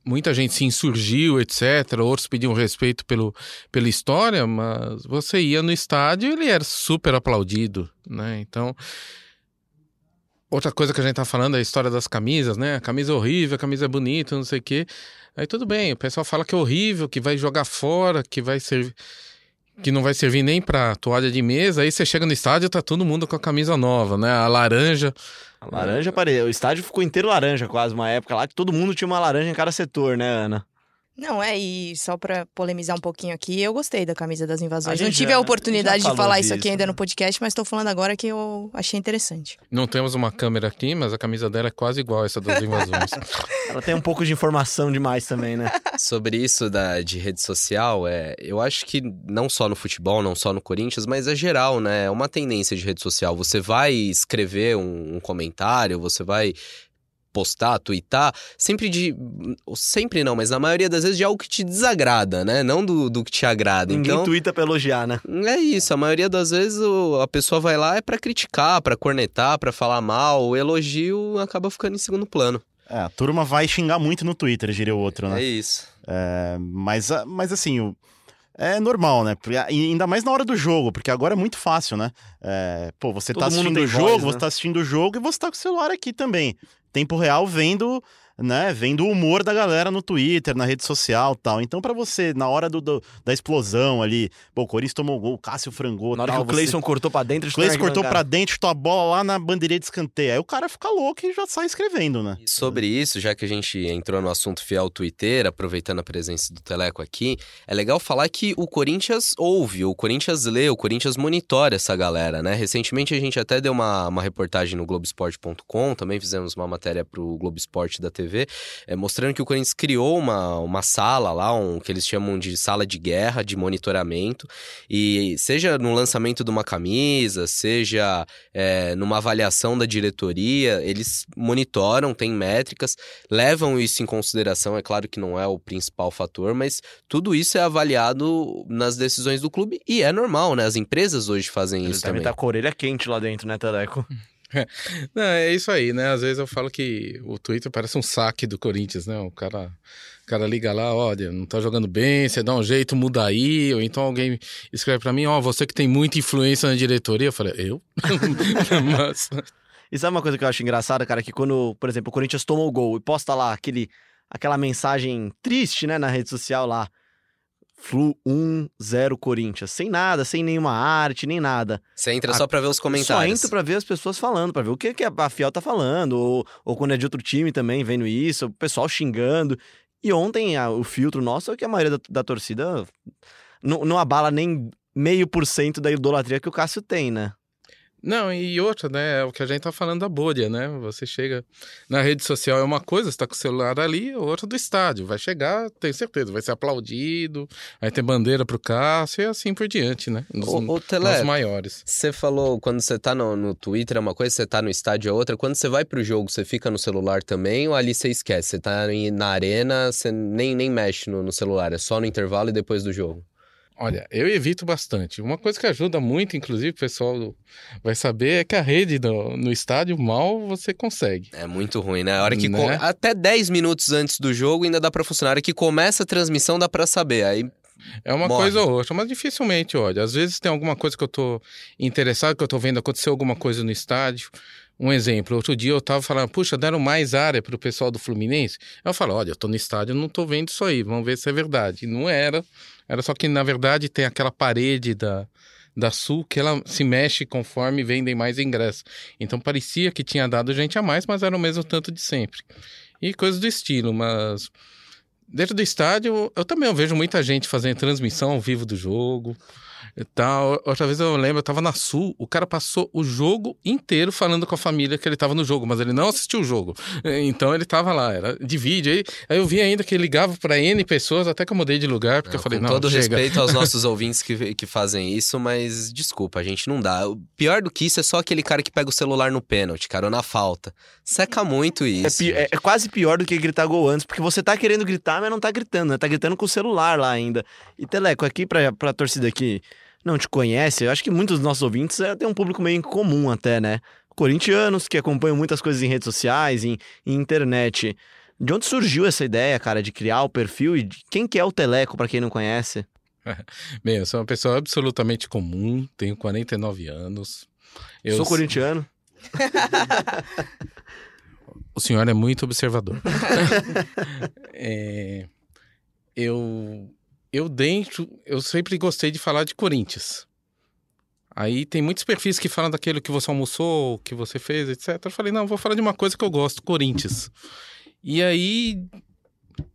Muita 0.03 0.33
gente 0.33 0.55
se 0.55 0.65
insurgiu, 0.65 1.39
etc. 1.39 1.99
Outros 2.01 2.27
pediam 2.27 2.55
respeito 2.55 3.05
pelo, 3.05 3.35
pela 3.71 3.89
história, 3.89 4.47
mas 4.47 5.05
você 5.05 5.41
ia 5.41 5.63
no 5.63 5.71
estádio 5.71 6.31
e 6.31 6.33
ele 6.33 6.47
era 6.49 6.65
super 6.65 7.15
aplaudido, 7.15 7.89
né? 8.09 8.41
Então. 8.41 8.75
Outra 10.51 10.73
coisa 10.73 10.93
que 10.93 11.01
a 11.01 11.05
gente 11.05 11.15
tá 11.15 11.25
falando 11.25 11.55
é 11.55 11.59
a 11.59 11.63
história 11.63 11.91
das 11.91 12.09
camisas, 12.09 12.57
né? 12.57 12.77
A 12.77 12.81
camisa 12.81 13.13
é 13.13 13.15
horrível, 13.15 13.55
a 13.55 13.59
camisa 13.59 13.85
é 13.85 13.89
bonita, 13.89 14.35
não 14.35 14.43
sei 14.43 14.59
o 14.59 14.63
quê. 14.63 14.85
Aí 15.37 15.47
tudo 15.47 15.65
bem, 15.65 15.93
o 15.93 15.97
pessoal 15.97 16.25
fala 16.25 16.45
que 16.45 16.55
é 16.55 16.59
horrível, 16.59 17.09
que 17.09 17.21
vai 17.21 17.39
jogar 17.39 17.65
fora, 17.65 18.23
que 18.23 18.43
vai 18.43 18.61
servir. 18.61 18.95
Que 19.83 19.91
não 19.91 20.03
vai 20.03 20.13
servir 20.13 20.43
nem 20.43 20.61
pra 20.61 20.95
toalha 20.97 21.31
de 21.31 21.41
mesa. 21.41 21.81
Aí 21.81 21.91
você 21.91 22.05
chega 22.05 22.27
no 22.27 22.33
estádio 22.33 22.69
tá 22.69 22.83
todo 22.83 23.03
mundo 23.03 23.27
com 23.27 23.35
a 23.35 23.41
camisa 23.41 23.79
nova, 23.79 24.19
né? 24.19 24.31
A 24.31 24.47
laranja. 24.47 25.15
A 25.59 25.75
laranja 25.75 26.13
parecia. 26.13 26.45
O 26.45 26.51
estádio 26.51 26.85
ficou 26.85 27.03
inteiro 27.03 27.29
laranja, 27.29 27.67
quase, 27.67 27.95
uma 27.95 28.11
época 28.11 28.35
lá 28.35 28.47
que 28.47 28.55
todo 28.55 28.75
mundo 28.75 28.95
tinha 28.95 29.07
uma 29.07 29.19
laranja 29.19 29.49
em 29.49 29.55
cada 29.55 29.73
setor, 29.73 30.19
né, 30.19 30.29
Ana? 30.29 30.67
Não, 31.17 31.43
é, 31.43 31.59
e 31.59 31.95
só 31.97 32.17
pra 32.17 32.47
polemizar 32.55 32.97
um 32.97 33.01
pouquinho 33.01 33.35
aqui, 33.35 33.61
eu 33.61 33.75
gostei 33.75 34.07
da 34.07 34.15
camisa 34.15 34.47
das 34.47 34.63
invasões. 34.63 34.99
Não 35.01 35.11
tive 35.11 35.33
já- 35.33 35.37
a 35.37 35.41
oportunidade 35.41 36.03
de 36.03 36.17
falar 36.17 36.41
isso 36.41 36.53
aqui 36.55 36.63
disso, 36.63 36.71
ainda 36.73 36.85
né? 36.85 36.87
no 36.87 36.95
podcast, 36.95 37.39
mas 37.43 37.53
tô 37.53 37.63
falando 37.65 37.89
agora 37.89 38.17
que 38.17 38.27
eu 38.29 38.71
achei 38.73 38.99
interessante. 38.99 39.59
Não 39.71 39.87
temos 39.87 40.15
uma 40.15 40.33
câmera 40.33 40.69
aqui, 40.69 40.95
mas 40.95 41.13
a 41.13 41.19
camisa 41.19 41.51
dela 41.51 41.69
é 41.69 41.71
quase 41.71 42.01
igual 42.01 42.23
a 42.23 42.27
essa 42.27 42.41
das 42.41 42.63
invasões. 42.63 43.11
Ela 43.69 43.83
tem 43.83 43.95
um 43.95 44.01
pouco 44.01 44.25
de 44.25 44.33
informação 44.33 44.91
demais 44.91 45.27
também, 45.27 45.57
né? 45.57 45.71
Sobre 45.99 46.39
isso 46.39 46.71
da, 46.71 47.03
de 47.03 47.19
rede 47.19 47.43
social, 47.43 48.09
é, 48.09 48.35
eu 48.39 48.59
acho 48.61 48.87
que 48.87 49.03
não 49.29 49.49
só 49.49 49.69
no 49.69 49.77
futebol, 49.77 50.23
não 50.23 50.35
só 50.35 50.53
no 50.53 50.61
Corinthians, 50.61 51.05
mas 51.07 51.29
é 51.29 51.35
geral, 51.35 51.81
né? 51.81 52.07
É 52.07 52.11
uma 52.11 52.29
tendência 52.29 52.75
de 52.77 52.83
rede 52.85 53.03
social. 53.03 53.37
Você 53.37 53.61
vai 53.61 53.93
escrever 53.93 54.77
um, 54.77 55.17
um 55.17 55.21
comentário, 55.21 56.01
você 56.01 56.25
vai 56.25 56.55
postar, 57.33 57.79
twittar, 57.79 58.35
sempre 58.59 58.89
de. 58.89 59.15
Sempre 59.75 60.23
não, 60.25 60.35
mas 60.37 60.51
na 60.51 60.59
maioria 60.59 60.89
das 60.89 61.03
vezes 61.03 61.17
de 61.17 61.25
algo 61.25 61.39
que 61.43 61.49
te 61.49 61.63
desagrada, 61.65 62.45
né? 62.45 62.63
Não 62.63 62.85
do, 62.85 63.09
do 63.09 63.25
que 63.25 63.31
te 63.31 63.47
agrada. 63.47 63.93
Ninguém 63.95 64.13
então. 64.13 64.25
tuita 64.25 64.53
pra 64.53 64.63
elogiar, 64.65 65.07
né? 65.07 65.21
É 65.47 65.57
isso, 65.59 65.93
a 65.95 65.97
maioria 65.97 66.29
das 66.29 66.51
vezes 66.51 66.79
o- 66.81 67.21
a 67.21 67.29
pessoa 67.29 67.61
vai 67.61 67.77
lá 67.77 67.97
é 67.97 68.01
pra 68.01 68.19
criticar, 68.19 68.81
pra 68.83 68.97
cornetar, 68.97 69.59
pra 69.59 69.73
falar 69.73 70.01
mal, 70.01 70.45
o 70.49 70.57
elogio 70.57 71.39
acaba 71.39 71.71
ficando 71.71 71.95
em 71.95 71.99
segundo 71.99 72.27
plano. 72.27 72.61
É, 72.89 72.99
a 72.99 73.09
turma 73.09 73.45
vai 73.45 73.69
xingar 73.69 73.99
muito 73.99 74.25
no 74.25 74.35
Twitter, 74.35 74.71
diria 74.73 74.95
o 74.95 74.99
outro, 74.99 75.29
né? 75.29 75.41
É 75.41 75.45
isso. 75.45 75.87
É, 76.07 76.57
mas, 76.59 77.13
a- 77.13 77.25
mas 77.25 77.53
assim, 77.53 77.79
o- 77.79 77.97
é 78.59 78.81
normal, 78.81 79.23
né? 79.23 79.37
E 79.71 79.87
ainda 79.91 80.07
mais 80.09 80.25
na 80.25 80.33
hora 80.33 80.45
do 80.45 80.57
jogo, 80.57 80.91
porque 80.93 81.11
agora 81.11 81.35
é 81.35 81.37
muito 81.37 81.57
fácil, 81.57 81.97
né? 81.97 82.11
É, 82.43 82.91
pô, 82.99 83.13
você 83.13 83.33
Todo 83.33 83.43
tá 83.43 83.47
assistindo 83.47 83.79
o 83.81 83.87
jogo, 83.87 84.05
voz, 84.09 84.23
você 84.23 84.33
né? 84.35 84.39
tá 84.41 84.47
assistindo 84.49 84.77
o 84.81 84.85
jogo 84.85 85.17
e 85.19 85.21
você 85.21 85.39
tá 85.39 85.47
com 85.47 85.55
o 85.55 85.59
celular 85.59 85.91
aqui 85.93 86.13
também. 86.13 86.57
Tempo 86.93 87.17
real 87.17 87.47
vendo, 87.47 88.03
né? 88.41 88.73
Vendo 88.73 89.05
o 89.05 89.11
humor 89.11 89.43
da 89.45 89.53
galera 89.53 89.91
no 89.91 90.03
Twitter, 90.03 90.57
na 90.57 90.65
rede 90.65 90.85
social 90.85 91.35
tal. 91.37 91.61
Então, 91.61 91.81
pra 91.81 91.93
você, 91.93 92.33
na 92.35 92.49
hora 92.49 92.69
do, 92.69 92.81
do- 92.81 93.03
da 93.25 93.33
explosão 93.33 94.03
ali, 94.03 94.31
pô, 94.55 94.63
o 94.63 94.67
Corinthians 94.67 94.95
tomou 94.95 95.19
gol, 95.21 95.35
o 95.35 95.39
Cássio 95.39 95.71
frangou 95.71 96.17
Na 96.17 96.23
hora 96.25 96.33
tal, 96.33 96.45
que 96.45 96.51
o 96.53 96.55
Cleison 96.55 96.81
cortou 96.81 97.11
pra 97.11 97.23
dentro, 97.23 97.49
O 97.51 97.53
Cleison 97.53 97.79
cortou 97.79 98.03
pra 98.03 98.21
arquibancada. 98.21 98.29
dentro, 98.31 98.53
chutou 98.55 98.71
a 98.71 98.75
bola 98.75 99.17
lá 99.17 99.25
na 99.25 99.39
bandeirinha 99.39 99.79
de 99.79 99.85
escanteio. 99.87 100.33
Aí 100.33 100.39
o 100.39 100.45
cara 100.45 100.69
fica 100.69 100.89
louco 100.89 101.21
e 101.25 101.33
já 101.33 101.47
sai 101.47 101.67
escrevendo, 101.67 102.23
né? 102.23 102.37
E 102.41 102.49
sobre 102.51 102.87
isso, 102.87 103.21
já 103.21 103.35
que 103.35 103.45
a 103.45 103.49
gente 103.49 103.79
entrou 103.87 104.21
no 104.23 104.29
assunto 104.31 104.65
fiel 104.65 104.89
Twitter, 104.91 105.47
aproveitando 105.47 105.99
a 105.99 106.03
presença 106.03 106.53
do 106.55 106.61
Teleco 106.61 107.03
aqui, 107.03 107.37
é 107.67 107.75
legal 107.75 107.99
falar 108.01 108.29
que 108.29 108.55
o 108.57 108.67
Corinthians 108.67 109.35
ouve, 109.39 109.85
o 109.85 109.95
Corinthians 109.95 110.45
lê, 110.47 110.69
o 110.71 110.77
Corinthians 110.77 111.17
monitora 111.17 111.77
essa 111.77 111.95
galera, 111.97 112.43
né? 112.43 112.55
Recentemente 112.55 113.15
a 113.15 113.21
gente 113.21 113.39
até 113.39 113.61
deu 113.61 113.73
uma, 113.73 114.09
uma 114.09 114.23
reportagem 114.23 114.77
no 114.77 114.87
Globoesporte.com, 114.87 115.95
também 115.95 116.19
fizemos 116.19 116.55
uma 116.55 116.67
matéria 116.67 117.05
pro 117.05 117.37
Globo 117.37 117.59
Esporte 117.59 118.01
da 118.01 118.11
TV, 118.11 118.30
é, 118.87 118.97
mostrando 118.97 119.35
que 119.35 119.43
o 119.43 119.45
Corinthians 119.45 119.73
criou 119.73 120.19
uma, 120.19 120.59
uma 120.59 120.83
sala 120.83 121.33
lá, 121.33 121.53
um 121.55 121.79
que 121.79 121.91
eles 121.91 122.07
chamam 122.07 122.39
de 122.39 122.57
sala 122.57 122.87
de 122.87 122.99
guerra, 122.99 123.43
de 123.43 123.57
monitoramento, 123.57 124.47
e 124.89 125.37
seja 125.39 125.79
no 125.79 125.95
lançamento 125.95 126.45
de 126.45 126.51
uma 126.51 126.65
camisa, 126.65 127.47
seja 127.47 128.27
é, 128.53 128.95
numa 128.95 129.19
avaliação 129.19 129.77
da 129.77 129.87
diretoria, 129.87 130.83
eles 130.83 131.25
monitoram, 131.37 132.15
têm 132.15 132.31
métricas, 132.33 132.97
levam 133.31 133.79
isso 133.79 134.03
em 134.03 134.07
consideração. 134.07 134.77
É 134.77 134.83
claro 134.83 135.09
que 135.09 135.21
não 135.21 135.39
é 135.39 135.47
o 135.47 135.59
principal 135.59 136.11
fator, 136.11 136.55
mas 136.55 136.81
tudo 137.09 137.35
isso 137.35 137.59
é 137.59 137.63
avaliado 137.63 138.65
nas 138.69 138.97
decisões 138.97 139.41
do 139.41 139.51
clube 139.51 139.81
e 139.87 140.03
é 140.03 140.13
normal, 140.13 140.55
né? 140.55 140.65
As 140.65 140.77
empresas 140.77 141.29
hoje 141.29 141.49
fazem 141.51 141.85
Eles 141.85 141.97
isso 141.97 142.05
devem 142.05 142.21
também. 142.21 142.31
estar 142.31 142.35
com 142.35 142.47
a 142.47 142.49
orelha 142.49 142.73
quente 142.73 143.09
lá 143.09 143.19
dentro, 143.19 143.47
né, 143.47 143.59
Teleco? 143.59 144.07
Não, 145.15 145.23
é 145.23 145.55
isso 145.55 145.71
aí, 145.71 145.93
né? 145.93 146.09
Às 146.13 146.23
vezes 146.23 146.39
eu 146.39 146.47
falo 146.47 146.71
que 146.71 147.21
o 147.25 147.39
Twitter 147.39 147.71
parece 147.71 147.97
um 147.97 148.03
saque 148.03 148.47
do 148.47 148.59
Corinthians, 148.59 149.07
né? 149.07 149.19
O 149.19 149.31
cara, 149.31 149.73
o 150.23 150.27
cara 150.27 150.47
liga 150.47 150.73
lá, 150.73 150.95
olha, 150.95 151.31
não 151.31 151.47
tá 151.47 151.61
jogando 151.61 151.87
bem, 151.87 152.29
você 152.29 152.43
dá 152.43 152.55
um 152.55 152.63
jeito, 152.63 152.97
muda 152.97 153.25
aí. 153.25 153.73
Ou 153.75 153.81
então 153.81 154.03
alguém 154.03 154.39
escreve 154.73 155.01
pra 155.01 155.13
mim, 155.13 155.27
ó, 155.27 155.41
você 155.41 155.67
que 155.67 155.75
tem 155.75 155.89
muita 155.89 156.19
influência 156.19 156.69
na 156.69 156.75
diretoria. 156.75 157.29
Eu 157.29 157.33
falei, 157.33 157.55
eu? 157.57 157.81
Mas, 158.99 159.31
E 159.91 159.99
sabe 159.99 160.15
uma 160.15 160.23
coisa 160.23 160.37
que 160.39 160.45
eu 160.45 160.49
acho 160.49 160.63
engraçada, 160.63 161.07
cara? 161.07 161.23
Que 161.23 161.33
quando, 161.33 161.77
por 161.79 161.89
exemplo, 161.89 162.11
o 162.11 162.13
Corinthians 162.13 162.45
toma 162.45 162.63
o 162.63 162.73
gol 162.73 162.97
e 162.97 163.01
posta 163.01 163.35
lá 163.35 163.53
aquele, 163.53 163.89
aquela 164.29 164.57
mensagem 164.59 165.33
triste, 165.43 165.87
né, 165.87 165.99
na 165.99 166.09
rede 166.09 166.29
social 166.29 166.67
lá. 166.67 166.89
Flu 167.83 168.15
1-0 168.27 169.17
Corinthians. 169.19 169.71
Sem 169.73 169.89
nada, 169.89 170.25
sem 170.25 170.43
nenhuma 170.45 170.71
arte, 170.73 171.27
nem 171.27 171.41
nada. 171.41 171.83
Você 171.97 172.13
entra 172.13 172.33
Ah, 172.33 172.35
só 172.35 172.47
pra 172.47 172.61
ver 172.61 172.67
os 172.69 172.77
Só 172.77 172.83
comentários. 172.83 173.39
entro 173.39 173.49
pra 173.51 173.63
ver 173.63 173.77
as 173.77 173.85
pessoas 173.85 174.19
falando, 174.19 174.53
pra 174.53 174.63
ver 174.63 174.69
o 174.71 174.77
que, 174.77 174.93
que 174.95 175.05
a 175.05 175.31
Fiel 175.31 175.51
tá 175.51 175.61
falando, 175.61 176.13
ou, 176.13 176.47
ou 176.65 176.77
quando 176.77 176.93
é 176.93 176.97
de 176.97 177.07
outro 177.07 177.23
time 177.23 177.51
também, 177.51 177.83
vendo 177.83 178.07
isso, 178.07 178.47
o 178.47 178.51
pessoal 178.51 178.89
xingando. 178.89 179.59
E 180.05 180.13
ontem 180.13 180.57
a- 180.57 180.71
o 180.71 180.85
filtro 180.85 181.21
nosso 181.23 181.53
é 181.53 181.57
que 181.57 181.65
a 181.65 181.69
maioria 181.69 181.97
da, 181.99 182.05
da 182.09 182.23
torcida 182.25 182.87
não, 183.63 183.85
não 183.85 183.99
abala 183.99 184.31
nem 184.31 184.71
meio 184.95 185.27
por 185.27 185.47
cento 185.47 185.81
da 185.81 185.91
idolatria 185.91 186.39
que 186.41 186.49
o 186.49 186.53
Cássio 186.53 186.83
tem, 186.83 187.11
né? 187.11 187.33
Não, 188.03 188.33
e 188.33 188.61
outra, 188.61 188.89
né? 188.89 189.21
É 189.21 189.25
o 189.25 189.33
que 189.33 189.43
a 189.43 189.47
gente 189.47 189.61
tá 189.61 189.73
falando 189.73 190.01
da 190.01 190.09
bolha, 190.09 190.49
né? 190.49 190.69
Você 190.81 191.07
chega 191.07 191.45
na 191.89 192.01
rede 192.01 192.25
social 192.25 192.59
é 192.59 192.63
uma 192.63 192.81
coisa, 192.81 193.11
você 193.11 193.17
tá 193.17 193.27
com 193.27 193.35
o 193.35 193.37
celular 193.37 193.79
ali, 193.79 194.15
outra 194.15 194.47
do 194.47 194.57
estádio. 194.57 195.07
Vai 195.07 195.19
chegar, 195.19 195.71
tenho 195.79 195.93
certeza, 195.93 196.33
vai 196.33 196.43
ser 196.43 196.53
aplaudido, 196.53 197.49
vai 197.81 197.91
ter 197.91 198.03
bandeira 198.03 198.45
pro 198.45 198.59
Cássio 198.59 199.23
e 199.23 199.27
assim 199.27 199.53
por 199.53 199.69
diante, 199.69 200.11
né? 200.11 200.25
Nos, 200.33 200.49
Ô, 200.49 200.59
ô, 200.67 200.81
Tele, 200.81 201.05
nos 201.05 201.23
maiores. 201.23 201.83
Você 201.85 202.13
falou, 202.13 202.59
quando 202.61 202.81
você 202.81 202.99
tá 202.99 203.15
no, 203.15 203.37
no 203.37 203.55
Twitter 203.55 203.97
é 203.97 204.01
uma 204.01 204.15
coisa, 204.15 204.35
você 204.35 204.47
tá 204.47 204.63
no 204.63 204.71
estádio 204.71 205.11
é 205.11 205.13
outra. 205.13 205.37
Quando 205.37 205.55
você 205.55 205.69
vai 205.69 205.85
pro 205.85 206.03
jogo, 206.03 206.31
você 206.31 206.45
fica 206.45 206.71
no 206.71 206.79
celular 206.79 207.23
também 207.23 207.69
ou 207.69 207.75
ali 207.75 207.95
você 207.95 208.09
esquece? 208.09 208.49
Você 208.49 208.59
tá 208.59 208.87
na 209.13 209.27
arena, 209.29 209.93
você 209.93 210.11
nem, 210.11 210.55
nem 210.55 210.71
mexe 210.71 211.11
no, 211.11 211.23
no 211.23 211.33
celular, 211.33 211.73
é 211.73 211.79
só 211.79 212.01
no 212.01 212.07
intervalo 212.07 212.49
e 212.49 212.53
depois 212.53 212.83
do 212.83 212.93
jogo. 212.93 213.25
Olha, 213.83 214.07
eu 214.11 214.29
evito 214.29 214.67
bastante. 214.67 215.23
Uma 215.23 215.39
coisa 215.39 215.59
que 215.59 215.67
ajuda 215.67 215.99
muito, 216.01 216.37
inclusive, 216.37 216.69
o 216.71 216.75
pessoal 216.75 217.35
vai 217.83 217.95
saber, 217.95 218.41
é 218.41 218.45
que 218.45 218.55
a 218.55 218.61
rede 218.61 218.99
do- 218.99 219.37
no 219.39 219.51
estádio 219.51 219.99
mal 219.99 220.47
você 220.47 220.75
consegue. 220.75 221.31
É 221.33 221.47
muito 221.47 221.81
ruim, 221.81 222.05
né? 222.05 222.13
A 222.19 222.23
hora 222.25 222.37
que 222.37 222.47
Né? 222.49 222.59
co- 222.79 222.85
até 222.85 223.15
10 223.15 223.49
minutos 223.49 223.91
antes 223.91 224.21
do 224.21 224.35
jogo 224.35 224.65
ainda 224.65 224.79
dá 224.79 224.91
pra 224.91 225.03
funcionar. 225.03 225.31
A 225.31 225.33
hora 225.33 225.41
que 225.43 225.55
começa 225.55 226.03
a 226.03 226.07
transmissão 226.07 226.59
dá 226.59 226.69
pra 226.69 226.87
saber. 226.87 227.25
Aí 227.25 227.51
É 228.05 228.13
uma 228.13 228.29
Morre. 228.29 228.43
coisa 228.43 228.61
ou 228.61 228.73
outra, 228.73 228.93
mas 228.95 229.09
dificilmente, 229.09 229.75
olha. 229.75 230.03
Às 230.03 230.13
vezes 230.13 230.39
tem 230.39 230.53
alguma 230.53 230.77
coisa 230.77 230.95
que 230.95 231.03
eu 231.03 231.09
tô 231.09 231.41
interessado, 231.79 232.37
que 232.37 232.45
eu 232.45 232.49
tô 232.49 232.59
vendo 232.59 232.79
aconteceu 232.79 233.11
alguma 233.11 233.35
coisa 233.35 233.65
no 233.65 233.71
estádio. 233.71 234.31
Um 234.81 234.91
exemplo, 234.91 235.37
outro 235.37 235.55
dia 235.55 235.73
eu 235.73 235.81
tava 235.81 236.01
falando, 236.01 236.31
puxa, 236.31 236.57
deram 236.57 236.79
mais 236.79 237.15
área 237.15 237.43
pro 237.43 237.59
pessoal 237.59 237.91
do 237.91 237.99
Fluminense. 237.99 238.57
Eu 238.83 238.95
falo, 238.95 239.13
olha, 239.13 239.33
eu 239.33 239.37
tô 239.37 239.47
no 239.47 239.55
estádio, 239.55 239.95
não 239.95 240.09
tô 240.09 240.25
vendo 240.25 240.49
isso 240.49 240.65
aí, 240.65 240.83
vamos 240.83 241.05
ver 241.05 241.19
se 241.19 241.29
é 241.29 241.33
verdade. 241.33 241.85
E 241.85 241.87
não 241.87 242.09
era. 242.09 242.43
Era 242.89 243.03
só 243.03 243.13
que, 243.13 243.29
na 243.29 243.43
verdade, 243.43 243.91
tem 243.91 244.07
aquela 244.07 244.31
parede 244.31 244.95
da, 244.95 245.29
da 245.77 245.91
Sul 245.91 246.25
que 246.25 246.41
ela 246.41 246.63
se 246.65 246.83
mexe 246.83 247.27
conforme 247.27 247.85
vendem 247.85 248.15
mais 248.15 248.39
ingressos. 248.39 248.83
Então 249.21 249.39
parecia 249.39 249.93
que 249.93 250.03
tinha 250.03 250.27
dado 250.27 250.55
gente 250.55 250.79
a 250.79 250.83
mais, 250.83 251.05
mas 251.05 251.23
era 251.23 251.37
o 251.37 251.39
mesmo 251.39 251.63
tanto 251.63 251.93
de 251.93 252.01
sempre. 252.01 252.41
E 253.03 253.13
coisas 253.13 253.39
do 253.39 253.47
estilo, 253.47 253.93
mas 253.93 254.51
Dentro 255.33 255.55
do 255.55 255.63
estádio, 255.63 256.33
eu 256.35 256.45
também 256.45 256.75
vejo 256.75 256.97
muita 256.97 257.23
gente 257.23 257.47
fazendo 257.47 257.77
transmissão 257.77 258.33
ao 258.33 258.41
vivo 258.41 258.67
do 258.67 258.75
jogo 258.75 259.37
e 259.97 260.05
tal. 260.05 260.61
Outra 260.65 260.87
vez 260.87 261.01
eu 261.01 261.17
lembro, 261.17 261.39
eu 261.39 261.43
tava 261.43 261.61
na 261.61 261.73
Sul, 261.73 262.15
o 262.19 262.27
cara 262.27 262.47
passou 262.47 262.89
o 262.93 263.03
jogo 263.05 263.57
inteiro 263.65 264.11
falando 264.13 264.47
com 264.47 264.55
a 264.55 264.59
família 264.59 264.99
que 264.99 265.09
ele 265.09 265.17
tava 265.17 265.35
no 265.35 265.45
jogo, 265.45 265.67
mas 265.67 265.81
ele 265.81 265.93
não 265.93 266.09
assistiu 266.09 266.41
o 266.41 266.45
jogo. 266.45 266.75
Então 267.05 267.55
ele 267.55 267.65
tava 267.65 267.93
lá, 267.93 268.13
era 268.13 268.37
de 268.41 268.59
vídeo. 268.59 268.93
Aí, 268.93 269.05
aí 269.29 269.39
eu 269.39 269.47
vi 269.47 269.61
ainda 269.61 269.83
que 269.85 269.95
ele 269.95 270.03
ligava 270.03 270.37
pra 270.39 270.59
N 270.59 270.85
pessoas, 270.85 271.27
até 271.29 271.45
que 271.45 271.53
eu 271.53 271.57
mudei 271.57 271.79
de 271.79 271.87
lugar, 271.87 272.23
porque 272.23 272.37
eu 272.37 272.41
falei, 272.41 272.59
com 272.59 272.65
não, 272.65 272.71
todo 272.73 272.91
chega. 272.91 273.01
respeito 273.17 273.41
aos 273.41 273.53
nossos 273.55 273.85
ouvintes 273.85 274.23
que, 274.23 274.55
que 274.55 274.67
fazem 274.67 275.15
isso, 275.15 275.39
mas 275.39 275.93
desculpa, 275.93 276.41
a 276.41 276.43
gente 276.43 276.69
não 276.69 276.81
dá. 276.81 277.09
O 277.09 277.17
pior 277.37 277.63
do 277.63 277.71
que 277.71 277.85
isso 277.87 278.01
é 278.01 278.03
só 278.03 278.19
aquele 278.19 278.43
cara 278.43 278.63
que 278.63 278.71
pega 278.71 278.89
o 278.89 278.93
celular 278.93 279.31
no 279.31 279.41
pênalti, 279.41 279.89
cara, 279.89 280.07
ou 280.07 280.11
na 280.11 280.23
falta. 280.23 280.73
Seca 281.05 281.43
muito 281.45 281.85
É, 281.85 281.89
isso. 281.89 282.19
pi- 282.19 282.33
é- 282.33 282.49
é 282.51 282.57
quase 282.57 282.89
pior 282.89 283.19
do 283.19 283.25
que 283.25 283.37
gritar 283.39 283.67
gol 283.67 283.89
antes, 283.89 284.05
porque 284.07 284.21
você 284.23 284.43
tá 284.43 284.57
querendo 284.57 284.85
gritar, 284.85 285.21
mas 285.21 285.31
não 285.31 285.41
tá 285.41 285.51
gritando, 285.51 285.91
né? 285.91 285.99
Tá 285.99 286.07
gritando 286.09 286.37
com 286.37 286.45
o 286.45 286.49
celular 286.49 286.99
lá 286.99 287.11
ainda. 287.11 287.45
E 287.79 287.87
Teleco, 287.87 288.25
aqui 288.25 288.47
pra, 288.47 288.73
pra 288.73 288.93
torcida 288.93 289.31
que 289.31 289.61
não 290.05 290.17
te 290.19 290.29
conhece, 290.29 290.85
eu 290.85 290.91
acho 290.91 291.03
que 291.05 291.11
muitos 291.11 291.39
dos 291.39 291.45
nossos 291.45 291.63
ouvintes 291.63 291.99
é, 292.01 292.15
tem 292.17 292.27
um 292.29 292.35
público 292.35 292.63
meio 292.63 292.77
em 292.77 292.83
comum 292.83 293.31
até, 293.31 293.61
né? 293.61 293.81
Corintianos 294.17 294.89
que 294.89 294.99
acompanham 294.99 295.37
muitas 295.37 295.61
coisas 295.63 295.83
em 295.83 295.89
redes 295.89 296.05
sociais, 296.05 296.65
em, 296.65 296.77
em 297.07 297.15
internet. 297.15 297.97
De 298.39 298.53
onde 298.53 298.65
surgiu 298.67 299.05
essa 299.07 299.25
ideia, 299.25 299.59
cara, 299.59 299.83
de 299.83 299.93
criar 299.93 300.23
o 300.23 300.29
perfil 300.29 300.77
e 300.77 300.83
de- 300.83 301.03
quem 301.11 301.27
que 301.27 301.39
é 301.39 301.45
o 301.45 301.53
Teleco, 301.53 301.97
pra 301.97 302.09
quem 302.09 302.21
não 302.21 302.31
conhece? 302.31 302.85
Bem, 303.85 303.97
eu 303.99 304.07
sou 304.07 304.21
uma 304.21 304.27
pessoa 304.27 304.57
absolutamente 304.59 305.29
comum, 305.29 305.87
tenho 305.97 306.17
49 306.17 306.87
anos. 306.89 307.47
Eu 308.03 308.17
Sou 308.17 308.27
corintiano. 308.27 308.85
O 311.75 311.81
senhor 311.81 312.07
é 312.09 312.13
muito 312.15 312.45
observador. 312.45 313.01
É, 314.53 315.27
eu, 316.15 316.91
eu 317.33 317.49
dentro, 317.49 318.09
eu 318.27 318.41
sempre 318.41 318.77
gostei 318.77 319.11
de 319.11 319.19
falar 319.19 319.45
de 319.45 319.55
Corinthians. 319.55 320.27
Aí 321.35 321.65
tem 321.65 321.81
muitos 321.81 322.03
perfis 322.03 322.39
que 322.39 322.49
falam 322.49 322.71
daquilo 322.71 323.01
que 323.01 323.11
você 323.11 323.31
almoçou, 323.31 323.99
que 324.01 324.15
você 324.15 324.39
fez, 324.39 324.69
etc. 324.69 325.01
Eu 325.05 325.11
falei, 325.11 325.33
não, 325.33 325.47
vou 325.47 325.57
falar 325.57 325.75
de 325.75 325.81
uma 325.81 325.95
coisa 325.95 326.17
que 326.17 326.25
eu 326.25 326.31
gosto, 326.31 326.63
Corinthians. 326.63 327.31
E 328.03 328.21
aí, 328.21 328.83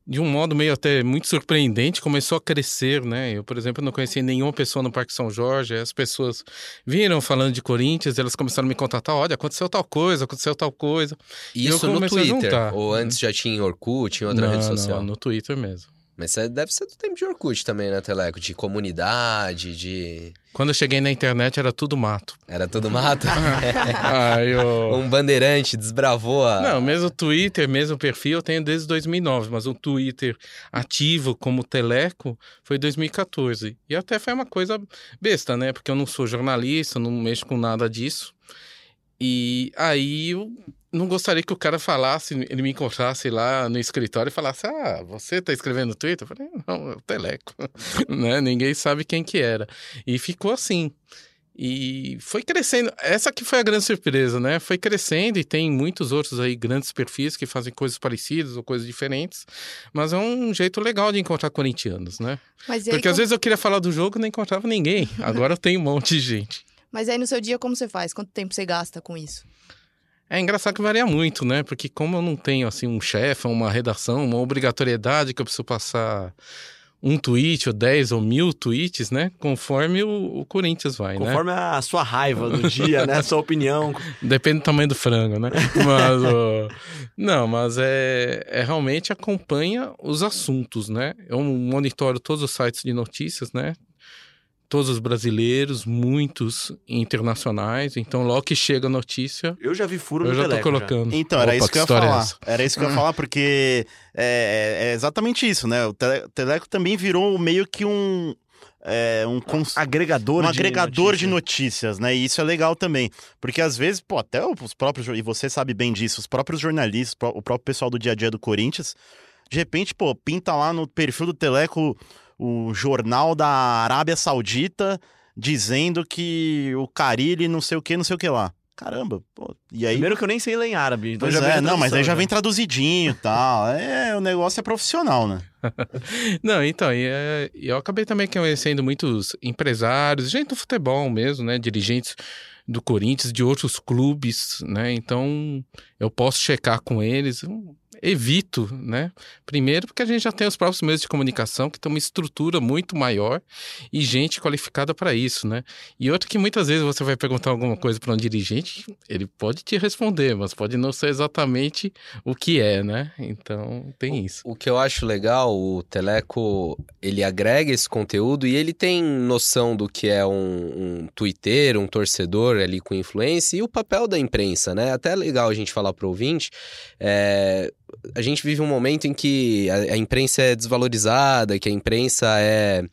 de 0.06 0.20
um 0.20 0.28
modo 0.28 0.54
meio 0.54 0.74
até 0.74 1.02
muito 1.02 1.28
surpreendente, 1.28 2.02
começou 2.02 2.38
a 2.38 2.42
crescer, 2.42 3.04
né? 3.06 3.32
Eu, 3.32 3.44
por 3.44 3.58
exemplo, 3.58 3.84
não 3.84 3.92
conhecia 3.92 4.22
nenhuma 4.22 4.52
pessoa 4.52 4.84
no 4.84 4.92
Parque 4.92 5.14
São 5.14 5.30
Jorge. 5.30 5.76
As 5.76 5.94
pessoas 5.94 6.44
viram 6.86 7.22
falando 7.22 7.54
de 7.54 7.62
Corinthians, 7.62 8.20
elas 8.20 8.36
começaram 8.36 8.68
a 8.68 8.70
me 8.70 8.76
contatar, 8.76 9.16
olha, 9.16 9.36
aconteceu 9.36 9.70
tal 9.70 9.84
coisa, 9.84 10.26
aconteceu 10.26 10.56
tal 10.56 10.74
coisa. 10.74 11.18
Isso 11.56 11.86
eu 11.86 12.00
no 12.00 12.08
Twitter. 12.08 12.76
Ou 12.76 12.94
antes 12.94 13.18
já 13.18 13.32
tinha 13.32 13.56
em 13.56 13.62
Orkut, 13.62 14.24
em 14.24 14.28
outra 14.28 14.46
não, 14.46 14.54
rede 14.54 14.66
social. 14.66 14.98
Não, 14.98 15.06
no 15.06 15.16
Twitter 15.16 15.56
mesmo. 15.56 15.95
Mas 16.18 16.32
isso 16.32 16.50
deve 16.50 16.74
ser 16.74 16.86
do 16.86 16.96
tempo 16.96 17.16
de 17.16 17.26
Orkut 17.26 17.66
também, 17.66 17.92
né, 17.92 18.00
Teleco? 18.00 18.40
De 18.40 18.54
comunidade, 18.54 19.76
de. 19.76 20.34
Quando 20.54 20.70
eu 20.70 20.74
cheguei 20.74 21.02
na 21.02 21.12
internet 21.12 21.60
era 21.60 21.74
tudo 21.74 21.98
mato. 21.98 22.38
Era 22.48 22.68
tudo 22.68 22.90
mato. 22.90 23.28
Eu... 24.48 24.94
um 24.96 25.10
bandeirante 25.10 25.76
desbravou 25.76 26.48
a. 26.48 26.62
Não, 26.62 26.82
mesmo 26.82 27.10
Twitter, 27.10 27.68
mesmo 27.68 27.98
perfil, 27.98 28.38
eu 28.38 28.42
tenho 28.42 28.64
desde 28.64 28.88
2009, 28.88 29.50
mas 29.50 29.68
o 29.68 29.74
Twitter 29.74 30.38
ativo 30.72 31.36
como 31.36 31.64
Teleco 31.64 32.40
foi 32.64 32.78
2014. 32.78 33.78
E 33.90 33.96
até 33.96 34.18
foi 34.18 34.34
uma 34.34 34.46
coisa 34.46 34.82
besta, 35.20 35.58
né? 35.58 35.74
Porque 35.74 35.92
eu 35.92 35.96
não 35.96 36.06
sou 36.06 36.26
jornalista, 36.26 36.98
não 36.98 37.12
mexo 37.12 37.46
com 37.46 37.58
nada 37.58 37.90
disso. 37.90 38.34
E 39.20 39.72
aí 39.76 40.32
eu 40.32 40.52
não 40.96 41.08
gostaria 41.08 41.44
que 41.44 41.54
o 41.54 41.58
cara 41.58 41.78
falasse, 41.78 42.34
ele 42.50 42.62
me 42.62 42.72
encontrasse 42.72 43.30
lá 43.30 43.68
no 43.70 43.78
escritório 43.78 44.30
e 44.30 44.32
falasse: 44.34 44.66
Ah, 44.66 45.04
você 45.08 45.42
tá 45.42 45.52
escrevendo 45.54 45.90
no 45.90 45.96
Twitter? 45.96 46.28
Eu 46.30 46.36
falei: 46.36 46.52
Não, 46.68 46.92
é 46.92 46.96
o 46.96 47.02
Teleco. 47.02 47.54
né? 48.10 48.42
Ninguém 48.42 48.74
sabe 48.74 49.04
quem 49.06 49.24
que 49.24 49.38
era. 49.40 49.68
E 50.08 50.18
ficou 50.18 50.52
assim. 50.52 50.92
E 51.58 52.18
foi 52.20 52.44
crescendo. 52.44 52.92
Essa 53.02 53.32
que 53.32 53.46
foi 53.46 53.60
a 53.60 53.64
grande 53.64 53.86
surpresa, 53.86 54.42
né? 54.42 54.60
Foi 54.60 54.78
crescendo 54.78 55.40
e 55.40 55.44
tem 55.44 55.72
muitos 55.72 56.12
outros 56.12 56.38
aí 56.38 56.54
grandes 56.54 56.92
perfis 56.92 57.38
que 57.38 57.46
fazem 57.46 57.72
coisas 57.72 57.98
parecidas 57.98 58.58
ou 58.58 58.64
coisas 58.64 58.86
diferentes. 58.86 59.46
Mas 59.94 60.12
é 60.12 60.18
um 60.18 60.54
jeito 60.54 60.82
legal 60.82 61.14
de 61.14 61.20
encontrar 61.20 61.50
corintianos, 61.50 62.20
né? 62.20 62.38
Porque 62.66 62.76
às 62.76 63.02
como- 63.04 63.16
vezes 63.16 63.32
eu 63.32 63.40
queria 63.40 63.56
falar 63.58 63.80
do 63.80 63.90
jogo 63.90 64.18
e 64.18 64.22
não 64.22 64.28
encontrava 64.28 64.68
ninguém. 64.68 65.08
Agora 65.24 65.54
eu 65.54 65.58
tenho 65.58 65.80
um 65.80 65.84
monte 65.84 66.16
de 66.16 66.20
gente. 66.20 66.66
Mas 66.92 67.08
aí 67.08 67.18
no 67.18 67.26
seu 67.26 67.40
dia, 67.40 67.58
como 67.58 67.74
você 67.74 67.88
faz? 67.88 68.12
Quanto 68.14 68.32
tempo 68.32 68.54
você 68.54 68.66
gasta 68.66 69.00
com 69.02 69.16
isso? 69.16 69.46
É 70.30 70.40
engraçado 70.40 70.74
que 70.74 70.82
varia 70.82 71.06
muito, 71.06 71.46
né? 71.46 71.64
Porque 71.64 71.88
como 71.88 72.18
eu 72.18 72.22
não 72.22 72.36
tenho 72.36 72.68
assim 72.68 72.88
um 72.88 73.00
chefe, 73.00 73.48
uma 73.48 73.72
redação, 73.72 74.26
uma 74.26 74.38
obrigatoriedade 74.38 75.34
que 75.34 75.42
eu 75.42 75.46
preciso 75.46 75.64
passar 75.64 76.34
um 77.06 77.18
tweet 77.18 77.70
ou 77.70 77.74
10 77.74 78.12
ou 78.12 78.20
mil 78.20 78.52
tweets, 78.52 79.12
né? 79.12 79.32
Conforme 79.38 80.04
o, 80.04 80.40
o 80.40 80.46
Corinthians 80.46 80.98
vai, 80.98 81.20
né? 81.20 81.26
Conforme 81.26 81.52
a 81.52 81.80
sua 81.84 82.02
raiva 82.02 82.50
do 82.50 82.68
dia, 82.68 83.06
né? 83.06 83.18
A 83.18 83.24
sua 83.24 83.38
opinião. 83.38 83.94
Depende 84.20 84.60
do 84.60 84.64
tamanho 84.64 84.88
do 84.88 84.96
frango, 84.96 85.38
né? 85.38 85.52
Mas, 85.76 86.24
ó, 86.24 86.68
não, 87.16 87.48
mas 87.48 87.78
é, 87.78 88.44
é 88.48 88.64
realmente 88.64 89.14
acompanha 89.14 89.92
os 90.02 90.24
assuntos, 90.24 90.90
né? 90.90 91.14
Eu 91.30 91.44
monitoro 91.44 92.20
todos 92.20 92.42
os 92.42 92.50
sites 92.50 92.82
de 92.82 92.92
notícias, 92.92 93.54
né? 93.54 93.74
Todos 94.68 94.90
os 94.90 95.00
brasileiros, 95.00 95.86
muitos 95.86 96.72
internacionais. 96.88 97.96
Então, 97.98 98.24
logo 98.24 98.42
que 98.42 98.56
chega 98.56 98.88
a 98.88 98.90
notícia, 98.90 99.56
Eu 99.62 99.74
já 99.74 99.86
vi 99.86 99.98
furo 99.98 100.26
eu 100.26 100.30
no 100.30 100.36
já 100.36 100.44
tô 100.44 100.50
Teleco. 100.50 100.70
já. 100.70 100.72
colocando. 100.88 101.14
Então, 101.16 101.40
era 101.40 101.52
Opa, 101.52 101.58
isso 101.58 101.72
que 101.72 101.78
eu 101.78 101.82
ia 101.82 101.84
é 101.84 101.88
falar. 101.88 102.20
essa? 102.22 102.36
Era 102.46 102.64
isso 102.64 102.80
que 102.80 102.86
eu 102.86 102.90
ia 102.90 102.96
falar, 102.96 103.14
porque 103.14 103.86
é, 104.16 104.80
é- 104.82 104.88
é 104.88 104.94
exatamente 104.94 105.48
isso, 105.48 105.68
né? 105.68 105.86
O 105.86 105.94
Tele- 105.94 106.28
Teleco 106.34 106.68
também 106.68 106.98
virou 106.98 107.38
meio 107.38 107.66
que 107.68 107.86
um. 107.86 108.36
É, 108.88 109.26
um 109.28 109.40
cons- 109.42 109.76
Agregador 109.78 110.40
um 110.46 110.52
de 110.52 110.60
agregador 110.60 111.16
de 111.16 111.26
notícia. 111.26 111.88
notícias, 111.90 112.00
né? 112.00 112.16
E 112.16 112.26
isso 112.26 112.40
é 112.40 112.44
legal 112.44 112.76
também. 112.76 113.10
Porque 113.42 113.60
às 113.60 113.76
vezes, 113.76 114.00
pô, 114.00 114.20
até 114.20 114.46
os 114.46 114.76
próprios, 114.76 115.08
e 115.08 115.24
você 115.24 115.50
sabe 115.50 115.74
bem 115.74 115.92
disso, 115.92 116.20
os 116.20 116.28
próprios 116.28 116.62
jornalistas, 116.62 117.16
o 117.34 117.42
próprio 117.42 117.66
pessoal 117.66 117.90
do 117.90 117.98
dia 117.98 118.12
a 118.12 118.16
dia 118.16 118.30
do 118.30 118.38
Corinthians, 118.38 118.96
de 119.50 119.58
repente, 119.58 119.94
pô, 119.96 120.14
pinta 120.14 120.54
lá 120.54 120.72
no 120.72 120.88
perfil 120.88 121.26
do 121.28 121.34
Teleco 121.34 121.98
o 122.38 122.74
jornal 122.74 123.36
da 123.36 123.48
Arábia 123.48 124.16
Saudita 124.16 125.00
dizendo 125.36 126.06
que 126.06 126.74
o 126.76 126.88
Carilli 126.88 127.48
não 127.48 127.62
sei 127.62 127.78
o 127.78 127.82
que, 127.82 127.98
não 127.98 128.04
sei 128.04 128.16
o 128.16 128.20
que 128.20 128.30
lá. 128.30 128.54
Caramba, 128.76 129.24
pô. 129.34 129.56
E 129.72 129.88
aí. 129.88 129.94
Primeiro 129.94 130.18
que 130.18 130.24
eu 130.24 130.28
nem 130.28 130.38
sei 130.38 130.58
ler 130.58 130.68
em 130.68 130.76
árabe. 130.76 131.14
Então 131.14 131.30
Pois 131.30 131.42
já 131.42 131.56
é, 131.56 131.62
não, 131.62 131.78
mas 131.78 131.94
aí 131.94 132.04
já 132.04 132.14
vem 132.14 132.28
traduzidinho 132.28 133.12
e 133.12 133.14
tal. 133.14 133.68
É, 133.76 134.16
o 134.16 134.20
negócio 134.20 134.60
é 134.60 134.64
profissional, 134.64 135.28
né? 135.28 135.42
Não, 136.44 136.64
então, 136.64 136.94
e, 136.94 137.06
é, 137.06 137.50
e 137.54 137.68
eu 137.68 137.78
acabei 137.78 138.06
também 138.06 138.28
conhecendo 138.28 138.84
muitos 138.84 139.36
empresários, 139.42 140.30
gente 140.30 140.50
do 140.50 140.56
futebol 140.56 141.10
mesmo, 141.10 141.46
né? 141.46 141.58
Dirigentes 141.58 142.16
do 142.68 142.82
Corinthians, 142.82 143.34
de 143.34 143.44
outros 143.44 143.80
clubes, 143.80 144.64
né? 144.66 144.94
Então, 144.94 145.64
eu 146.00 146.10
posso 146.10 146.40
checar 146.40 146.82
com 146.82 147.02
eles. 147.02 147.44
Evito, 148.02 148.70
né? 148.74 149.12
Primeiro, 149.46 149.88
porque 149.88 150.02
a 150.02 150.06
gente 150.06 150.24
já 150.24 150.32
tem 150.32 150.48
os 150.48 150.56
próprios 150.56 150.82
meios 150.82 151.02
de 151.02 151.08
comunicação 151.08 151.70
que 151.70 151.80
tem 151.80 151.92
uma 151.92 151.98
estrutura 151.98 152.60
muito 152.60 152.96
maior 152.96 153.42
e 153.92 154.02
gente 154.02 154.42
qualificada 154.42 154.94
para 154.94 155.14
isso, 155.14 155.48
né? 155.48 155.64
E 156.00 156.12
outro 156.12 156.30
que 156.30 156.38
muitas 156.38 156.68
vezes 156.68 156.84
você 156.84 157.04
vai 157.04 157.16
perguntar 157.16 157.50
alguma 157.50 157.78
coisa 157.78 158.00
para 158.00 158.14
um 158.14 158.18
dirigente, 158.18 158.86
ele 159.08 159.28
pode 159.28 159.64
te 159.64 159.78
responder, 159.78 160.36
mas 160.36 160.54
pode 160.54 160.78
não 160.78 160.92
ser 160.92 161.10
exatamente 161.10 161.94
o 162.24 162.36
que 162.36 162.60
é, 162.60 162.84
né? 162.84 163.12
Então, 163.18 163.94
tem 163.98 164.26
isso. 164.26 164.42
O 164.46 164.56
que 164.56 164.70
eu 164.70 164.78
acho 164.78 165.06
legal, 165.06 165.56
o 165.56 165.84
Teleco, 165.84 166.78
ele 167.02 167.24
agrega 167.24 167.72
esse 167.72 167.88
conteúdo 167.88 168.48
e 168.48 168.56
ele 168.56 168.74
tem 168.74 169.02
noção 169.04 169.76
do 169.76 169.88
que 169.88 170.08
é 170.08 170.26
um, 170.26 170.32
um 171.04 171.08
Twitter, 171.14 171.78
um 171.78 171.88
torcedor 171.88 172.58
ali 172.58 172.80
com 172.80 172.94
influência 172.94 173.58
e 173.58 173.62
o 173.62 173.68
papel 173.68 174.08
da 174.08 174.18
imprensa, 174.18 174.74
né? 174.74 174.92
Até 174.92 175.12
é 175.12 175.16
legal 175.16 175.50
a 175.50 175.54
gente 175.54 175.72
falar 175.72 175.94
para 175.94 176.06
o 176.06 176.10
ouvinte, 176.10 176.50
é, 177.00 177.72
a 178.16 178.22
gente 178.22 178.44
vive 178.44 178.62
um 178.62 178.68
momento 178.68 179.06
em 179.06 179.14
que 179.14 179.70
a, 179.70 179.94
a 179.94 179.98
imprensa 179.98 180.42
é 180.42 180.56
desvalorizada, 180.56 181.60
que 181.60 181.70
a 181.70 181.72
imprensa 181.72 182.28
é 182.40 182.84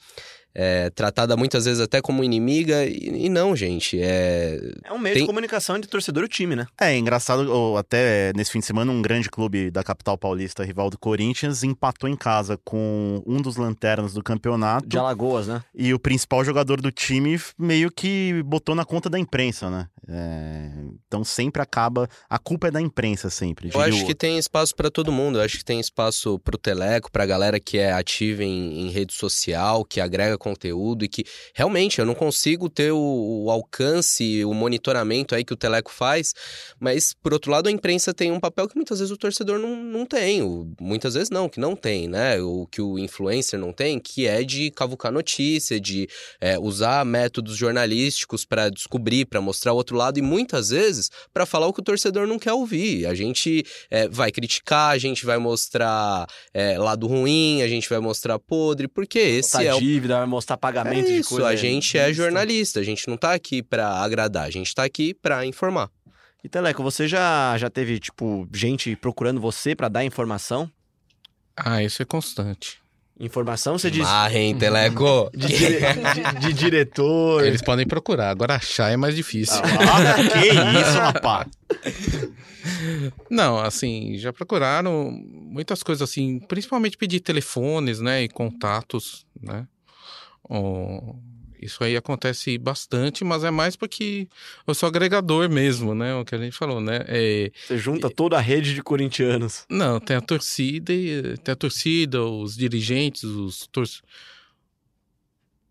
é, 0.54 0.90
tratada 0.90 1.36
muitas 1.36 1.64
vezes 1.64 1.80
até 1.80 2.00
como 2.00 2.22
inimiga, 2.22 2.84
e, 2.84 3.26
e 3.26 3.28
não, 3.28 3.54
gente. 3.56 4.00
É, 4.00 4.58
é 4.84 4.92
um 4.92 4.98
meio 4.98 5.14
Tem- 5.14 5.22
de 5.22 5.26
comunicação 5.26 5.76
entre 5.76 5.88
torcedor 5.90 6.24
e 6.24 6.28
time, 6.28 6.54
né? 6.56 6.66
É, 6.80 6.96
engraçado, 6.96 7.50
ou 7.52 7.76
até 7.78 8.32
nesse 8.34 8.50
fim 8.52 8.58
de 8.60 8.66
semana, 8.66 8.92
um 8.92 9.00
grande 9.02 9.30
clube 9.30 9.70
da 9.70 9.82
capital 9.82 10.16
paulista, 10.18 10.64
rival 10.64 10.90
do 10.90 10.98
Corinthians, 10.98 11.62
empatou 11.62 12.08
em 12.08 12.16
casa 12.16 12.58
com 12.64 13.22
um 13.26 13.38
dos 13.40 13.56
lanternas 13.56 14.12
do 14.12 14.22
campeonato. 14.22 14.86
De 14.86 14.98
Alagoas, 14.98 15.46
né? 15.46 15.62
E 15.74 15.92
o 15.94 15.98
principal 15.98 16.44
jogador 16.44 16.80
do 16.80 16.90
time 16.90 17.40
meio 17.58 17.90
que 17.90 18.42
botou 18.44 18.74
na 18.74 18.84
conta 18.84 19.08
da 19.08 19.18
imprensa, 19.18 19.70
né? 19.70 19.86
É, 20.08 20.70
Então 21.06 21.24
sempre 21.24 21.62
acaba. 21.62 22.08
A 22.28 22.38
culpa 22.38 22.68
é 22.68 22.70
da 22.70 22.80
imprensa, 22.80 23.30
sempre. 23.30 23.70
Eu 23.72 23.80
acho 23.80 24.02
o 24.02 24.06
que 24.06 24.14
tem 24.14 24.38
espaço 24.38 24.74
para 24.74 24.90
todo 24.90 25.12
mundo. 25.12 25.38
Eu 25.38 25.42
acho 25.42 25.58
que 25.58 25.64
tem 25.64 25.78
espaço 25.80 26.38
pro 26.40 26.58
Teleco, 26.58 27.10
pra 27.10 27.24
galera 27.26 27.60
que 27.60 27.78
é 27.78 27.92
ativa 27.92 28.42
em, 28.42 28.86
em 28.86 28.90
rede 28.90 29.12
social, 29.14 29.84
que 29.84 30.00
agrega 30.00 30.36
conteúdo 30.42 31.04
e 31.04 31.08
que 31.08 31.24
realmente 31.54 31.98
eu 31.98 32.04
não 32.06 32.14
consigo 32.14 32.68
ter 32.68 32.92
o, 32.92 33.44
o 33.46 33.50
alcance, 33.50 34.44
o 34.44 34.52
monitoramento 34.52 35.34
aí 35.34 35.44
que 35.44 35.52
o 35.52 35.56
Teleco 35.56 35.90
faz, 35.92 36.34
mas 36.78 37.14
por 37.14 37.32
outro 37.32 37.50
lado 37.50 37.68
a 37.68 37.72
imprensa 37.72 38.12
tem 38.12 38.30
um 38.30 38.40
papel 38.40 38.68
que 38.68 38.76
muitas 38.76 38.98
vezes 38.98 39.12
o 39.12 39.16
torcedor 39.16 39.58
não, 39.58 39.76
não 39.76 40.04
tem, 40.06 40.42
o- 40.42 40.72
muitas 40.80 41.14
vezes 41.14 41.30
não, 41.30 41.48
que 41.48 41.60
não 41.60 41.74
tem, 41.76 42.08
né? 42.08 42.40
O 42.40 42.66
que 42.70 42.80
o 42.82 42.98
influencer 42.98 43.58
não 43.58 43.72
tem, 43.72 43.98
que 43.98 44.26
é 44.26 44.42
de 44.42 44.70
cavucar 44.70 45.12
notícia, 45.12 45.80
de 45.80 46.08
é, 46.40 46.58
usar 46.58 47.04
métodos 47.04 47.56
jornalísticos 47.56 48.44
para 48.44 48.68
descobrir, 48.68 49.24
para 49.26 49.40
mostrar 49.40 49.72
o 49.72 49.76
outro 49.76 49.96
lado 49.96 50.18
e 50.18 50.22
muitas 50.22 50.70
vezes 50.70 51.10
para 51.32 51.46
falar 51.46 51.66
o 51.66 51.72
que 51.72 51.80
o 51.80 51.84
torcedor 51.84 52.26
não 52.26 52.38
quer 52.38 52.52
ouvir. 52.52 53.06
A 53.06 53.14
gente 53.14 53.64
é, 53.90 54.08
vai 54.08 54.30
criticar, 54.32 54.90
a 54.90 54.98
gente 54.98 55.24
vai 55.24 55.38
mostrar 55.38 56.26
é, 56.52 56.78
lado 56.78 57.06
ruim, 57.06 57.62
a 57.62 57.68
gente 57.68 57.88
vai 57.88 57.98
mostrar 58.00 58.38
podre, 58.38 58.88
porque 58.88 59.18
esse 59.18 59.52
é 59.66 59.74
o 59.74 59.80
dívida, 59.80 60.26
mostrar 60.32 60.56
pagamento 60.56 61.06
é 61.06 61.12
de 61.12 61.18
isso, 61.18 61.28
coisa. 61.28 61.46
a 61.48 61.54
gente 61.54 61.96
é 61.96 62.12
jornalista, 62.12 62.80
a 62.80 62.82
gente 62.82 63.06
não 63.08 63.16
tá 63.16 63.32
aqui 63.34 63.62
pra 63.62 63.88
agradar, 64.02 64.44
a 64.46 64.50
gente 64.50 64.74
tá 64.74 64.82
aqui 64.84 65.14
pra 65.14 65.46
informar. 65.46 65.88
E 66.42 66.48
Teleco, 66.48 66.82
você 66.82 67.06
já, 67.06 67.56
já 67.56 67.70
teve, 67.70 68.00
tipo, 68.00 68.48
gente 68.52 68.96
procurando 68.96 69.40
você 69.40 69.76
pra 69.76 69.88
dar 69.88 70.04
informação? 70.04 70.68
Ah, 71.56 71.82
isso 71.84 72.02
é 72.02 72.04
constante. 72.04 72.80
Informação, 73.20 73.78
você 73.78 73.88
diz. 73.90 74.02
Marra, 74.02 74.34
hein, 74.36 74.56
Teleco? 74.56 75.30
De, 75.36 75.46
dire- 75.46 75.78
de- 75.78 76.40
de 76.40 76.52
diretor. 76.52 77.44
Eles 77.44 77.62
podem 77.62 77.86
procurar, 77.86 78.30
agora 78.30 78.56
achar 78.56 78.90
é 78.90 78.96
mais 78.96 79.14
difícil. 79.14 79.54
Ah, 79.62 80.14
que 80.32 80.48
isso, 80.48 80.98
rapaz. 80.98 81.46
Não, 83.30 83.58
assim, 83.58 84.16
já 84.18 84.32
procuraram 84.32 85.10
muitas 85.12 85.82
coisas 85.82 86.08
assim, 86.08 86.38
principalmente 86.40 86.96
pedir 86.96 87.20
telefones, 87.20 88.00
né, 88.00 88.22
e 88.24 88.28
contatos, 88.28 89.24
né? 89.40 89.66
Isso 91.60 91.84
aí 91.84 91.96
acontece 91.96 92.58
bastante, 92.58 93.22
mas 93.22 93.44
é 93.44 93.50
mais 93.50 93.76
porque 93.76 94.26
eu 94.66 94.74
sou 94.74 94.88
agregador 94.88 95.48
mesmo, 95.48 95.94
né? 95.94 96.12
O 96.16 96.24
que 96.24 96.34
a 96.34 96.38
gente 96.38 96.56
falou, 96.56 96.80
né? 96.80 97.04
É, 97.06 97.52
Você 97.66 97.78
junta 97.78 98.10
toda 98.10 98.36
a 98.36 98.40
rede 98.40 98.74
de 98.74 98.82
corintianos. 98.82 99.64
não, 99.70 100.00
tem 100.00 100.16
a 100.16 100.20
torcida, 100.20 100.92
tem 101.44 101.52
a 101.52 101.56
torcida, 101.56 102.24
os 102.24 102.56
dirigentes, 102.56 103.22
os 103.22 103.68
tor 103.68 103.86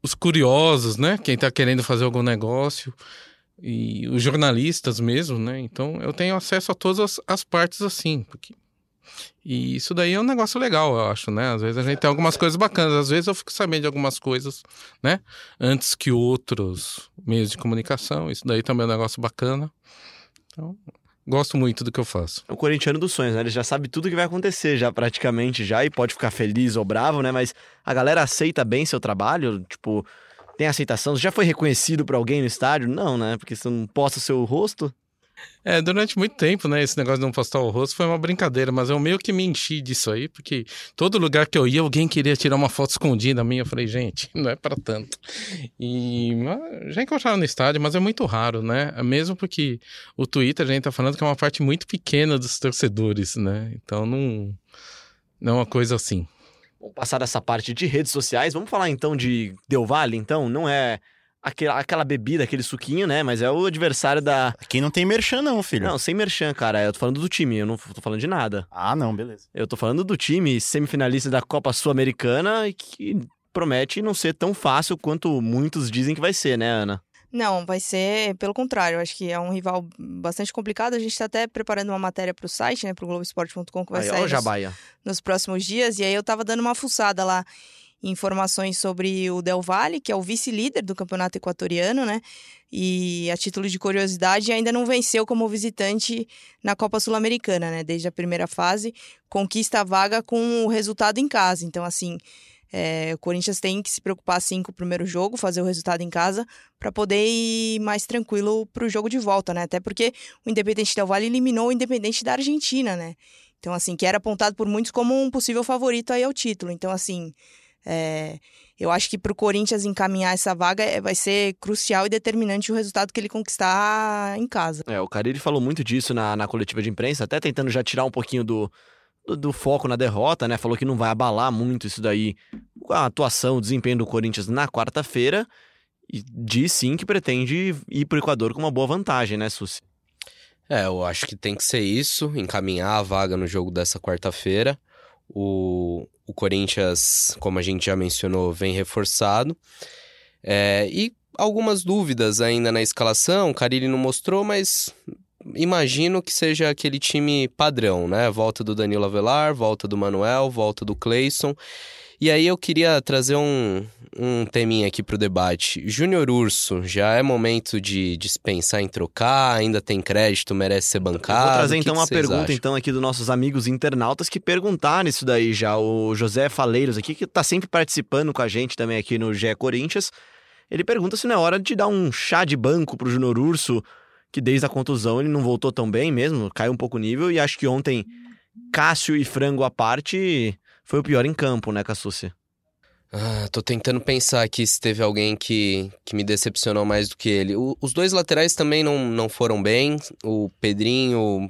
os 0.04 0.16
curiosos, 0.16 0.98
né? 0.98 1.18
Quem 1.18 1.38
tá 1.38 1.52
querendo 1.52 1.84
fazer 1.84 2.06
algum 2.06 2.24
negócio 2.24 2.94
e 3.62 4.08
os 4.08 4.24
jornalistas 4.24 5.00
mesmo, 5.00 5.38
né? 5.38 5.60
Então 5.60 6.02
eu 6.02 6.12
tenho 6.12 6.36
acesso 6.36 6.72
a 6.72 6.76
todas 6.76 7.00
as, 7.00 7.20
as 7.28 7.44
partes 7.44 7.82
assim, 7.82 8.24
porque 8.24 8.56
e 9.44 9.76
isso 9.76 9.94
daí 9.94 10.14
é 10.14 10.20
um 10.20 10.24
negócio 10.24 10.60
legal, 10.60 10.94
eu 10.94 11.06
acho, 11.06 11.32
né? 11.32 11.54
Às 11.54 11.62
vezes 11.62 11.78
a 11.78 11.84
gente 11.84 12.00
tem 12.00 12.08
algumas 12.08 12.38
coisas 12.38 12.56
bacanas, 12.56 12.94
às 12.94 13.10
vezes 13.10 13.28
eu 13.28 13.36
fico 13.36 13.52
sabendo 13.52 13.82
de 13.82 13.88
algumas 13.88 14.20
coisas, 14.20 14.64
né? 15.02 15.20
Antes 15.60 15.96
que 15.96 16.12
outros 16.12 17.10
meios 17.26 17.50
de 17.50 17.58
comunicação, 17.58 18.30
isso 18.30 18.44
daí 18.46 18.62
também 18.62 18.84
é 18.84 18.88
um 18.88 18.92
negócio 18.92 19.22
bacana. 19.22 19.72
Então, 20.52 20.76
gosto 21.28 21.58
muito 21.58 21.84
do 21.84 21.92
que 21.92 22.00
eu 22.00 22.06
faço. 22.06 22.44
É 22.48 22.54
o 22.54 22.58
corintiano 22.58 23.00
dos 23.00 23.14
sonhos, 23.14 23.36
né? 23.36 23.42
Ele 23.42 23.50
já 23.50 23.64
sabe 23.64 23.88
tudo 23.88 24.10
que 24.10 24.16
vai 24.16 24.26
acontecer, 24.26 24.78
já 24.78 24.92
praticamente 24.92 25.64
já, 25.64 25.84
e 25.86 25.90
pode 25.90 26.14
ficar 26.14 26.32
feliz 26.32 26.76
ou 26.76 26.86
bravo, 26.86 27.22
né? 27.22 27.32
Mas 27.32 27.54
a 27.84 27.94
galera 27.94 28.22
aceita 28.22 28.64
bem 28.64 28.86
seu 28.86 29.00
trabalho, 29.00 29.66
tipo, 29.70 30.06
tem 30.58 30.68
aceitação. 30.68 31.16
Você 31.16 31.22
já 31.22 31.32
foi 31.32 31.46
reconhecido 31.46 32.06
por 32.06 32.16
alguém 32.16 32.42
no 32.42 32.48
estádio? 32.48 32.88
Não, 32.88 33.18
né? 33.18 33.38
Porque 33.38 33.56
você 33.56 33.70
não 33.70 33.88
posta 33.88 34.20
o 34.20 34.22
seu 34.22 34.44
rosto. 34.44 34.94
É, 35.64 35.80
durante 35.82 36.18
muito 36.18 36.36
tempo, 36.36 36.68
né, 36.68 36.82
esse 36.82 36.98
negócio 36.98 37.20
de 37.20 37.26
não 37.26 37.32
postar 37.32 37.60
o 37.60 37.70
rosto 37.70 37.96
foi 37.96 38.08
uma 38.08 38.18
brincadeira, 38.18 38.72
mas 38.72 38.90
eu 38.90 39.00
meio 39.00 39.20
que 39.20 39.32
me 39.32 39.44
enchi 39.44 39.80
disso 39.80 40.10
aí, 40.10 40.28
porque 40.28 40.66
todo 40.96 41.20
lugar 41.20 41.46
que 41.48 41.58
eu 41.58 41.68
ia, 41.68 41.82
alguém 41.82 42.08
queria 42.08 42.36
tirar 42.36 42.56
uma 42.56 42.70
foto 42.70 42.92
escondida 42.92 43.44
minha. 43.44 43.62
Eu 43.62 43.66
falei, 43.66 43.86
gente, 43.86 44.30
não 44.34 44.50
é 44.50 44.56
pra 44.56 44.76
tanto. 44.76 45.18
E 45.80 46.32
já 46.88 47.04
encontraram 47.04 47.38
no 47.38 47.46
estádio, 47.46 47.80
mas 47.80 47.94
é 47.94 48.00
muito 48.00 48.26
raro, 48.26 48.64
né? 48.64 48.92
Mesmo 49.04 49.36
porque 49.36 49.80
o 50.18 50.26
Twitter, 50.26 50.66
a 50.66 50.70
gente 50.70 50.84
tá 50.84 50.92
falando 50.92 51.16
que 51.16 51.24
é 51.24 51.28
uma 51.28 51.36
parte 51.36 51.62
muito 51.62 51.86
pequena 51.86 52.40
dos 52.40 52.58
torcedores, 52.58 53.36
né? 53.36 53.72
Então 53.76 54.06
não, 54.06 54.54
não 55.40 55.54
é 55.54 55.56
uma 55.58 55.66
coisa 55.66 55.96
assim. 55.96 56.28
Vamos 56.80 56.96
passar 56.96 57.20
dessa 57.20 57.40
parte 57.40 57.72
de 57.74 57.86
redes 57.86 58.12
sociais. 58.12 58.54
Vamos 58.56 58.70
falar 58.70 58.90
então 58.90 59.16
de 59.16 59.54
Del 59.70 59.86
Valle, 59.86 60.18
então? 60.18 60.50
Não 60.50 60.68
é 60.68 61.00
aquela, 61.42 61.80
aquela 61.80 62.04
bebida, 62.04 62.44
aquele 62.44 62.64
suquinho, 62.64 63.08
né? 63.08 63.24
Mas 63.24 63.42
é 63.42 63.50
o 63.50 63.66
adversário 63.66 64.22
da. 64.22 64.50
Aqui 64.60 64.80
não 64.80 64.92
tem 64.92 65.06
merchan, 65.06 65.42
não, 65.42 65.62
filho. 65.64 65.86
Não, 65.86 65.98
sem 65.98 66.14
merchan, 66.14 66.54
cara. 66.54 66.84
Eu 66.84 66.94
tô 66.94 67.00
falando 67.00 67.20
do 67.20 67.30
time, 67.30 67.58
eu 67.58 67.66
não 67.66 67.78
tô 67.78 68.02
falando 68.02 68.20
de 68.20 68.28
nada. 68.28 68.68
Ah, 68.70 68.96
não, 68.96 69.16
beleza. 69.16 69.48
Eu 69.54 69.66
tô 69.68 69.76
falando 69.76 70.04
do 70.04 70.16
time 70.16 70.60
semifinalista 70.62 71.30
da 71.30 71.42
Copa 71.42 71.74
Sul-Americana 71.74 72.68
e 72.68 72.74
que 72.74 73.18
promete 73.54 74.02
não 74.02 74.14
ser 74.14 74.34
tão 74.34 74.54
fácil 74.54 74.98
quanto 74.98 75.42
muitos 75.42 75.92
dizem 75.92 76.16
que 76.16 76.22
vai 76.22 76.34
ser, 76.34 76.58
né, 76.58 76.70
Ana? 76.70 77.02
Não, 77.32 77.66
vai 77.66 77.80
ser 77.80 78.36
pelo 78.36 78.54
contrário. 78.54 79.00
Acho 79.00 79.16
que 79.16 79.32
é 79.32 79.40
um 79.40 79.54
rival 79.54 79.88
bastante 79.98 80.52
complicado. 80.52 80.96
A 80.96 81.00
gente 81.00 81.14
está 81.14 81.26
até 81.26 81.48
preparando 81.48 81.90
uma 81.90 82.00
matéria 82.00 82.34
para 82.34 82.46
o 82.46 82.50
site, 82.50 82.86
né, 82.86 82.94
para 82.94 83.06
o 83.06 83.08
Globoesporte.com, 83.08 83.86
que 83.86 83.92
vai 83.92 84.02
Aí, 84.02 84.08
sair 84.08 84.18
ó, 84.18 84.20
o 84.20 84.22
nos, 84.24 84.32
Jabaia. 84.32 84.74
nos 85.06 85.22
próximos 85.22 85.64
dias. 85.64 85.98
E 85.98 86.04
aí 86.04 86.14
eu 86.14 86.24
tava 86.24 86.44
dando 86.44 86.60
uma 86.60 86.76
fuçada 86.76 87.24
lá 87.24 87.46
informações 88.04 88.78
sobre 88.78 89.30
o 89.30 89.42
Del 89.42 89.62
Valle, 89.62 90.02
que 90.02 90.12
é 90.12 90.16
o 90.16 90.22
vice-líder 90.22 90.82
do 90.84 90.96
campeonato 90.96 91.38
equatoriano, 91.38 92.06
né? 92.06 92.22
E 92.72 93.30
a 93.32 93.38
título 93.38 93.68
de 93.68 93.78
curiosidade, 93.78 94.52
ainda 94.52 94.72
não 94.72 94.86
venceu 94.86 95.26
como 95.26 95.48
visitante 95.48 96.28
na 96.64 96.76
Copa 96.76 97.00
Sul-Americana, 97.00 97.70
né? 97.70 97.84
Desde 97.84 98.08
a 98.08 98.12
primeira 98.12 98.48
fase, 98.48 98.94
conquista 99.30 99.82
a 99.82 99.84
vaga 99.84 100.24
com 100.24 100.66
o 100.66 100.68
resultado 100.68 101.20
em 101.20 101.28
casa. 101.28 101.66
Então, 101.66 101.84
assim, 101.84 102.18
é, 102.72 103.12
o 103.14 103.18
Corinthians 103.18 103.60
tem 103.60 103.82
que 103.82 103.90
se 103.92 104.00
preocupar 104.00 104.38
assim 104.38 104.64
com 104.64 104.72
o 104.72 104.74
primeiro 104.74 105.06
jogo, 105.06 105.36
fazer 105.36 105.62
o 105.62 105.66
resultado 105.66 106.02
em 106.02 106.10
casa, 106.10 106.46
para 106.80 106.92
poder 106.92 107.28
ir 107.28 107.80
mais 107.80 108.06
tranquilo 108.06 108.66
para 108.68 108.86
o 108.86 108.90
jogo 108.90 109.10
de 109.10 109.20
volta, 109.20 109.54
né? 109.54 109.64
Até 109.64 109.80
porque 109.80 110.14
o 110.46 110.50
Independente 110.50 110.96
Del 110.96 111.06
Valle 111.06 111.26
eliminou 111.26 111.68
o 111.68 111.72
Independente 111.72 112.24
da 112.24 112.34
Argentina, 112.34 112.96
né? 112.96 113.16
Então, 113.60 113.74
assim, 113.74 113.96
que 113.96 114.06
era 114.06 114.18
apontado 114.18 114.56
por 114.56 114.68
muitos 114.68 114.92
como 114.92 115.14
um 115.22 115.30
possível 115.30 115.64
favorito 115.64 116.12
aí 116.12 116.24
ao 116.24 116.34
título. 116.34 116.72
Então, 116.72 116.90
assim, 116.90 117.34
é, 117.86 118.38
eu 118.80 118.92
acho 118.92 119.10
que 119.10 119.18
para 119.18 119.32
o 119.32 119.36
Corinthians 119.36 119.86
encaminhar 119.86 120.34
essa 120.34 120.56
vaga 120.56 120.84
é, 120.84 121.00
vai 121.00 121.16
ser 121.16 121.56
crucial 121.60 122.06
e 122.06 122.10
determinante 122.10 122.72
o 122.72 122.76
resultado 122.76 123.12
que 123.12 123.20
ele 123.20 123.30
conquistar 123.30 124.38
em 124.38 124.48
casa. 124.48 124.84
É, 124.88 125.00
o 125.00 125.08
Carille 125.08 125.40
falou 125.40 125.62
muito 125.62 125.84
disso 125.84 126.14
na, 126.14 126.36
na 126.36 126.48
coletiva 126.48 126.82
de 126.82 126.90
imprensa, 126.90 127.24
até 127.24 127.40
tentando 127.40 127.70
já 127.70 127.84
tirar 127.84 128.06
um 128.06 128.12
pouquinho 128.12 128.44
do, 128.44 128.72
do, 129.26 129.38
do 129.38 129.54
foco 129.54 129.88
na 129.88 129.96
derrota, 129.96 130.48
né? 130.48 130.58
Falou 130.58 130.78
que 130.78 130.86
não 130.86 130.96
vai 130.96 131.10
abalar 131.10 131.52
muito 131.52 131.88
isso 131.88 132.02
daí, 132.02 132.36
a 132.90 133.06
atuação, 133.06 133.58
o 133.58 133.62
desempenho 133.62 133.98
do 133.98 134.06
Corinthians 134.06 134.48
na 134.48 134.68
quarta-feira. 134.68 135.48
E 136.12 136.24
diz 136.24 136.74
sim 136.74 136.98
que 136.98 137.06
pretende 137.06 137.76
ir 137.90 138.06
pro 138.06 138.18
Equador 138.18 138.54
com 138.54 138.60
uma 138.60 138.72
boa 138.72 138.88
vantagem, 138.88 139.38
né, 139.38 139.50
Susi? 139.50 139.80
É, 140.70 140.86
eu 140.86 141.04
acho 141.06 141.26
que 141.26 141.36
tem 141.36 141.56
que 141.56 141.64
ser 141.64 141.82
isso, 141.82 142.32
encaminhar 142.36 143.00
a 143.00 143.02
vaga 143.04 143.38
no 143.38 143.46
jogo 143.46 143.72
dessa 143.72 144.00
quarta-feira. 144.00 144.78
O, 145.34 146.08
o 146.28 146.34
Corinthians, 146.34 147.36
como 147.40 147.60
a 147.60 147.62
gente 147.62 147.86
já 147.86 147.96
mencionou, 147.96 148.52
vem 148.52 148.74
reforçado. 148.74 149.56
É, 150.44 150.90
e 150.92 151.14
algumas 151.38 151.84
dúvidas 151.84 152.42
ainda 152.42 152.72
na 152.72 152.82
escalação, 152.82 153.52
o 153.52 153.54
Carilli 153.54 153.88
não 153.88 153.98
mostrou, 153.98 154.44
mas 154.44 154.94
imagino 155.56 156.22
que 156.22 156.34
seja 156.34 156.70
aquele 156.70 157.00
time 157.00 157.48
padrão, 157.48 158.08
né? 158.08 158.30
Volta 158.30 158.64
do 158.64 158.76
Danilo 158.76 159.06
Avelar, 159.06 159.54
volta 159.54 159.88
do 159.88 159.98
Manuel, 159.98 160.50
volta 160.50 160.86
do 160.86 160.96
Cleison. 160.96 161.56
E 162.22 162.30
aí 162.30 162.46
eu 162.46 162.56
queria 162.56 163.02
trazer 163.02 163.36
um, 163.36 163.84
um 164.16 164.46
teminha 164.46 164.88
aqui 164.88 165.02
pro 165.02 165.18
debate. 165.18 165.82
Júnior 165.88 166.30
Urso, 166.30 166.84
já 166.84 167.16
é 167.16 167.24
momento 167.24 167.82
de 167.82 168.16
dispensar 168.16 168.80
em 168.80 168.88
trocar? 168.88 169.56
Ainda 169.56 169.82
tem 169.82 170.00
crédito, 170.00 170.54
merece 170.54 170.90
ser 170.90 171.00
bancado? 171.00 171.46
Vou 171.46 171.58
trazer 171.58 171.74
O 171.74 171.78
que 171.78 171.82
então 171.82 171.96
que 171.96 172.00
uma 172.00 172.08
pergunta 172.08 172.44
acham? 172.44 172.56
então 172.56 172.76
aqui 172.76 172.92
dos 172.92 173.02
nossos 173.02 173.28
amigos 173.32 173.66
internautas 173.66 174.30
que 174.30 174.40
perguntaram 174.40 175.10
isso 175.10 175.26
daí 175.26 175.52
já. 175.52 175.76
O 175.80 176.14
José 176.14 176.48
Faleiros 176.48 176.96
aqui, 176.96 177.16
que 177.16 177.26
tá 177.26 177.42
sempre 177.42 177.68
participando 177.68 178.32
com 178.32 178.44
a 178.44 178.48
gente 178.48 178.76
também 178.76 179.00
aqui 179.00 179.18
no 179.18 179.34
GE 179.34 179.56
Corinthians. 179.56 180.12
Ele 180.70 180.84
pergunta 180.84 181.18
se 181.18 181.26
não 181.26 181.34
é 181.34 181.38
hora 181.40 181.60
de 181.60 181.76
dar 181.76 181.88
um 181.88 182.12
chá 182.12 182.46
de 182.46 182.56
banco 182.56 182.96
pro 182.96 183.10
Júnior 183.10 183.40
Urso, 183.40 183.84
que 184.32 184.40
desde 184.40 184.64
a 184.64 184.70
contusão 184.70 185.20
ele 185.20 185.28
não 185.28 185.42
voltou 185.42 185.72
tão 185.72 185.90
bem 185.90 186.12
mesmo, 186.12 186.52
caiu 186.54 186.72
um 186.72 186.78
pouco 186.78 186.98
o 186.98 187.00
nível, 187.00 187.32
e 187.32 187.40
acho 187.40 187.58
que 187.58 187.66
ontem 187.66 188.06
Cássio 188.72 189.16
e 189.16 189.26
Frango 189.26 189.64
à 189.64 189.72
parte 189.72 190.56
foi 190.92 191.00
o 191.00 191.04
pior 191.04 191.26
em 191.26 191.34
campo, 191.34 191.72
né, 191.72 191.86
Cassucci? 191.86 192.34
Ah, 193.14 193.48
tô 193.50 193.62
tentando 193.62 194.02
pensar 194.02 194.42
aqui 194.42 194.68
se 194.68 194.78
teve 194.78 195.02
alguém 195.02 195.38
que, 195.38 195.90
que 196.04 196.14
me 196.14 196.22
decepcionou 196.22 196.84
mais 196.84 197.08
do 197.08 197.16
que 197.16 197.30
ele. 197.30 197.56
O- 197.56 197.78
os 197.80 197.94
dois 197.94 198.12
laterais 198.12 198.54
também 198.56 198.84
não, 198.84 199.00
não 199.10 199.30
foram 199.30 199.64
bem. 199.64 199.96
O 200.22 200.50
Pedrinho 200.60 201.50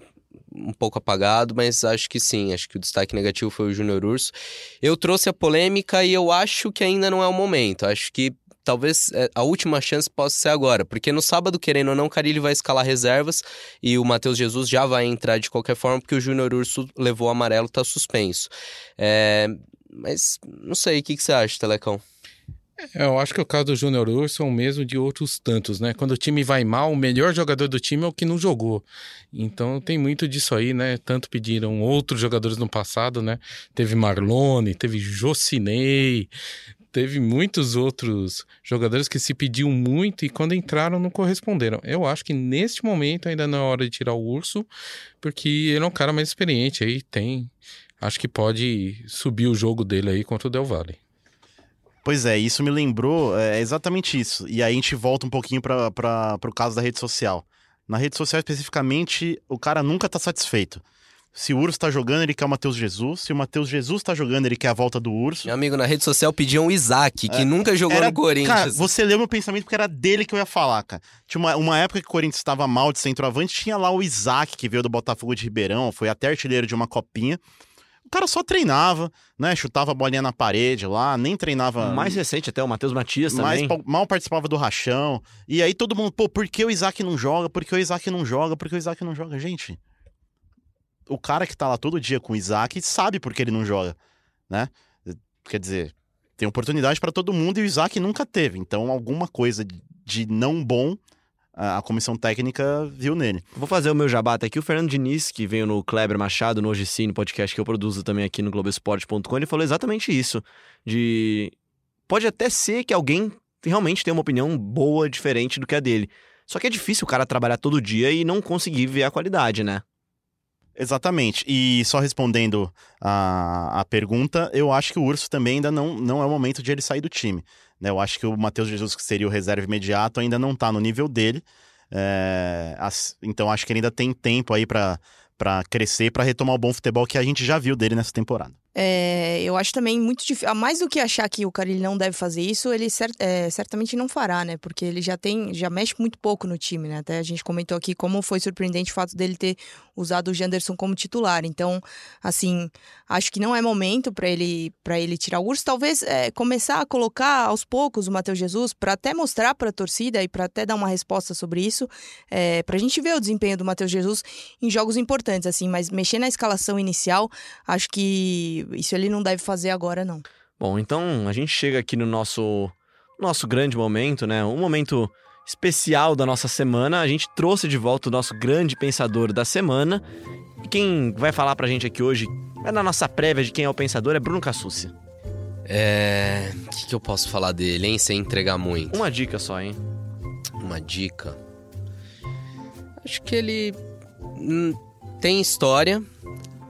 um 0.54 0.74
pouco 0.74 1.00
apagado, 1.00 1.56
mas 1.56 1.84
acho 1.84 2.08
que 2.08 2.20
sim. 2.20 2.54
Acho 2.54 2.70
que 2.70 2.78
o 2.78 2.80
destaque 2.80 3.16
negativo 3.16 3.50
foi 3.50 3.70
o 3.70 3.74
Júnior 3.74 4.06
Urso. 4.06 4.32
Eu 4.80 4.96
trouxe 4.96 5.28
a 5.28 5.34
polêmica 5.34 6.04
e 6.06 6.14
eu 6.14 6.32
acho 6.32 6.72
que 6.72 6.84
ainda 6.84 7.10
não 7.10 7.24
é 7.24 7.28
o 7.28 7.34
momento. 7.34 7.88
Acho 7.88 8.14
que 8.14 8.36
talvez 8.64 9.10
é, 9.14 9.30
a 9.34 9.44
última 9.44 9.82
chance 9.82 10.10
possa 10.10 10.36
ser 10.36 10.50
agora. 10.50 10.86
Porque 10.86 11.12
no 11.12 11.22
sábado, 11.22 11.60
querendo 11.60 11.90
ou 11.90 11.96
não, 11.96 12.06
o 12.06 12.10
Carilli 12.10 12.40
vai 12.40 12.52
escalar 12.52 12.86
reservas 12.86 13.42
e 13.82 13.98
o 13.98 14.06
Matheus 14.06 14.38
Jesus 14.38 14.70
já 14.70 14.86
vai 14.86 15.06
entrar 15.06 15.38
de 15.38 15.50
qualquer 15.50 15.76
forma, 15.76 16.00
porque 16.00 16.16
o 16.16 16.22
Júnior 16.22 16.54
Urso 16.54 16.88
levou 16.98 17.28
o 17.28 17.32
amarelo, 17.32 17.70
tá 17.70 17.84
suspenso. 17.84 18.50
É, 18.98 19.48
mas 19.92 20.40
não 20.46 20.76
sei, 20.76 21.00
o 21.00 21.04
que, 21.04 21.18
que 21.18 21.24
você 21.24 21.34
acha, 21.34 21.60
Telecão? 21.60 22.02
É, 22.96 23.06
Eu 23.06 23.20
acho 23.20 23.34
que 23.34 23.42
o 23.42 23.46
caso 23.46 23.66
do 23.66 23.76
Júnior 23.76 24.10
Urso 24.10 24.42
é 24.42 24.46
o 24.46 24.52
mesmo 24.52 24.84
de 24.84 24.98
outros 24.98 25.38
tantos, 25.40 25.80
né? 25.80 25.94
Quando 25.94 26.12
o 26.12 26.18
time 26.18 26.44
vai 26.44 26.64
mal, 26.64 26.92
o 26.92 26.96
melhor 26.96 27.34
jogador 27.34 27.68
do 27.68 27.80
time 27.80 28.04
é 28.04 28.08
o 28.08 28.14
que 28.14 28.26
não 28.26 28.38
jogou. 28.38 28.84
Então 29.32 29.80
tem 29.80 29.98
muito 29.98 30.28
disso 30.28 30.56
aí, 30.56 30.74
né? 30.74 30.98
Tanto 30.98 31.30
pediram 31.30 31.82
outros 31.82 32.20
jogadores 32.20 32.58
no 32.58 32.68
passado, 32.68 33.22
né? 33.22 33.40
Teve 33.76 33.96
Marlone, 33.96 34.74
teve 34.74 34.98
Jocinei, 34.98 36.28
teve 36.92 37.20
muitos 37.20 37.76
outros 37.76 38.46
jogadores 38.64 39.08
que 39.08 39.20
se 39.20 39.34
pediu 39.34 39.70
muito 39.70 40.26
e 40.26 40.30
quando 40.30 40.54
entraram 40.54 41.00
não 41.00 41.10
corresponderam. 41.10 41.80
Eu 41.84 42.06
acho 42.06 42.24
que 42.24 42.34
neste 42.34 42.84
momento 42.84 43.30
ainda 43.30 43.48
não 43.48 43.58
é 43.58 43.62
hora 43.62 43.86
de 43.86 43.90
tirar 43.90 44.14
o 44.14 44.26
Urso, 44.26 44.66
porque 45.20 45.48
ele 45.48 45.84
é 45.84 45.88
um 45.88 45.92
cara 45.92 46.12
mais 46.12 46.28
experiente 46.28 46.84
aí, 46.84 47.02
tem. 47.02 47.50
Acho 48.00 48.20
que 48.20 48.28
pode 48.28 49.04
subir 49.08 49.48
o 49.48 49.56
jogo 49.56 49.84
dele 49.84 50.10
aí 50.10 50.24
contra 50.24 50.48
o 50.48 50.52
Del 50.52 50.66
Valle. 50.66 50.98
Pois 52.04 52.26
é, 52.26 52.38
isso 52.38 52.64
me 52.64 52.72
lembrou 52.72 53.38
é, 53.38 53.60
exatamente 53.60 54.20
isso. 54.20 54.48
E 54.48 54.64
aí 54.64 54.72
a 54.72 54.76
gente 54.76 54.96
volta 54.96 55.26
um 55.28 55.30
pouquinho 55.30 55.62
para 55.62 56.40
o 56.44 56.54
caso 56.54 56.76
da 56.76 56.82
rede 56.82 57.00
social. 57.00 57.46
Na 57.88 57.98
rede 57.98 58.18
social, 58.18 58.40
especificamente, 58.40 59.40
o 59.48 59.60
cara 59.60 59.84
nunca 59.84 60.10
tá 60.10 60.18
satisfeito. 60.18 60.82
Se 61.34 61.54
o 61.54 61.60
Urso 61.60 61.80
tá 61.80 61.90
jogando, 61.90 62.24
ele 62.24 62.34
quer 62.34 62.44
o 62.44 62.50
Matheus 62.50 62.76
Jesus. 62.76 63.22
Se 63.22 63.32
o 63.32 63.36
Matheus 63.36 63.70
Jesus 63.70 64.04
tá 64.04 64.14
jogando, 64.14 64.46
ele 64.48 64.58
quer 64.58 64.68
a 64.68 64.74
volta 64.74 65.00
do 65.00 65.12
Urso. 65.14 65.48
Meu 65.48 65.54
amigo, 65.56 65.78
na 65.78 65.86
rede 65.86 66.04
social 66.04 66.34
pediam 66.34 66.68
o 66.68 66.72
Isaac, 66.72 67.30
que 67.30 67.46
nunca 67.46 67.74
jogou 67.76 67.96
Era- 67.96 68.08
no 68.08 68.14
Corinthians. 68.14 68.54
Cara, 68.54 68.72
você 68.72 69.06
leu 69.06 69.18
meu 69.18 69.28
pensamento 69.30 69.64
porque 69.64 69.76
era 69.76 69.88
dele 69.88 70.26
que 70.26 70.36
eu 70.36 70.40
ia 70.40 70.46
falar, 70.46 70.84
cara. 70.84 71.02
Tinha 71.26 71.40
uma, 71.40 71.56
uma 71.56 71.78
época 71.78 72.02
que 72.02 72.08
o 72.08 72.12
Corinthians 72.12 72.36
estava 72.38 72.68
mal 72.68 72.92
de 72.92 73.00
centroavante, 73.00 73.54
tinha 73.56 73.78
lá 73.78 73.90
o 73.90 74.04
Isaac, 74.04 74.58
que 74.58 74.68
veio 74.68 74.84
do 74.84 74.90
Botafogo 74.90 75.34
de 75.34 75.44
Ribeirão, 75.44 75.90
foi 75.94 76.10
até 76.10 76.28
artilheiro 76.28 76.68
de 76.68 76.76
uma 76.76 76.86
copinha. 76.86 77.40
O 78.06 78.10
cara 78.12 78.28
só 78.28 78.44
treinava, 78.44 79.10
né? 79.40 79.56
Chutava 79.56 79.92
a 79.92 79.94
bolinha 79.94 80.22
na 80.22 80.34
parede 80.34 80.86
lá, 80.86 81.18
nem 81.18 81.38
treinava. 81.38 81.94
Mais 81.94 82.14
recente 82.14 82.50
até, 82.50 82.62
o 82.62 82.68
Matheus 82.68 82.92
Matias 82.92 83.34
mais 83.36 83.62
também. 83.62 83.78
pa- 83.78 83.84
mal 83.90 84.06
participava 84.06 84.50
do 84.50 84.58
rachão. 84.58 85.22
E 85.48 85.64
aí 85.64 85.74
todo 85.74 85.96
mundo, 85.96 86.12
pô, 86.12 86.28
por 86.28 86.46
que 86.50 86.66
o 86.66 86.70
Isaac 86.70 87.02
não 87.04 87.18
joga? 87.18 87.50
Por 87.50 87.64
que 87.64 87.74
o 87.74 87.80
Isaac 87.80 88.12
não 88.12 88.26
joga? 88.26 88.58
Por 88.58 88.68
que 88.68 88.76
o 88.76 88.78
Isaac 88.78 89.02
não 89.06 89.16
joga? 89.16 89.40
Gente, 89.40 89.80
o 91.12 91.18
cara 91.18 91.46
que 91.46 91.56
tá 91.56 91.68
lá 91.68 91.78
todo 91.78 92.00
dia 92.00 92.20
com 92.20 92.34
o 92.34 92.36
Isaac 92.36 92.82
sabe 92.82 93.20
por 93.20 93.34
que 93.34 93.42
ele 93.42 93.52
não 93.52 93.66
joga, 93.66 93.96
né? 94.50 94.70
Quer 95.44 95.60
dizer, 95.60 95.96
tem 96.38 96.48
oportunidade 96.48 97.00
pra 97.00 97.12
todo 97.12 97.34
mundo 97.34 97.60
e 97.60 97.64
o 97.64 97.66
Isaac 97.66 98.00
nunca 98.00 98.26
teve. 98.26 98.58
Então, 98.58 98.90
alguma 98.90 99.28
coisa 99.28 99.66
de 100.06 100.26
não 100.26 100.64
bom 100.64 100.96
a 101.54 101.78
a 101.78 101.82
comissão 101.82 102.16
técnica 102.16 102.86
viu 102.94 103.14
nele. 103.14 103.44
Vou 103.56 103.68
fazer 103.68 103.92
o 103.92 103.96
meu 103.96 104.08
jabata 104.08 104.46
aqui. 104.46 104.58
O 104.58 104.62
Fernando 104.62 104.90
Diniz, 104.90 105.32
que 105.32 105.46
veio 105.46 105.66
no 105.66 105.84
Kleber 105.84 106.18
Machado, 106.18 106.62
no 106.62 106.70
Hoje 106.70 106.86
Sim, 106.86 107.08
no 107.08 107.14
podcast 107.14 107.54
que 107.54 107.60
eu 107.60 107.66
produzo 107.66 108.04
também 108.04 108.26
aqui 108.26 108.42
no 108.42 108.50
Globoesporte.com, 108.50 109.38
ele 109.38 109.46
falou 109.46 109.64
exatamente 109.64 110.18
isso. 110.18 110.42
De. 110.86 111.52
Pode 112.08 112.26
até 112.26 112.50
ser 112.50 112.84
que 112.84 112.94
alguém 112.94 113.32
realmente 113.64 114.04
tenha 114.04 114.14
uma 114.14 114.22
opinião 114.22 114.58
boa, 114.58 115.10
diferente 115.10 115.60
do 115.60 115.68
que 115.68 115.76
a 115.76 115.80
dele. 115.80 116.10
Só 116.48 116.60
que 116.60 116.68
é 116.68 116.70
difícil 116.70 117.06
o 117.06 117.08
cara 117.08 117.26
trabalhar 117.26 117.58
todo 117.58 117.82
dia 117.82 118.12
e 118.12 118.26
não 118.26 118.42
conseguir 118.42 118.88
ver 118.88 119.04
a 119.04 119.12
qualidade, 119.12 119.64
né? 119.64 119.82
Exatamente. 120.82 121.46
E 121.48 121.86
só 121.86 122.00
respondendo 122.00 122.74
a, 123.00 123.82
a 123.82 123.86
pergunta, 123.86 124.50
eu 124.52 124.72
acho 124.72 124.92
que 124.92 124.98
o 124.98 125.04
Urso 125.04 125.30
também 125.30 125.58
ainda 125.58 125.72
não, 125.72 125.94
não 126.00 126.24
é 126.24 126.26
o 126.26 126.30
momento 126.30 126.64
de 126.64 126.72
ele 126.72 126.82
sair 126.82 127.00
do 127.02 127.08
time. 127.08 127.44
né? 127.80 127.92
Eu 127.92 128.00
acho 128.00 128.18
que 128.18 128.26
o 128.26 128.36
Matheus 128.36 128.68
Jesus, 128.68 128.96
que 128.96 129.04
seria 129.04 129.28
o 129.28 129.30
reserva 129.30 129.64
imediato, 129.64 130.20
ainda 130.20 130.40
não 130.40 130.56
tá 130.56 130.72
no 130.72 130.80
nível 130.80 131.08
dele. 131.08 131.44
É, 131.92 132.76
as- 132.80 133.16
então 133.22 133.52
acho 133.52 133.64
que 133.64 133.72
ele 133.74 133.78
ainda 133.78 133.92
tem 133.92 134.12
tempo 134.12 134.56
aí 134.56 134.66
para 134.66 134.98
crescer, 135.70 136.10
pra 136.12 136.24
retomar 136.24 136.56
o 136.56 136.58
bom 136.58 136.74
futebol 136.74 137.06
que 137.06 137.18
a 137.18 137.24
gente 137.24 137.46
já 137.46 137.60
viu 137.60 137.76
dele 137.76 137.94
nessa 137.96 138.12
temporada. 138.12 138.54
É, 138.74 139.42
eu 139.44 139.58
acho 139.58 139.74
também 139.74 140.00
muito 140.00 140.26
difícil. 140.26 140.54
Mais 140.56 140.80
do 140.80 140.88
que 140.88 141.00
achar 141.00 141.28
que 141.30 141.46
o 141.46 141.52
Carilli 141.52 141.82
não 141.82 141.98
deve 141.98 142.16
fazer 142.16 142.42
isso, 142.42 142.72
ele 142.72 142.90
cer- 142.90 143.12
é, 143.20 143.50
certamente 143.50 143.98
não 143.98 144.08
fará, 144.08 144.46
né? 144.46 144.56
Porque 144.58 144.86
ele 144.86 145.02
já 145.02 145.18
tem, 145.18 145.54
já 145.54 145.70
mexe 145.70 145.94
muito 146.00 146.18
pouco 146.18 146.48
no 146.48 146.58
time, 146.58 146.88
né? 146.88 147.00
Até 147.00 147.18
a 147.18 147.24
gente 147.24 147.44
comentou 147.44 147.78
aqui 147.78 147.94
como 147.94 148.22
foi 148.22 148.40
surpreendente 148.40 148.92
o 148.92 148.96
fato 148.96 149.16
dele 149.16 149.36
ter 149.36 149.58
usado 149.94 150.30
o 150.30 150.34
Janderson 150.34 150.76
como 150.76 150.96
titular. 150.96 151.44
Então, 151.44 151.82
assim, 152.24 152.70
acho 153.10 153.30
que 153.32 153.42
não 153.42 153.54
é 153.54 153.62
momento 153.62 154.12
para 154.12 154.30
ele 154.30 154.74
para 154.84 154.98
ele 154.98 155.18
tirar 155.18 155.40
o 155.42 155.46
urso. 155.48 155.66
Talvez 155.66 156.02
é, 156.04 156.32
começar 156.32 156.80
a 156.80 156.86
colocar 156.86 157.48
aos 157.48 157.66
poucos 157.66 158.08
o 158.08 158.12
Matheus 158.12 158.40
Jesus 158.40 158.74
para 158.74 158.94
até 158.94 159.14
mostrar 159.14 159.54
para 159.54 159.70
a 159.70 159.74
torcida 159.74 160.24
e 160.24 160.30
para 160.30 160.46
até 160.46 160.66
dar 160.66 160.76
uma 160.76 160.88
resposta 160.88 161.34
sobre 161.34 161.62
isso, 161.62 161.90
é, 162.30 162.64
para 162.64 162.78
a 162.78 162.80
gente 162.80 163.02
ver 163.02 163.16
o 163.16 163.20
desempenho 163.20 163.58
do 163.58 163.66
Matheus 163.66 163.92
Jesus 163.92 164.24
em 164.62 164.70
jogos 164.72 164.96
importantes, 164.96 165.46
assim. 165.46 165.68
Mas 165.68 165.90
mexer 165.90 166.20
na 166.20 166.28
escalação 166.30 166.80
inicial, 166.80 167.30
acho 167.68 167.90
que 167.90 168.61
isso 168.74 168.96
ele 168.96 169.10
não 169.10 169.22
deve 169.22 169.42
fazer 169.42 169.70
agora, 169.70 170.06
não. 170.06 170.22
Bom, 170.60 170.78
então 170.78 171.28
a 171.28 171.34
gente 171.34 171.52
chega 171.52 171.80
aqui 171.80 171.96
no 171.96 172.06
nosso 172.06 172.70
nosso 173.20 173.48
grande 173.48 173.78
momento, 173.78 174.26
né? 174.26 174.44
Um 174.44 174.58
momento 174.58 175.10
especial 175.48 176.16
da 176.16 176.26
nossa 176.26 176.48
semana. 176.48 177.02
A 177.02 177.08
gente 177.08 177.28
trouxe 177.36 177.68
de 177.68 177.78
volta 177.78 178.10
o 178.10 178.12
nosso 178.12 178.34
grande 178.38 178.76
pensador 178.76 179.32
da 179.32 179.46
semana. 179.46 180.02
E 180.64 180.68
quem 180.68 181.14
vai 181.14 181.32
falar 181.32 181.56
pra 181.56 181.68
gente 181.68 181.86
aqui 181.86 182.02
hoje, 182.02 182.26
é 182.66 182.72
na 182.72 182.84
nossa 182.84 183.08
prévia 183.08 183.44
de 183.44 183.52
quem 183.52 183.66
é 183.66 183.70
o 183.70 183.74
pensador, 183.74 184.16
é 184.16 184.20
Bruno 184.20 184.42
Cassucci. 184.42 184.92
É. 185.66 186.52
O 186.66 186.70
que, 186.70 186.88
que 186.88 186.96
eu 186.96 187.00
posso 187.00 187.30
falar 187.30 187.52
dele, 187.52 187.88
hein? 187.88 187.98
Sem 187.98 188.20
entregar 188.20 188.58
muito. 188.58 188.96
Uma 188.96 189.10
dica 189.10 189.40
só, 189.40 189.62
hein? 189.62 189.76
Uma 190.54 190.82
dica. 190.82 191.38
Acho 193.06 193.22
que 193.22 193.36
ele. 193.36 193.74
hum, 194.22 194.74
tem 195.20 195.40
história, 195.40 196.04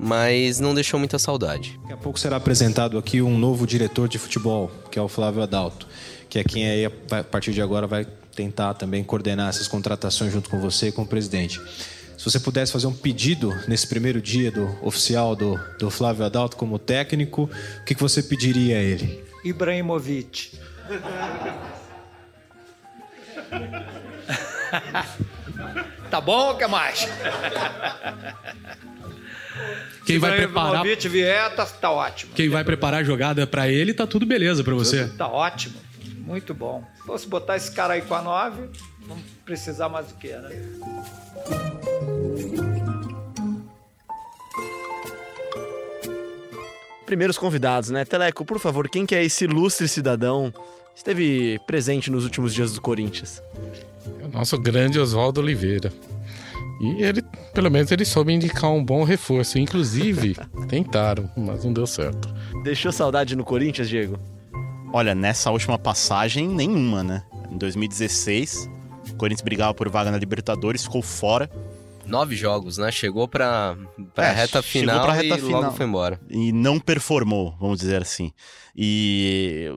mas 0.03 0.59
não 0.59 0.73
deixou 0.73 0.99
muita 0.99 1.19
saudade. 1.19 1.79
Daqui 1.83 1.93
a 1.93 1.97
pouco 1.97 2.19
será 2.19 2.37
apresentado 2.37 2.97
aqui 2.97 3.21
um 3.21 3.37
novo 3.37 3.67
diretor 3.67 4.09
de 4.09 4.17
futebol, 4.17 4.71
que 4.89 4.97
é 4.97 5.01
o 5.01 5.07
Flávio 5.07 5.43
Adalto, 5.43 5.87
que 6.27 6.39
é 6.39 6.43
quem 6.43 6.67
aí, 6.67 6.85
a 6.85 7.23
partir 7.23 7.53
de 7.53 7.61
agora, 7.61 7.85
vai 7.85 8.07
tentar 8.35 8.73
também 8.73 9.03
coordenar 9.03 9.49
essas 9.49 9.67
contratações 9.67 10.33
junto 10.33 10.49
com 10.49 10.59
você 10.59 10.87
e 10.87 10.91
com 10.91 11.03
o 11.03 11.05
presidente. 11.05 11.61
Se 12.17 12.25
você 12.25 12.39
pudesse 12.39 12.71
fazer 12.71 12.87
um 12.87 12.93
pedido 12.93 13.55
nesse 13.67 13.85
primeiro 13.85 14.19
dia 14.19 14.51
do 14.51 14.75
oficial 14.81 15.35
do, 15.35 15.59
do 15.77 15.91
Flávio 15.91 16.25
Adalto 16.25 16.57
como 16.57 16.79
técnico, 16.79 17.43
o 17.43 17.49
que, 17.85 17.93
que 17.93 18.01
você 18.01 18.23
pediria 18.23 18.77
a 18.77 18.81
ele? 18.81 19.23
Ibrahimovic. 19.43 20.57
tá 26.09 26.19
bom 26.19 26.47
ou 26.47 26.55
quer 26.55 26.67
mais? 26.67 27.07
Quem 30.05 30.19
vai 30.19 30.35
preparar, 30.35 30.83
vier, 30.83 31.55
tá, 31.55 31.65
tá 31.65 31.91
ótimo. 31.91 32.33
quem 32.33 32.49
vai 32.49 32.63
preparar 32.63 33.01
a 33.01 33.03
jogada 33.03 33.45
pra 33.45 33.69
ele, 33.69 33.93
tá 33.93 34.07
tudo 34.07 34.25
beleza 34.25 34.63
pra 34.63 34.73
você. 34.73 35.07
Tá 35.17 35.27
ótimo. 35.27 35.75
Muito 36.17 36.53
bom. 36.53 36.83
Se 37.17 37.27
botar 37.27 37.57
esse 37.57 37.71
cara 37.71 37.93
aí 37.93 38.01
com 38.01 38.15
a 38.15 38.21
9, 38.21 38.69
não 39.07 39.17
precisar 39.45 39.89
mais 39.89 40.07
do 40.07 40.15
que, 40.15 40.29
né? 40.29 40.49
Primeiros 47.05 47.37
convidados, 47.37 47.89
né? 47.89 48.05
Teleco, 48.05 48.45
por 48.45 48.59
favor, 48.59 48.87
quem 48.89 49.05
que 49.05 49.13
é 49.13 49.23
esse 49.23 49.43
ilustre 49.43 49.87
cidadão 49.87 50.53
que 50.93 50.97
esteve 50.99 51.59
presente 51.67 52.09
nos 52.09 52.23
últimos 52.23 52.53
dias 52.53 52.73
do 52.73 52.81
Corinthians? 52.81 53.41
É 54.21 54.25
o 54.25 54.29
nosso 54.29 54.57
grande 54.57 54.99
Oswaldo 54.99 55.41
Oliveira. 55.41 55.91
E 56.81 57.03
ele, 57.03 57.21
pelo 57.53 57.69
menos, 57.69 57.91
ele 57.91 58.03
soube 58.03 58.33
indicar 58.33 58.71
um 58.71 58.83
bom 58.83 59.03
reforço. 59.03 59.59
Inclusive, 59.59 60.35
tentaram, 60.67 61.29
mas 61.37 61.63
não 61.63 61.71
deu 61.71 61.85
certo. 61.85 62.33
Deixou 62.63 62.91
saudade 62.91 63.35
no 63.35 63.43
Corinthians, 63.43 63.87
Diego? 63.87 64.17
Olha, 64.93 65.13
nessa 65.15 65.51
última 65.51 65.77
passagem, 65.77 66.47
nenhuma, 66.47 67.03
né? 67.03 67.23
Em 67.51 67.57
2016, 67.57 68.69
o 69.11 69.15
Corinthians 69.15 69.43
brigava 69.43 69.73
por 69.73 69.87
vaga 69.89 70.09
na 70.11 70.17
Libertadores, 70.17 70.83
ficou 70.83 71.01
fora. 71.01 71.49
Nove 72.05 72.35
jogos, 72.35 72.77
né? 72.77 72.91
Chegou 72.91 73.27
pra, 73.27 73.77
pra 74.15 74.25
É, 74.27 74.31
reta 74.31 74.61
chegou 74.61 74.63
final 74.63 75.05
pra 75.05 75.13
reta 75.13 75.35
e 75.37 75.39
final. 75.39 75.61
logo 75.61 75.73
foi 75.75 75.85
embora. 75.85 76.19
e 76.29 76.51
não 76.51 76.79
performou, 76.79 77.55
vamos 77.59 77.79
dizer 77.79 78.01
assim. 78.01 78.31
E 78.75 79.67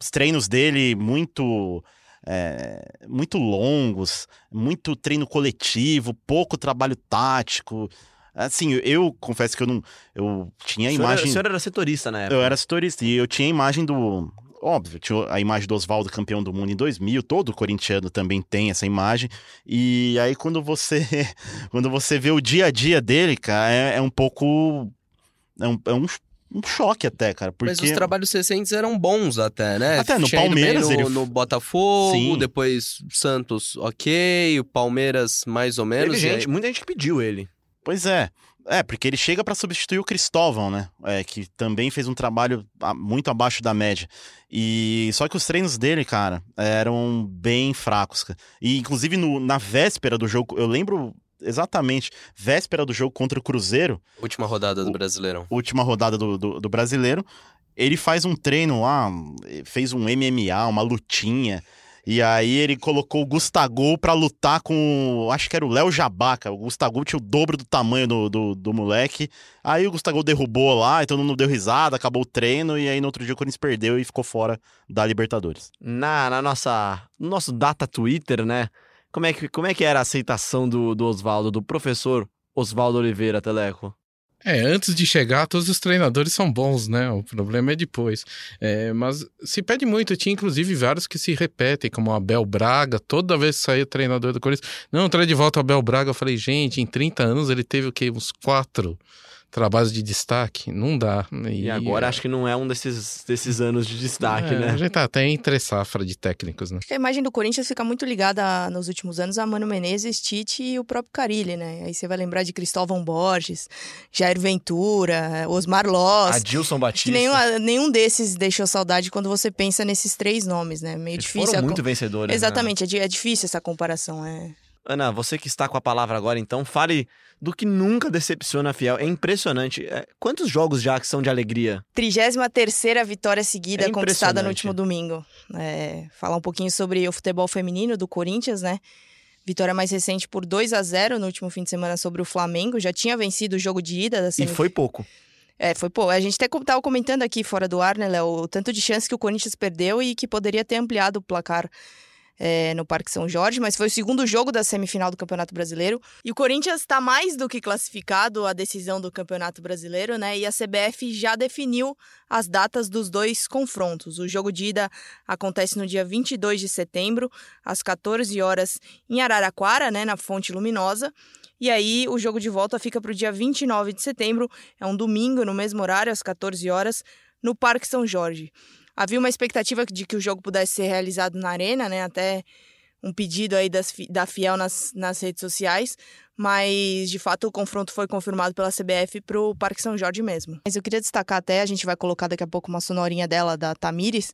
os 0.00 0.10
treinos 0.10 0.46
dele 0.48 0.94
muito 0.94 1.82
é, 2.26 2.82
muito 3.08 3.38
longos, 3.38 4.26
muito 4.50 4.94
treino 4.94 5.26
coletivo, 5.26 6.14
pouco 6.26 6.56
trabalho 6.56 6.96
tático. 6.96 7.88
Assim, 8.34 8.72
eu 8.82 9.14
confesso 9.20 9.56
que 9.56 9.62
eu 9.62 9.66
não 9.66 9.82
eu 10.14 10.50
tinha 10.64 10.88
a 10.88 10.92
senhor, 10.92 11.04
era, 11.04 11.12
imagem 11.12 11.28
o 11.28 11.32
senhor 11.32 11.46
era 11.46 11.58
setorista 11.58 12.10
na 12.10 12.20
época. 12.22 12.34
eu 12.34 12.42
era 12.42 12.56
setorista 12.56 13.04
e 13.04 13.12
eu 13.12 13.26
tinha 13.26 13.46
a 13.46 13.50
imagem 13.50 13.84
do. 13.84 14.32
Óbvio, 14.62 15.00
tinha 15.00 15.26
a 15.28 15.40
imagem 15.40 15.66
do 15.66 15.74
Oswaldo 15.74 16.08
campeão 16.08 16.40
do 16.42 16.52
mundo 16.52 16.70
em 16.70 16.76
2000, 16.76 17.22
todo 17.24 17.52
corintiano 17.52 18.08
também 18.08 18.40
tem 18.40 18.70
essa 18.70 18.86
imagem. 18.86 19.28
E 19.66 20.16
aí, 20.20 20.36
quando 20.36 20.62
você 20.62 21.06
quando 21.70 21.90
você 21.90 22.18
vê 22.18 22.30
o 22.30 22.40
dia 22.40 22.66
a 22.66 22.70
dia 22.70 23.00
dele, 23.00 23.36
cara, 23.36 23.72
é, 23.72 23.96
é 23.96 24.00
um 24.00 24.10
pouco. 24.10 24.90
É 25.60 25.68
um, 25.68 25.78
é 25.86 25.92
um, 25.92 26.06
um 26.54 26.60
choque 26.66 27.06
até, 27.06 27.32
cara. 27.34 27.52
Porque... 27.52 27.70
Mas 27.72 27.80
os 27.80 27.90
trabalhos 27.92 28.30
recentes 28.32 28.72
eram 28.72 28.98
bons 28.98 29.38
até, 29.38 29.78
né? 29.78 29.98
Até 30.00 30.18
no 30.18 30.26
Tinha 30.26 30.40
Palmeiras 30.42 30.86
no, 30.88 30.92
ele- 30.92 31.08
no 31.08 31.26
Botafogo, 31.26 32.12
Sim. 32.16 32.38
depois 32.38 32.98
Santos 33.10 33.76
ok, 33.76 34.58
o 34.60 34.64
Palmeiras 34.64 35.42
mais 35.46 35.78
ou 35.78 35.84
menos. 35.86 36.14
Teve 36.16 36.26
e 36.26 36.30
aí- 36.30 36.36
gente, 36.40 36.48
muita 36.48 36.66
gente 36.66 36.80
que 36.80 36.86
pediu 36.86 37.20
ele. 37.22 37.48
Pois 37.84 38.06
é. 38.06 38.28
É, 38.64 38.80
porque 38.80 39.08
ele 39.08 39.16
chega 39.16 39.42
pra 39.42 39.56
substituir 39.56 39.98
o 39.98 40.04
Cristóvão, 40.04 40.70
né? 40.70 40.88
É, 41.04 41.24
que 41.24 41.48
também 41.56 41.90
fez 41.90 42.06
um 42.06 42.14
trabalho 42.14 42.64
muito 42.94 43.28
abaixo 43.28 43.60
da 43.60 43.74
média. 43.74 44.06
E 44.48 45.10
só 45.14 45.26
que 45.26 45.36
os 45.36 45.44
treinos 45.44 45.76
dele, 45.76 46.04
cara, 46.04 46.40
eram 46.56 47.26
bem 47.28 47.74
fracos. 47.74 48.22
cara. 48.22 48.38
E 48.60 48.78
inclusive 48.78 49.16
no- 49.16 49.40
na 49.40 49.58
véspera 49.58 50.16
do 50.16 50.28
jogo, 50.28 50.56
eu 50.56 50.68
lembro 50.68 51.12
exatamente, 51.44 52.10
véspera 52.36 52.84
do 52.86 52.92
jogo 52.92 53.12
contra 53.12 53.38
o 53.38 53.42
Cruzeiro, 53.42 54.00
Última 54.20 54.46
rodada 54.46 54.82
do 54.84 54.90
O- 54.90 54.92
Brasileirão. 54.92 55.46
última 55.50 55.82
rodada 55.82 56.16
do, 56.18 56.36
do, 56.38 56.60
do 56.60 56.68
brasileiro, 56.68 57.24
ele 57.76 57.96
faz 57.96 58.24
um 58.24 58.34
treino 58.36 58.82
lá, 58.82 59.10
fez 59.64 59.92
um 59.92 60.00
MMA, 60.08 60.66
uma 60.68 60.82
lutinha. 60.82 61.62
E 62.04 62.20
aí 62.20 62.50
ele 62.56 62.76
colocou 62.76 63.22
o 63.22 63.26
Gustavo 63.26 63.96
pra 63.96 64.12
lutar 64.12 64.60
com, 64.60 65.28
acho 65.32 65.48
que 65.48 65.54
era 65.54 65.64
o 65.64 65.68
Léo 65.68 65.88
Jabaca. 65.90 66.50
O 66.50 66.56
Gustavo 66.58 67.04
tinha 67.04 67.16
o 67.16 67.22
dobro 67.22 67.56
do 67.56 67.64
tamanho 67.64 68.08
do, 68.08 68.28
do, 68.28 68.54
do 68.56 68.72
moleque. 68.72 69.28
Aí 69.62 69.86
o 69.86 69.90
Gustavo 69.92 70.20
derrubou 70.24 70.74
lá, 70.80 71.04
então 71.04 71.16
não 71.16 71.36
deu 71.36 71.46
risada, 71.46 71.94
acabou 71.94 72.22
o 72.22 72.26
treino. 72.26 72.76
E 72.76 72.88
aí 72.88 73.00
no 73.00 73.06
outro 73.06 73.24
dia 73.24 73.32
o 73.34 73.36
Corinthians 73.36 73.56
perdeu 73.56 74.00
e 74.00 74.04
ficou 74.04 74.24
fora 74.24 74.60
da 74.90 75.06
Libertadores. 75.06 75.70
Na, 75.80 76.28
na 76.28 76.42
nossa, 76.42 77.00
no 77.20 77.28
nosso 77.28 77.52
data 77.52 77.86
Twitter, 77.86 78.44
né? 78.44 78.68
Como 79.12 79.26
é 79.26 79.32
que, 79.32 79.48
como 79.48 79.66
é 79.66 79.74
que 79.74 79.84
era 79.84 79.98
a 79.98 80.02
aceitação 80.02 80.68
do, 80.68 80.94
do 80.94 81.04
Oswaldo, 81.04 81.50
do 81.50 81.62
professor 81.62 82.26
Oswaldo 82.54 82.98
Oliveira, 82.98 83.42
Teleco? 83.42 83.94
É, 84.44 84.60
antes 84.60 84.92
de 84.94 85.06
chegar, 85.06 85.46
todos 85.46 85.68
os 85.68 85.78
treinadores 85.78 86.32
são 86.32 86.52
bons, 86.52 86.88
né? 86.88 87.08
O 87.10 87.22
problema 87.22 87.72
é 87.72 87.76
depois. 87.76 88.24
É, 88.60 88.92
mas 88.92 89.24
se 89.44 89.62
pede 89.62 89.86
muito, 89.86 90.16
tinha 90.16 90.32
inclusive 90.32 90.74
vários 90.74 91.06
que 91.06 91.16
se 91.16 91.32
repetem, 91.34 91.90
como 91.90 92.10
o 92.10 92.14
Abel 92.14 92.44
Braga, 92.44 92.98
toda 92.98 93.38
vez 93.38 93.58
que 93.58 93.62
saía 93.62 93.86
treinador 93.86 94.32
do 94.32 94.40
Corinthians. 94.40 94.68
Não, 94.90 95.08
traz 95.08 95.28
de 95.28 95.34
volta 95.34 95.60
o 95.60 95.62
Abel 95.62 95.80
Braga. 95.80 96.10
Eu 96.10 96.14
falei, 96.14 96.36
gente, 96.36 96.80
em 96.80 96.86
30 96.86 97.22
anos 97.22 97.50
ele 97.50 97.62
teve 97.62 97.86
o 97.86 97.92
quê? 97.92 98.10
Uns 98.10 98.32
quatro 98.32 98.98
trabalhos 99.52 99.92
de 99.92 100.02
destaque? 100.02 100.72
Não 100.72 100.98
dá. 100.98 101.26
E, 101.48 101.70
agora 101.70 102.08
acho 102.08 102.20
que 102.20 102.26
não 102.26 102.48
é 102.48 102.56
um 102.56 102.66
desses, 102.66 103.22
desses 103.28 103.60
anos 103.60 103.86
de 103.86 103.98
destaque, 103.98 104.54
é, 104.54 104.58
né? 104.58 104.70
A 104.70 104.76
gente 104.76 104.90
tá 104.90 105.04
até 105.04 105.28
entre 105.28 105.60
safra 105.60 106.04
de 106.04 106.16
técnicos, 106.18 106.70
né? 106.70 106.80
A 106.90 106.94
imagem 106.94 107.22
do 107.22 107.30
Corinthians 107.30 107.68
fica 107.68 107.84
muito 107.84 108.04
ligada 108.04 108.68
nos 108.70 108.88
últimos 108.88 109.20
anos 109.20 109.38
a 109.38 109.46
Mano 109.46 109.66
Menezes, 109.66 110.20
Tite 110.20 110.62
e 110.62 110.78
o 110.78 110.84
próprio 110.84 111.10
Carilli, 111.12 111.56
né? 111.56 111.82
Aí 111.84 111.94
você 111.94 112.08
vai 112.08 112.16
lembrar 112.16 112.42
de 112.42 112.52
Cristóvão 112.52 113.04
Borges, 113.04 113.68
Jair 114.10 114.40
Ventura, 114.40 115.44
Osmar 115.48 115.86
Loss. 115.86 116.36
Adilson 116.36 116.78
Batista. 116.78 117.10
que 117.10 117.12
nenhum, 117.12 117.32
nenhum 117.60 117.90
desses 117.90 118.34
deixou 118.34 118.66
saudade 118.66 119.10
quando 119.10 119.28
você 119.28 119.50
pensa 119.50 119.84
nesses 119.84 120.16
três 120.16 120.46
nomes, 120.46 120.80
né? 120.80 120.96
Meio 120.96 121.16
Eles 121.16 121.24
difícil. 121.26 121.46
foram 121.48 121.58
a 121.58 121.62
muito 121.62 121.76
com- 121.82 121.84
vencedores. 121.84 122.28
né? 122.30 122.34
Exatamente, 122.34 122.84
é, 122.84 122.86
di- 122.86 122.98
é 122.98 123.06
difícil 123.06 123.44
essa 123.46 123.60
comparação. 123.60 124.24
É. 124.24 124.50
Ana, 124.84 125.10
você 125.12 125.38
que 125.38 125.46
está 125.48 125.68
com 125.68 125.76
a 125.76 125.80
palavra 125.80 126.16
agora, 126.16 126.38
então, 126.38 126.64
fale 126.64 127.06
do 127.40 127.52
que 127.52 127.64
nunca 127.64 128.10
decepciona 128.10 128.70
a 128.70 128.72
Fiel. 128.72 128.98
É 128.98 129.04
impressionante. 129.04 129.84
É, 129.86 130.06
quantos 130.18 130.48
jogos 130.48 130.82
já 130.82 130.98
que 130.98 131.06
são 131.06 131.22
de 131.22 131.28
alegria? 131.30 131.84
33 131.94 133.06
vitória 133.06 133.44
seguida 133.44 133.84
É 133.84 133.90
conquistada 133.90 134.42
no 134.42 134.48
último 134.48 134.72
domingo. 134.74 135.24
É, 135.54 136.06
falar 136.18 136.36
um 136.36 136.40
pouquinho 136.40 136.70
sobre 136.70 137.06
o 137.08 137.12
futebol 137.12 137.46
feminino 137.48 137.96
do 137.96 138.06
Corinthians, 138.08 138.62
né? 138.62 138.78
Vitória 139.44 139.74
mais 139.74 139.90
recente 139.90 140.28
por 140.28 140.46
2 140.46 140.72
a 140.72 140.82
0 140.82 141.18
no 141.18 141.26
último 141.26 141.50
fim 141.50 141.64
de 141.64 141.70
semana 141.70 141.96
sobre 141.96 142.22
o 142.22 142.24
Flamengo. 142.24 142.78
Já 142.78 142.92
tinha 142.92 143.16
vencido 143.16 143.56
o 143.56 143.58
jogo 143.58 143.82
de 143.82 144.00
ida 144.00 144.22
da 144.22 144.28
E 144.28 144.46
foi 144.46 144.68
pouco. 144.68 145.04
É, 145.58 145.74
foi 145.74 145.90
pô. 145.90 146.10
A 146.10 146.18
gente 146.20 146.34
até 146.34 146.48
co- 146.48 146.64
tava 146.64 146.80
comentando 146.80 147.22
aqui 147.22 147.42
fora 147.44 147.66
do 147.68 147.80
ar, 147.82 147.96
né, 147.98 148.08
Léo? 148.08 148.26
O 148.26 148.48
tanto 148.48 148.72
de 148.72 148.80
chance 148.80 149.08
que 149.08 149.14
o 149.14 149.18
Corinthians 149.18 149.54
perdeu 149.56 150.00
e 150.02 150.14
que 150.14 150.26
poderia 150.28 150.64
ter 150.64 150.76
ampliado 150.76 151.18
o 151.18 151.22
placar 151.22 151.68
é, 152.44 152.74
no 152.74 152.84
Parque 152.84 153.08
São 153.08 153.28
Jorge, 153.28 153.60
mas 153.60 153.76
foi 153.76 153.86
o 153.86 153.90
segundo 153.90 154.26
jogo 154.26 154.50
da 154.50 154.64
semifinal 154.64 155.12
do 155.12 155.16
Campeonato 155.16 155.54
Brasileiro. 155.54 156.02
E 156.24 156.32
o 156.32 156.34
Corinthians 156.34 156.80
está 156.80 157.00
mais 157.00 157.36
do 157.36 157.48
que 157.48 157.60
classificado 157.60 158.44
à 158.44 158.52
decisão 158.52 159.00
do 159.00 159.12
Campeonato 159.12 159.62
Brasileiro, 159.62 160.18
né? 160.18 160.36
E 160.36 160.44
a 160.44 160.50
CBF 160.50 161.14
já 161.14 161.36
definiu 161.36 161.96
as 162.28 162.48
datas 162.48 162.88
dos 162.88 163.08
dois 163.08 163.46
confrontos. 163.46 164.18
O 164.18 164.26
jogo 164.26 164.50
de 164.50 164.66
ida 164.66 164.90
acontece 165.24 165.78
no 165.78 165.86
dia 165.86 166.04
22 166.04 166.58
de 166.58 166.68
setembro, 166.68 167.30
às 167.64 167.80
14 167.80 168.42
horas, 168.42 168.80
em 169.08 169.20
Araraquara, 169.20 169.92
né, 169.92 170.04
na 170.04 170.16
Fonte 170.16 170.52
Luminosa. 170.52 171.14
E 171.60 171.70
aí 171.70 172.08
o 172.08 172.18
jogo 172.18 172.40
de 172.40 172.48
volta 172.48 172.76
fica 172.76 173.00
para 173.00 173.12
o 173.12 173.14
dia 173.14 173.30
29 173.30 173.92
de 173.92 174.02
setembro, 174.02 174.50
é 174.80 174.86
um 174.86 174.96
domingo, 174.96 175.44
no 175.44 175.54
mesmo 175.54 175.80
horário, 175.80 176.12
às 176.12 176.24
14 176.24 176.68
horas, 176.68 177.04
no 177.40 177.54
Parque 177.54 177.86
São 177.86 178.04
Jorge. 178.04 178.50
Havia 178.96 179.18
uma 179.18 179.28
expectativa 179.28 179.84
de 179.86 180.06
que 180.06 180.16
o 180.16 180.20
jogo 180.20 180.42
pudesse 180.42 180.74
ser 180.74 180.84
realizado 180.84 181.38
na 181.38 181.50
Arena, 181.50 181.88
né? 181.88 182.02
Até 182.02 182.42
um 183.02 183.12
pedido 183.12 183.56
aí 183.56 183.68
das, 183.68 183.92
da 184.08 184.26
Fiel 184.26 184.56
nas, 184.56 184.92
nas 184.94 185.20
redes 185.20 185.40
sociais, 185.40 185.96
mas 186.36 187.10
de 187.10 187.18
fato 187.18 187.48
o 187.48 187.52
confronto 187.52 187.92
foi 187.92 188.06
confirmado 188.06 188.54
pela 188.54 188.70
CBF 188.70 189.20
para 189.22 189.40
o 189.40 189.56
Parque 189.56 189.82
São 189.82 189.98
Jorge 189.98 190.22
mesmo. 190.22 190.60
Mas 190.64 190.76
eu 190.76 190.82
queria 190.82 191.00
destacar 191.00 191.38
até, 191.38 191.60
a 191.60 191.66
gente 191.66 191.84
vai 191.84 191.96
colocar 191.96 192.28
daqui 192.28 192.44
a 192.44 192.46
pouco 192.46 192.68
uma 192.68 192.80
sonorinha 192.80 193.26
dela, 193.26 193.56
da 193.56 193.74
Tamires, 193.74 194.32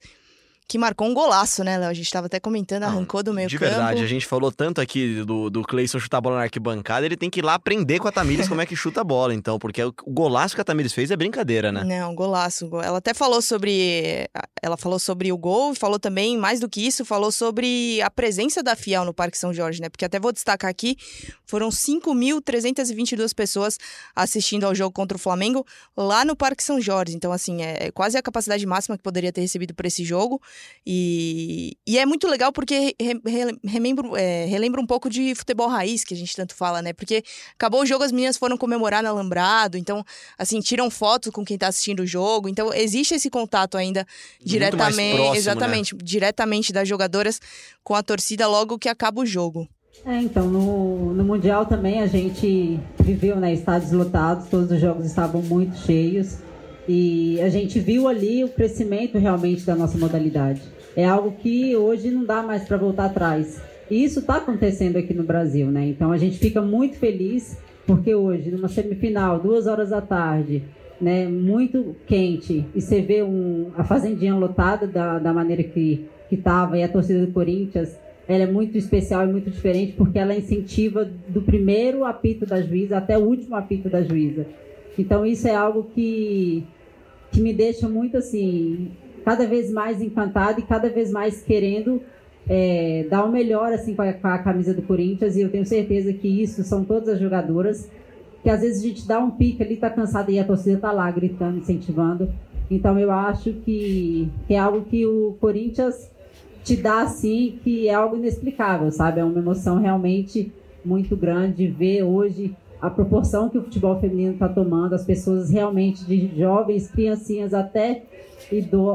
que 0.69 0.77
marcou 0.77 1.09
um 1.09 1.15
golaço, 1.15 1.65
né, 1.65 1.79
Léo? 1.79 1.89
A 1.89 1.95
gente 1.95 2.05
estava 2.05 2.27
até 2.27 2.39
comentando, 2.39 2.83
arrancou 2.83 3.23
do 3.23 3.33
meio 3.33 3.49
de 3.49 3.59
campo. 3.59 3.71
verdade, 3.71 4.03
a 4.03 4.07
gente 4.07 4.27
falou 4.27 4.53
tanto 4.53 4.83
aqui 4.83 5.25
do, 5.25 5.49
do 5.49 5.63
Cleison 5.63 5.99
chutar 5.99 6.19
a 6.19 6.21
bola 6.21 6.37
na 6.37 6.43
arquibancada, 6.43 7.07
ele 7.07 7.17
tem 7.17 7.31
que 7.31 7.41
ir 7.41 7.43
lá 7.43 7.55
aprender 7.55 7.99
com 7.99 8.07
a 8.07 8.13
Tamires 8.13 8.47
como 8.47 8.61
é 8.61 8.67
que 8.67 8.77
chuta 8.77 9.01
a 9.01 9.05
bola, 9.05 9.33
então, 9.33 9.59
porque 9.59 9.83
o, 9.83 9.95
golaço 10.07 10.55
que 10.55 10.61
a 10.61 10.65
Tamires 10.65 10.93
fez 10.93 11.11
é 11.11 11.17
brincadeira, 11.17 11.73
né? 11.73 11.83
Não, 11.85 12.15
golaço. 12.15 12.69
Gol. 12.69 12.83
Ela 12.83 12.99
até 12.99 13.15
falou 13.15 13.41
sobre. 13.41 14.29
Ela 14.63 14.77
falou 14.77 14.99
sobre 14.99 15.33
o 15.33 15.39
gol 15.39 15.73
e 15.73 15.77
falou 15.77 15.99
também, 15.99 16.37
mais 16.37 16.61
do 16.61 16.69
que 16.69 16.87
isso, 16.87 17.03
falou 17.03 17.33
sobre 17.33 18.03
a 18.03 18.11
presença 18.11 18.63
da 18.63 18.77
Fiel 18.77 19.07
no 19.07 19.15
Parque 19.15 19.39
São 19.39 19.55
Jorge, 19.55 19.81
né? 19.81 19.89
Porque 19.89 20.05
até 20.05 20.21
vou 20.21 20.33
destacar 20.33 20.69
aqui: 20.71 20.99
foram 21.47 21.71
5.322 21.71 23.35
pessoas 23.35 23.79
assistindo 24.15 24.65
ao 24.65 24.75
jogo 24.75 24.93
contra 24.93 25.17
o 25.17 25.21
Flamengo 25.21 25.65
lá 25.97 26.27
no 26.27 26.37
Parque 26.37 26.63
São 26.63 26.79
Jorge. 26.79 27.17
Então, 27.17 27.33
assim, 27.33 27.63
é 27.63 27.91
quase 27.91 28.19
a 28.19 28.23
capacidade 28.23 28.67
máxima 28.67 28.99
que 28.99 29.03
poderia 29.03 29.33
ter 29.33 29.41
recebido 29.41 29.75
para 29.75 29.87
esse 29.87 30.05
jogo. 30.05 30.43
E, 30.91 31.77
e 31.87 31.99
é 31.99 32.07
muito 32.07 32.27
legal 32.27 32.51
porque 32.51 32.97
re, 32.99 33.21
re, 33.27 33.59
remembro, 33.63 34.17
é, 34.17 34.47
relembra 34.47 34.81
um 34.81 34.87
pouco 34.87 35.11
de 35.11 35.35
futebol 35.35 35.69
raiz, 35.69 36.03
que 36.03 36.15
a 36.15 36.17
gente 36.17 36.35
tanto 36.35 36.55
fala, 36.55 36.81
né? 36.81 36.95
Porque 36.95 37.23
acabou 37.55 37.83
o 37.83 37.87
jogo, 37.87 38.05
as 38.05 38.11
meninas 38.11 38.39
foram 38.39 38.57
comemorar 38.57 39.03
no 39.03 39.11
Alambrado, 39.11 39.77
então 39.77 40.03
assim, 40.39 40.61
tiram 40.61 40.89
foto 40.91 41.31
com 41.31 41.45
quem 41.45 41.59
tá 41.59 41.69
assistindo 41.69 42.01
o 42.01 42.07
jogo. 42.07 42.49
Então, 42.49 42.73
existe 42.73 43.15
esse 43.15 43.29
contato 43.29 43.77
ainda 43.77 44.07
diretamente, 44.43 45.17
próximo, 45.17 45.33
né? 45.33 45.37
exatamente, 45.37 45.97
diretamente 45.97 46.73
das 46.73 46.89
jogadoras 46.89 47.39
com 47.85 47.95
a 47.95 48.03
torcida 48.03 48.47
logo 48.47 48.79
que 48.79 48.89
acaba 48.89 49.21
o 49.21 49.27
jogo. 49.27 49.69
É, 50.07 50.23
então, 50.23 50.47
no, 50.47 51.13
no 51.13 51.25
Mundial 51.25 51.67
também 51.67 52.01
a 52.01 52.07
gente 52.07 52.81
viveu, 53.01 53.37
né, 53.37 53.53
estádios 53.53 53.93
lotados, 53.93 54.49
todos 54.49 54.71
os 54.71 54.81
jogos 54.81 55.05
estavam 55.05 55.43
muito 55.43 55.77
cheios 55.79 56.39
e 56.89 57.41
a 57.41 57.49
gente 57.49 57.79
viu 57.79 58.09
ali 58.09 58.43
o 58.43 58.49
crescimento 58.49 59.19
realmente 59.19 59.65
da 59.65 59.75
nossa 59.75 59.99
modalidade. 59.99 60.63
É 60.97 61.05
algo 61.05 61.33
que 61.33 61.77
hoje 61.77 62.11
não 62.11 62.25
dá 62.25 62.43
mais 62.43 62.65
para 62.65 62.77
voltar 62.77 63.05
atrás. 63.05 63.61
E 63.91 64.03
isso 64.03 64.21
está 64.21 64.37
acontecendo 64.37 64.97
aqui 64.97 65.13
no 65.15 65.23
Brasil, 65.23 65.67
né? 65.67 65.87
Então 65.87 66.11
a 66.11 66.17
gente 66.17 66.39
fica 66.39 66.63
muito 66.63 66.97
feliz 66.97 67.59
porque 67.87 68.15
hoje, 68.15 68.51
numa 68.51 68.69
semifinal, 68.69 69.39
duas 69.39 69.67
horas 69.67 69.91
da 69.91 70.01
tarde, 70.01 70.63
né, 71.01 71.27
muito 71.27 71.97
quente, 72.07 72.67
e 72.75 72.81
você 72.81 73.01
vê 73.01 73.23
um, 73.23 73.71
a 73.77 73.85
fazendinha 73.85 74.35
lotada 74.35 74.87
da, 74.87 75.19
da 75.19 75.33
maneira 75.33 75.63
que 75.63 76.07
estava 76.31 76.77
e 76.77 76.83
a 76.83 76.89
torcida 76.89 77.25
do 77.25 77.33
Corinthians 77.33 77.97
ela 78.29 78.45
é 78.45 78.47
muito 78.47 78.77
especial 78.77 79.27
e 79.27 79.33
muito 79.33 79.51
diferente 79.51 79.95
porque 79.95 80.19
ela 80.19 80.37
incentiva 80.37 81.09
do 81.29 81.41
primeiro 81.41 82.05
apito 82.05 82.45
da 82.45 82.61
juíza 82.61 82.99
até 82.99 83.17
o 83.17 83.23
último 83.23 83.57
apito 83.57 83.89
da 83.89 84.03
juíza. 84.03 84.47
Então 84.99 85.25
isso 85.25 85.49
é 85.49 85.55
algo 85.55 85.85
que, 85.95 86.67
que 87.39 87.43
me 87.43 87.53
deixa 87.53 87.89
muito 87.89 88.17
assim, 88.17 88.91
cada 89.25 89.47
vez 89.47 89.71
mais 89.71 90.03
encantada 90.03 90.59
e 90.59 90.65
cada 90.65 90.89
vez 90.89 91.13
mais 91.13 91.41
querendo 91.41 92.03
é, 92.49 93.07
dar 93.09 93.25
o 93.25 93.31
melhor 93.31 93.73
assim 93.73 93.95
com 93.95 94.03
a, 94.03 94.13
com 94.13 94.27
a 94.27 94.39
camisa 94.39 94.75
do 94.75 94.83
Corinthians 94.83 95.37
e 95.37 95.43
eu 95.43 95.49
tenho 95.49 95.65
certeza 95.65 96.13
que 96.13 96.27
isso 96.27 96.65
são 96.65 96.85
todas 96.85 97.09
as 97.09 97.21
jogadoras 97.21 97.89
que 98.43 98.51
às 98.51 98.61
vezes 98.61 98.83
a 98.83 98.89
gente 98.89 99.07
dá 99.07 99.21
um 99.21 99.31
pique 99.31 99.63
ali, 99.63 99.77
tá 99.77 99.89
cansada 99.89 100.33
e 100.33 100.39
a 100.39 100.45
torcida 100.45 100.79
tá 100.79 100.91
lá 100.91 101.11
gritando, 101.11 101.59
incentivando. 101.59 102.33
Então 102.69 102.99
eu 102.99 103.11
acho 103.13 103.53
que, 103.53 104.29
que 104.47 104.55
é 104.55 104.59
algo 104.59 104.83
que 104.83 105.07
o 105.07 105.37
Corinthians 105.41 106.11
te 106.65 106.77
dá 106.77 107.03
assim, 107.03 107.59
que 107.63 107.89
é 107.89 107.95
algo 107.95 108.17
inexplicável, 108.17 108.91
sabe? 108.91 109.21
É 109.21 109.25
uma 109.25 109.39
emoção 109.39 109.79
realmente 109.79 110.53
muito 110.85 111.17
grande 111.17 111.69
ver 111.69 112.03
hoje 112.03 112.57
a 112.81 112.89
proporção 112.89 113.49
que 113.49 113.59
o 113.59 113.63
futebol 113.63 114.01
feminino 114.01 114.35
está 114.35 114.49
tomando, 114.49 114.95
as 114.95 115.05
pessoas 115.05 115.51
realmente 115.51 116.05
de 116.05 116.39
jovens, 116.39 116.91
criancinhas 116.91 117.53
até 117.53 118.03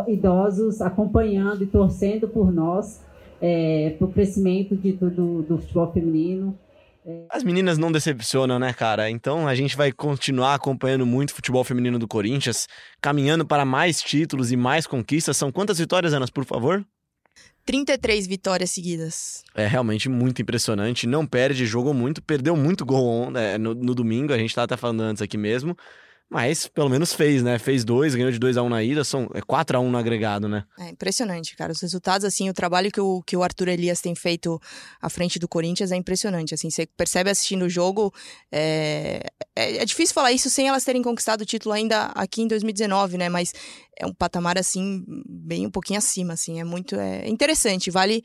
idosos 0.08 0.82
acompanhando 0.82 1.64
e 1.64 1.68
torcendo 1.68 2.28
por 2.28 2.52
nós, 2.52 3.02
é, 3.42 3.96
para 3.98 4.08
o 4.08 4.12
crescimento 4.12 4.76
de, 4.76 4.94
do, 4.94 5.42
do 5.42 5.58
futebol 5.58 5.92
feminino. 5.92 6.58
As 7.30 7.44
meninas 7.44 7.78
não 7.78 7.92
decepcionam, 7.92 8.58
né, 8.58 8.72
cara? 8.72 9.10
Então 9.10 9.46
a 9.46 9.54
gente 9.54 9.76
vai 9.76 9.92
continuar 9.92 10.56
acompanhando 10.56 11.06
muito 11.06 11.32
o 11.32 11.34
futebol 11.34 11.64
feminino 11.64 12.00
do 12.00 12.08
Corinthians, 12.08 12.66
caminhando 13.02 13.46
para 13.46 13.66
mais 13.66 14.02
títulos 14.02 14.54
e 14.54 14.56
mais 14.56 14.88
conquistas. 14.88 15.36
São 15.36 15.52
quantas 15.52 15.80
vitórias, 15.80 16.14
Anas, 16.14 16.30
por 16.30 16.46
favor? 16.46 16.86
33 17.66 18.28
vitórias 18.28 18.72
seguidas. 18.72 19.44
É 19.56 19.66
realmente 19.66 20.10
muito 20.10 20.42
impressionante. 20.42 21.08
Não 21.08 21.26
perde, 21.26 21.66
jogou 21.66 21.94
muito, 21.94 22.22
perdeu 22.22 22.56
muito 22.56 22.86
gol 22.86 23.32
né, 23.32 23.58
no, 23.58 23.74
no 23.74 23.96
domingo. 23.96 24.34
A 24.34 24.38
gente 24.38 24.50
estava 24.50 24.66
até 24.66 24.78
falando 24.78 25.02
antes 25.02 25.22
aqui 25.22 25.38
mesmo. 25.38 25.78
Mas 26.34 26.66
pelo 26.66 26.90
menos 26.90 27.14
fez, 27.14 27.44
né? 27.44 27.60
Fez 27.60 27.86
dois, 27.86 28.16
ganhou 28.16 28.32
de 28.32 28.40
2 28.40 28.58
a 28.58 28.64
1 28.64 28.66
um 28.66 28.70
na 28.70 28.82
ida, 28.82 29.04
são 29.04 29.30
é 29.36 29.42
4 29.42 29.78
a 29.78 29.80
1 29.80 29.86
um 29.86 29.92
no 29.92 30.00
agregado, 30.00 30.50
né? 30.50 30.66
É 30.80 30.90
impressionante, 30.90 31.56
cara. 31.56 31.72
Os 31.72 31.80
resultados, 31.80 32.26
assim, 32.26 32.50
o 32.50 32.54
trabalho 32.56 32.92
que 32.92 33.00
o, 33.00 33.22
que 33.22 33.38
o 33.38 33.44
Arthur 33.44 33.68
Elias 33.68 34.02
tem 34.02 34.16
feito 34.16 34.60
à 35.00 35.12
frente 35.12 35.38
do 35.38 35.48
Corinthians 35.48 35.92
é 35.92 35.96
impressionante. 35.96 36.56
Assim, 36.56 36.72
você 36.72 36.88
percebe 36.88 37.30
assistindo 37.30 37.66
o 37.66 37.70
jogo. 37.70 38.12
É, 38.52 39.22
é, 39.56 39.78
é 39.78 39.86
difícil 39.86 40.16
falar 40.16 40.32
isso 40.32 40.50
sem 40.50 40.68
elas 40.68 40.84
terem 40.84 41.04
conquistado 41.04 41.42
o 41.42 41.46
título 41.46 41.72
ainda 41.72 42.06
aqui 42.16 42.42
em 42.42 42.48
2019, 42.48 43.16
né? 43.16 43.30
Mas 43.30 43.54
é 43.96 44.08
um 44.08 44.14
patamar, 44.14 44.58
assim, 44.58 45.06
bem 45.30 45.68
um 45.68 45.72
pouquinho 45.72 46.00
acima, 46.00 46.34
assim. 46.34 46.60
É 46.60 46.64
muito 46.64 46.96
é 46.96 47.30
interessante, 47.30 47.92
vale, 47.92 48.24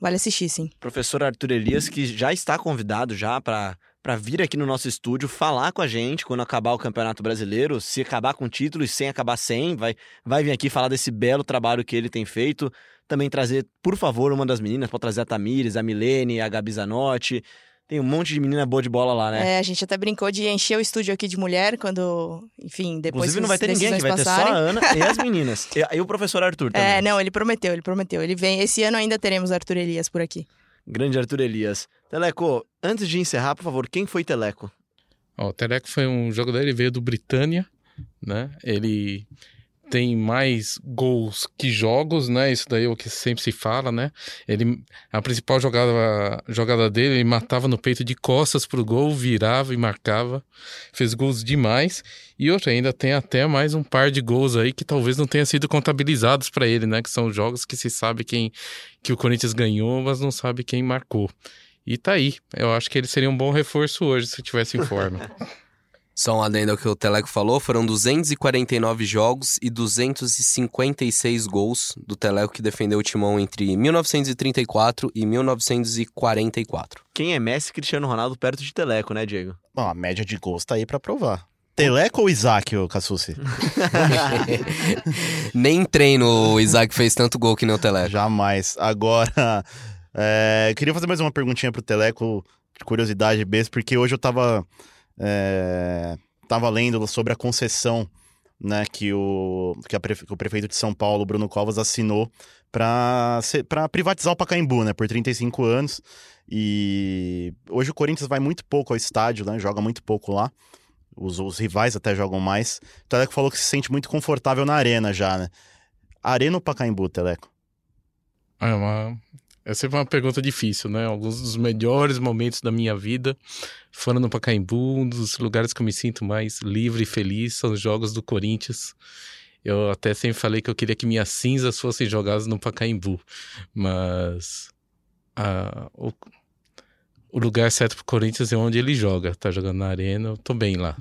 vale 0.00 0.16
assistir, 0.16 0.48
sim. 0.48 0.70
Professor 0.80 1.22
Arthur 1.22 1.50
Elias, 1.50 1.90
que 1.90 2.06
já 2.06 2.32
está 2.32 2.58
convidado 2.58 3.14
já 3.14 3.38
para 3.38 3.76
para 4.02 4.16
vir 4.16 4.40
aqui 4.40 4.56
no 4.56 4.64
nosso 4.66 4.88
estúdio 4.88 5.28
falar 5.28 5.72
com 5.72 5.82
a 5.82 5.86
gente 5.86 6.24
quando 6.24 6.40
acabar 6.40 6.72
o 6.72 6.78
Campeonato 6.78 7.22
Brasileiro, 7.22 7.80
se 7.80 8.00
acabar 8.00 8.34
com 8.34 8.48
título 8.48 8.82
e 8.82 8.88
sem 8.88 9.08
acabar 9.08 9.36
sem, 9.36 9.76
vai, 9.76 9.94
vai 10.24 10.42
vir 10.42 10.52
aqui 10.52 10.70
falar 10.70 10.88
desse 10.88 11.10
belo 11.10 11.44
trabalho 11.44 11.84
que 11.84 11.94
ele 11.94 12.08
tem 12.08 12.24
feito. 12.24 12.72
Também 13.06 13.28
trazer, 13.28 13.66
por 13.82 13.96
favor, 13.96 14.32
uma 14.32 14.46
das 14.46 14.60
meninas, 14.60 14.88
pode 14.88 15.00
trazer 15.00 15.20
a 15.22 15.24
Tamires, 15.24 15.76
a 15.76 15.82
Milene, 15.82 16.40
a 16.40 16.48
Gabi 16.48 16.72
Zanotti. 16.72 17.42
Tem 17.88 17.98
um 17.98 18.04
monte 18.04 18.32
de 18.32 18.38
menina 18.38 18.64
boa 18.64 18.80
de 18.80 18.88
bola 18.88 19.12
lá, 19.12 19.32
né? 19.32 19.56
É, 19.56 19.58
a 19.58 19.62
gente 19.62 19.82
até 19.82 19.96
brincou 19.98 20.30
de 20.30 20.46
encher 20.46 20.78
o 20.78 20.80
estúdio 20.80 21.12
aqui 21.12 21.26
de 21.26 21.36
mulher 21.36 21.76
quando, 21.76 22.48
enfim, 22.62 23.00
depois 23.00 23.34
Inclusive 23.34 23.40
não 23.40 23.48
vai 23.48 23.58
ter 23.58 23.66
ninguém 23.66 23.88
aqui, 23.94 24.02
vai 24.02 24.12
passarem. 24.12 24.44
ter 24.44 24.50
só 24.52 24.54
a 24.54 24.58
Ana 24.58 24.80
e 24.96 25.02
as 25.02 25.18
meninas. 25.18 25.68
e, 25.74 25.96
e 25.96 26.00
o 26.00 26.06
professor 26.06 26.40
Arthur 26.40 26.70
também. 26.70 26.88
É, 26.88 27.02
não, 27.02 27.20
ele 27.20 27.32
prometeu, 27.32 27.72
ele 27.72 27.82
prometeu. 27.82 28.22
Ele 28.22 28.36
vem, 28.36 28.60
esse 28.60 28.84
ano 28.84 28.96
ainda 28.96 29.18
teremos 29.18 29.50
Arthur 29.50 29.78
Elias 29.78 30.08
por 30.08 30.20
aqui. 30.20 30.46
Grande 30.86 31.18
Arthur 31.18 31.40
Elias. 31.40 31.88
Teleco, 32.08 32.66
antes 32.82 33.08
de 33.08 33.18
encerrar, 33.18 33.54
por 33.54 33.62
favor, 33.62 33.88
quem 33.88 34.06
foi 34.06 34.24
Teleco? 34.24 34.70
O 35.36 35.52
Teleco 35.52 35.88
foi 35.88 36.06
um 36.06 36.30
jogador, 36.32 36.60
ele 36.60 36.72
veio 36.72 36.90
do 36.90 37.00
Britânia, 37.00 37.66
né? 38.24 38.50
Ele 38.62 39.26
tem 39.90 40.16
mais 40.16 40.78
gols 40.84 41.48
que 41.58 41.70
jogos, 41.70 42.28
né? 42.28 42.52
Isso 42.52 42.64
daí 42.68 42.84
é 42.84 42.88
o 42.88 42.94
que 42.94 43.10
sempre 43.10 43.42
se 43.42 43.50
fala, 43.50 43.90
né? 43.90 44.12
Ele, 44.46 44.82
a 45.12 45.20
principal 45.20 45.58
jogada, 45.58 46.42
jogada 46.48 46.88
dele, 46.88 47.14
ele 47.16 47.24
matava 47.24 47.66
no 47.66 47.76
peito 47.76 48.04
de 48.04 48.14
costas 48.14 48.64
pro 48.64 48.84
gol, 48.84 49.12
virava 49.14 49.74
e 49.74 49.76
marcava. 49.76 50.44
Fez 50.92 51.12
gols 51.12 51.42
demais. 51.42 52.04
E 52.38 52.50
outra, 52.50 52.70
ainda 52.70 52.92
tem 52.92 53.12
até 53.12 53.46
mais 53.46 53.74
um 53.74 53.82
par 53.82 54.10
de 54.10 54.20
gols 54.20 54.56
aí 54.56 54.72
que 54.72 54.84
talvez 54.84 55.16
não 55.16 55.26
tenha 55.26 55.44
sido 55.44 55.68
contabilizados 55.68 56.48
para 56.48 56.66
ele, 56.66 56.86
né? 56.86 57.02
Que 57.02 57.10
são 57.10 57.32
jogos 57.32 57.64
que 57.64 57.76
se 57.76 57.90
sabe 57.90 58.22
quem 58.22 58.52
que 59.02 59.12
o 59.12 59.16
Corinthians 59.16 59.52
ganhou, 59.52 60.00
mas 60.02 60.20
não 60.20 60.30
sabe 60.30 60.62
quem 60.62 60.82
marcou. 60.82 61.28
E 61.84 61.98
tá 61.98 62.12
aí. 62.12 62.36
Eu 62.56 62.72
acho 62.72 62.88
que 62.88 62.96
ele 62.96 63.08
seria 63.08 63.28
um 63.28 63.36
bom 63.36 63.50
reforço 63.50 64.04
hoje 64.04 64.28
se 64.28 64.40
tivesse 64.42 64.78
em 64.78 64.84
forma. 64.84 65.30
Só 66.22 66.36
um 66.36 66.42
adendo 66.42 66.72
ao 66.72 66.76
que 66.76 66.86
o 66.86 66.94
Teleco 66.94 67.26
falou, 67.26 67.58
foram 67.58 67.86
249 67.86 69.06
jogos 69.06 69.58
e 69.62 69.70
256 69.70 71.46
gols 71.46 71.94
do 72.06 72.14
Teleco 72.14 72.52
que 72.52 72.60
defendeu 72.60 72.98
o 72.98 73.02
Timão 73.02 73.40
entre 73.40 73.74
1934 73.74 75.10
e 75.14 75.24
1944. 75.24 77.02
Quem 77.14 77.32
é 77.32 77.38
Messi 77.38 77.72
Cristiano 77.72 78.06
Ronaldo 78.06 78.36
perto 78.36 78.62
de 78.62 78.74
Teleco, 78.74 79.14
né, 79.14 79.24
Diego? 79.24 79.56
Bom, 79.74 79.88
a 79.88 79.94
média 79.94 80.22
de 80.22 80.36
gols 80.36 80.62
tá 80.62 80.74
aí 80.74 80.84
para 80.84 81.00
provar. 81.00 81.46
Teleco 81.74 82.20
ou 82.20 82.28
Isaac, 82.28 82.76
o 82.76 82.86
Cassucci? 82.86 83.34
Nem 85.54 85.86
treino 85.86 86.52
o 86.52 86.60
Isaac 86.60 86.94
fez 86.94 87.14
tanto 87.14 87.38
gol 87.38 87.56
que 87.56 87.64
nem 87.64 87.74
o 87.74 87.78
Teleco. 87.78 88.10
Jamais. 88.10 88.76
Agora, 88.78 89.64
é, 90.12 90.74
queria 90.76 90.92
fazer 90.92 91.06
mais 91.06 91.20
uma 91.20 91.32
perguntinha 91.32 91.72
pro 91.72 91.80
Teleco, 91.80 92.44
de 92.78 92.84
curiosidade 92.84 93.42
besta, 93.46 93.70
porque 93.70 93.96
hoje 93.96 94.14
eu 94.14 94.18
tava 94.18 94.66
é, 95.20 96.16
tava 96.48 96.68
lendo 96.70 97.06
sobre 97.06 97.32
a 97.32 97.36
concessão 97.36 98.08
né, 98.58 98.84
que, 98.90 99.12
o, 99.12 99.74
que, 99.88 99.98
prefe, 99.98 100.26
que, 100.26 100.32
o 100.32 100.36
prefeito 100.36 100.66
de 100.66 100.74
São 100.74 100.92
Paulo, 100.92 101.24
Bruno 101.26 101.48
Covas, 101.48 101.78
assinou 101.78 102.30
para 102.72 103.40
privatizar 103.90 104.32
o 104.32 104.36
Pacaembu, 104.36 104.84
né, 104.84 104.92
por 104.92 105.06
35 105.06 105.64
anos. 105.64 106.00
E 106.48 107.52
hoje 107.68 107.90
o 107.90 107.94
Corinthians 107.94 108.28
vai 108.28 108.40
muito 108.40 108.64
pouco 108.64 108.92
ao 108.92 108.96
estádio, 108.96 109.44
né, 109.44 109.58
joga 109.58 109.80
muito 109.80 110.02
pouco 110.02 110.32
lá. 110.32 110.50
Os, 111.16 111.38
os 111.38 111.58
rivais 111.58 111.94
até 111.94 112.14
jogam 112.14 112.40
mais. 112.40 112.80
O 113.04 113.08
Teleco 113.08 113.32
falou 113.32 113.50
que 113.50 113.58
se 113.58 113.64
sente 113.64 113.92
muito 113.92 114.08
confortável 114.08 114.64
na 114.64 114.74
arena 114.74 115.12
já, 115.12 115.36
né? 115.36 115.48
Arena 116.22 116.56
ou 116.56 116.60
Pacaembu, 116.60 117.08
Teleco? 117.08 117.50
É 118.60 118.72
uma, 118.74 119.18
é 119.64 119.74
sempre 119.74 119.98
uma 119.98 120.06
pergunta 120.06 120.40
difícil, 120.40 120.88
né? 120.88 121.06
Alguns 121.06 121.40
dos 121.40 121.56
melhores 121.56 122.18
momentos 122.18 122.60
da 122.60 122.70
minha 122.70 122.96
vida 122.96 123.36
foram 123.92 124.20
no 124.20 124.30
Pacaembu, 124.30 124.96
um 124.98 125.08
dos 125.08 125.38
lugares 125.38 125.72
que 125.72 125.82
eu 125.82 125.84
me 125.84 125.92
sinto 125.92 126.24
mais 126.24 126.60
livre 126.60 127.02
e 127.02 127.06
feliz 127.06 127.54
são 127.54 127.72
os 127.72 127.80
jogos 127.80 128.12
do 128.12 128.22
Corinthians. 128.22 128.94
Eu 129.64 129.90
até 129.90 130.14
sempre 130.14 130.38
falei 130.38 130.62
que 130.62 130.70
eu 130.70 130.74
queria 130.74 130.96
que 130.96 131.06
minhas 131.06 131.28
cinzas 131.28 131.78
fossem 131.78 132.08
jogadas 132.08 132.46
no 132.46 132.58
Pacaembu, 132.58 133.20
mas 133.74 134.70
a, 135.36 135.90
o, 135.94 136.12
o 137.30 137.38
lugar 137.38 137.70
certo 137.70 137.96
pro 137.96 138.04
Corinthians 138.04 138.52
é 138.52 138.56
onde 138.56 138.78
ele 138.78 138.94
joga. 138.94 139.34
Tá 139.34 139.50
jogando 139.50 139.78
na 139.78 139.88
arena, 139.88 140.30
eu 140.30 140.36
tô 140.38 140.54
bem 140.54 140.76
lá. 140.76 140.96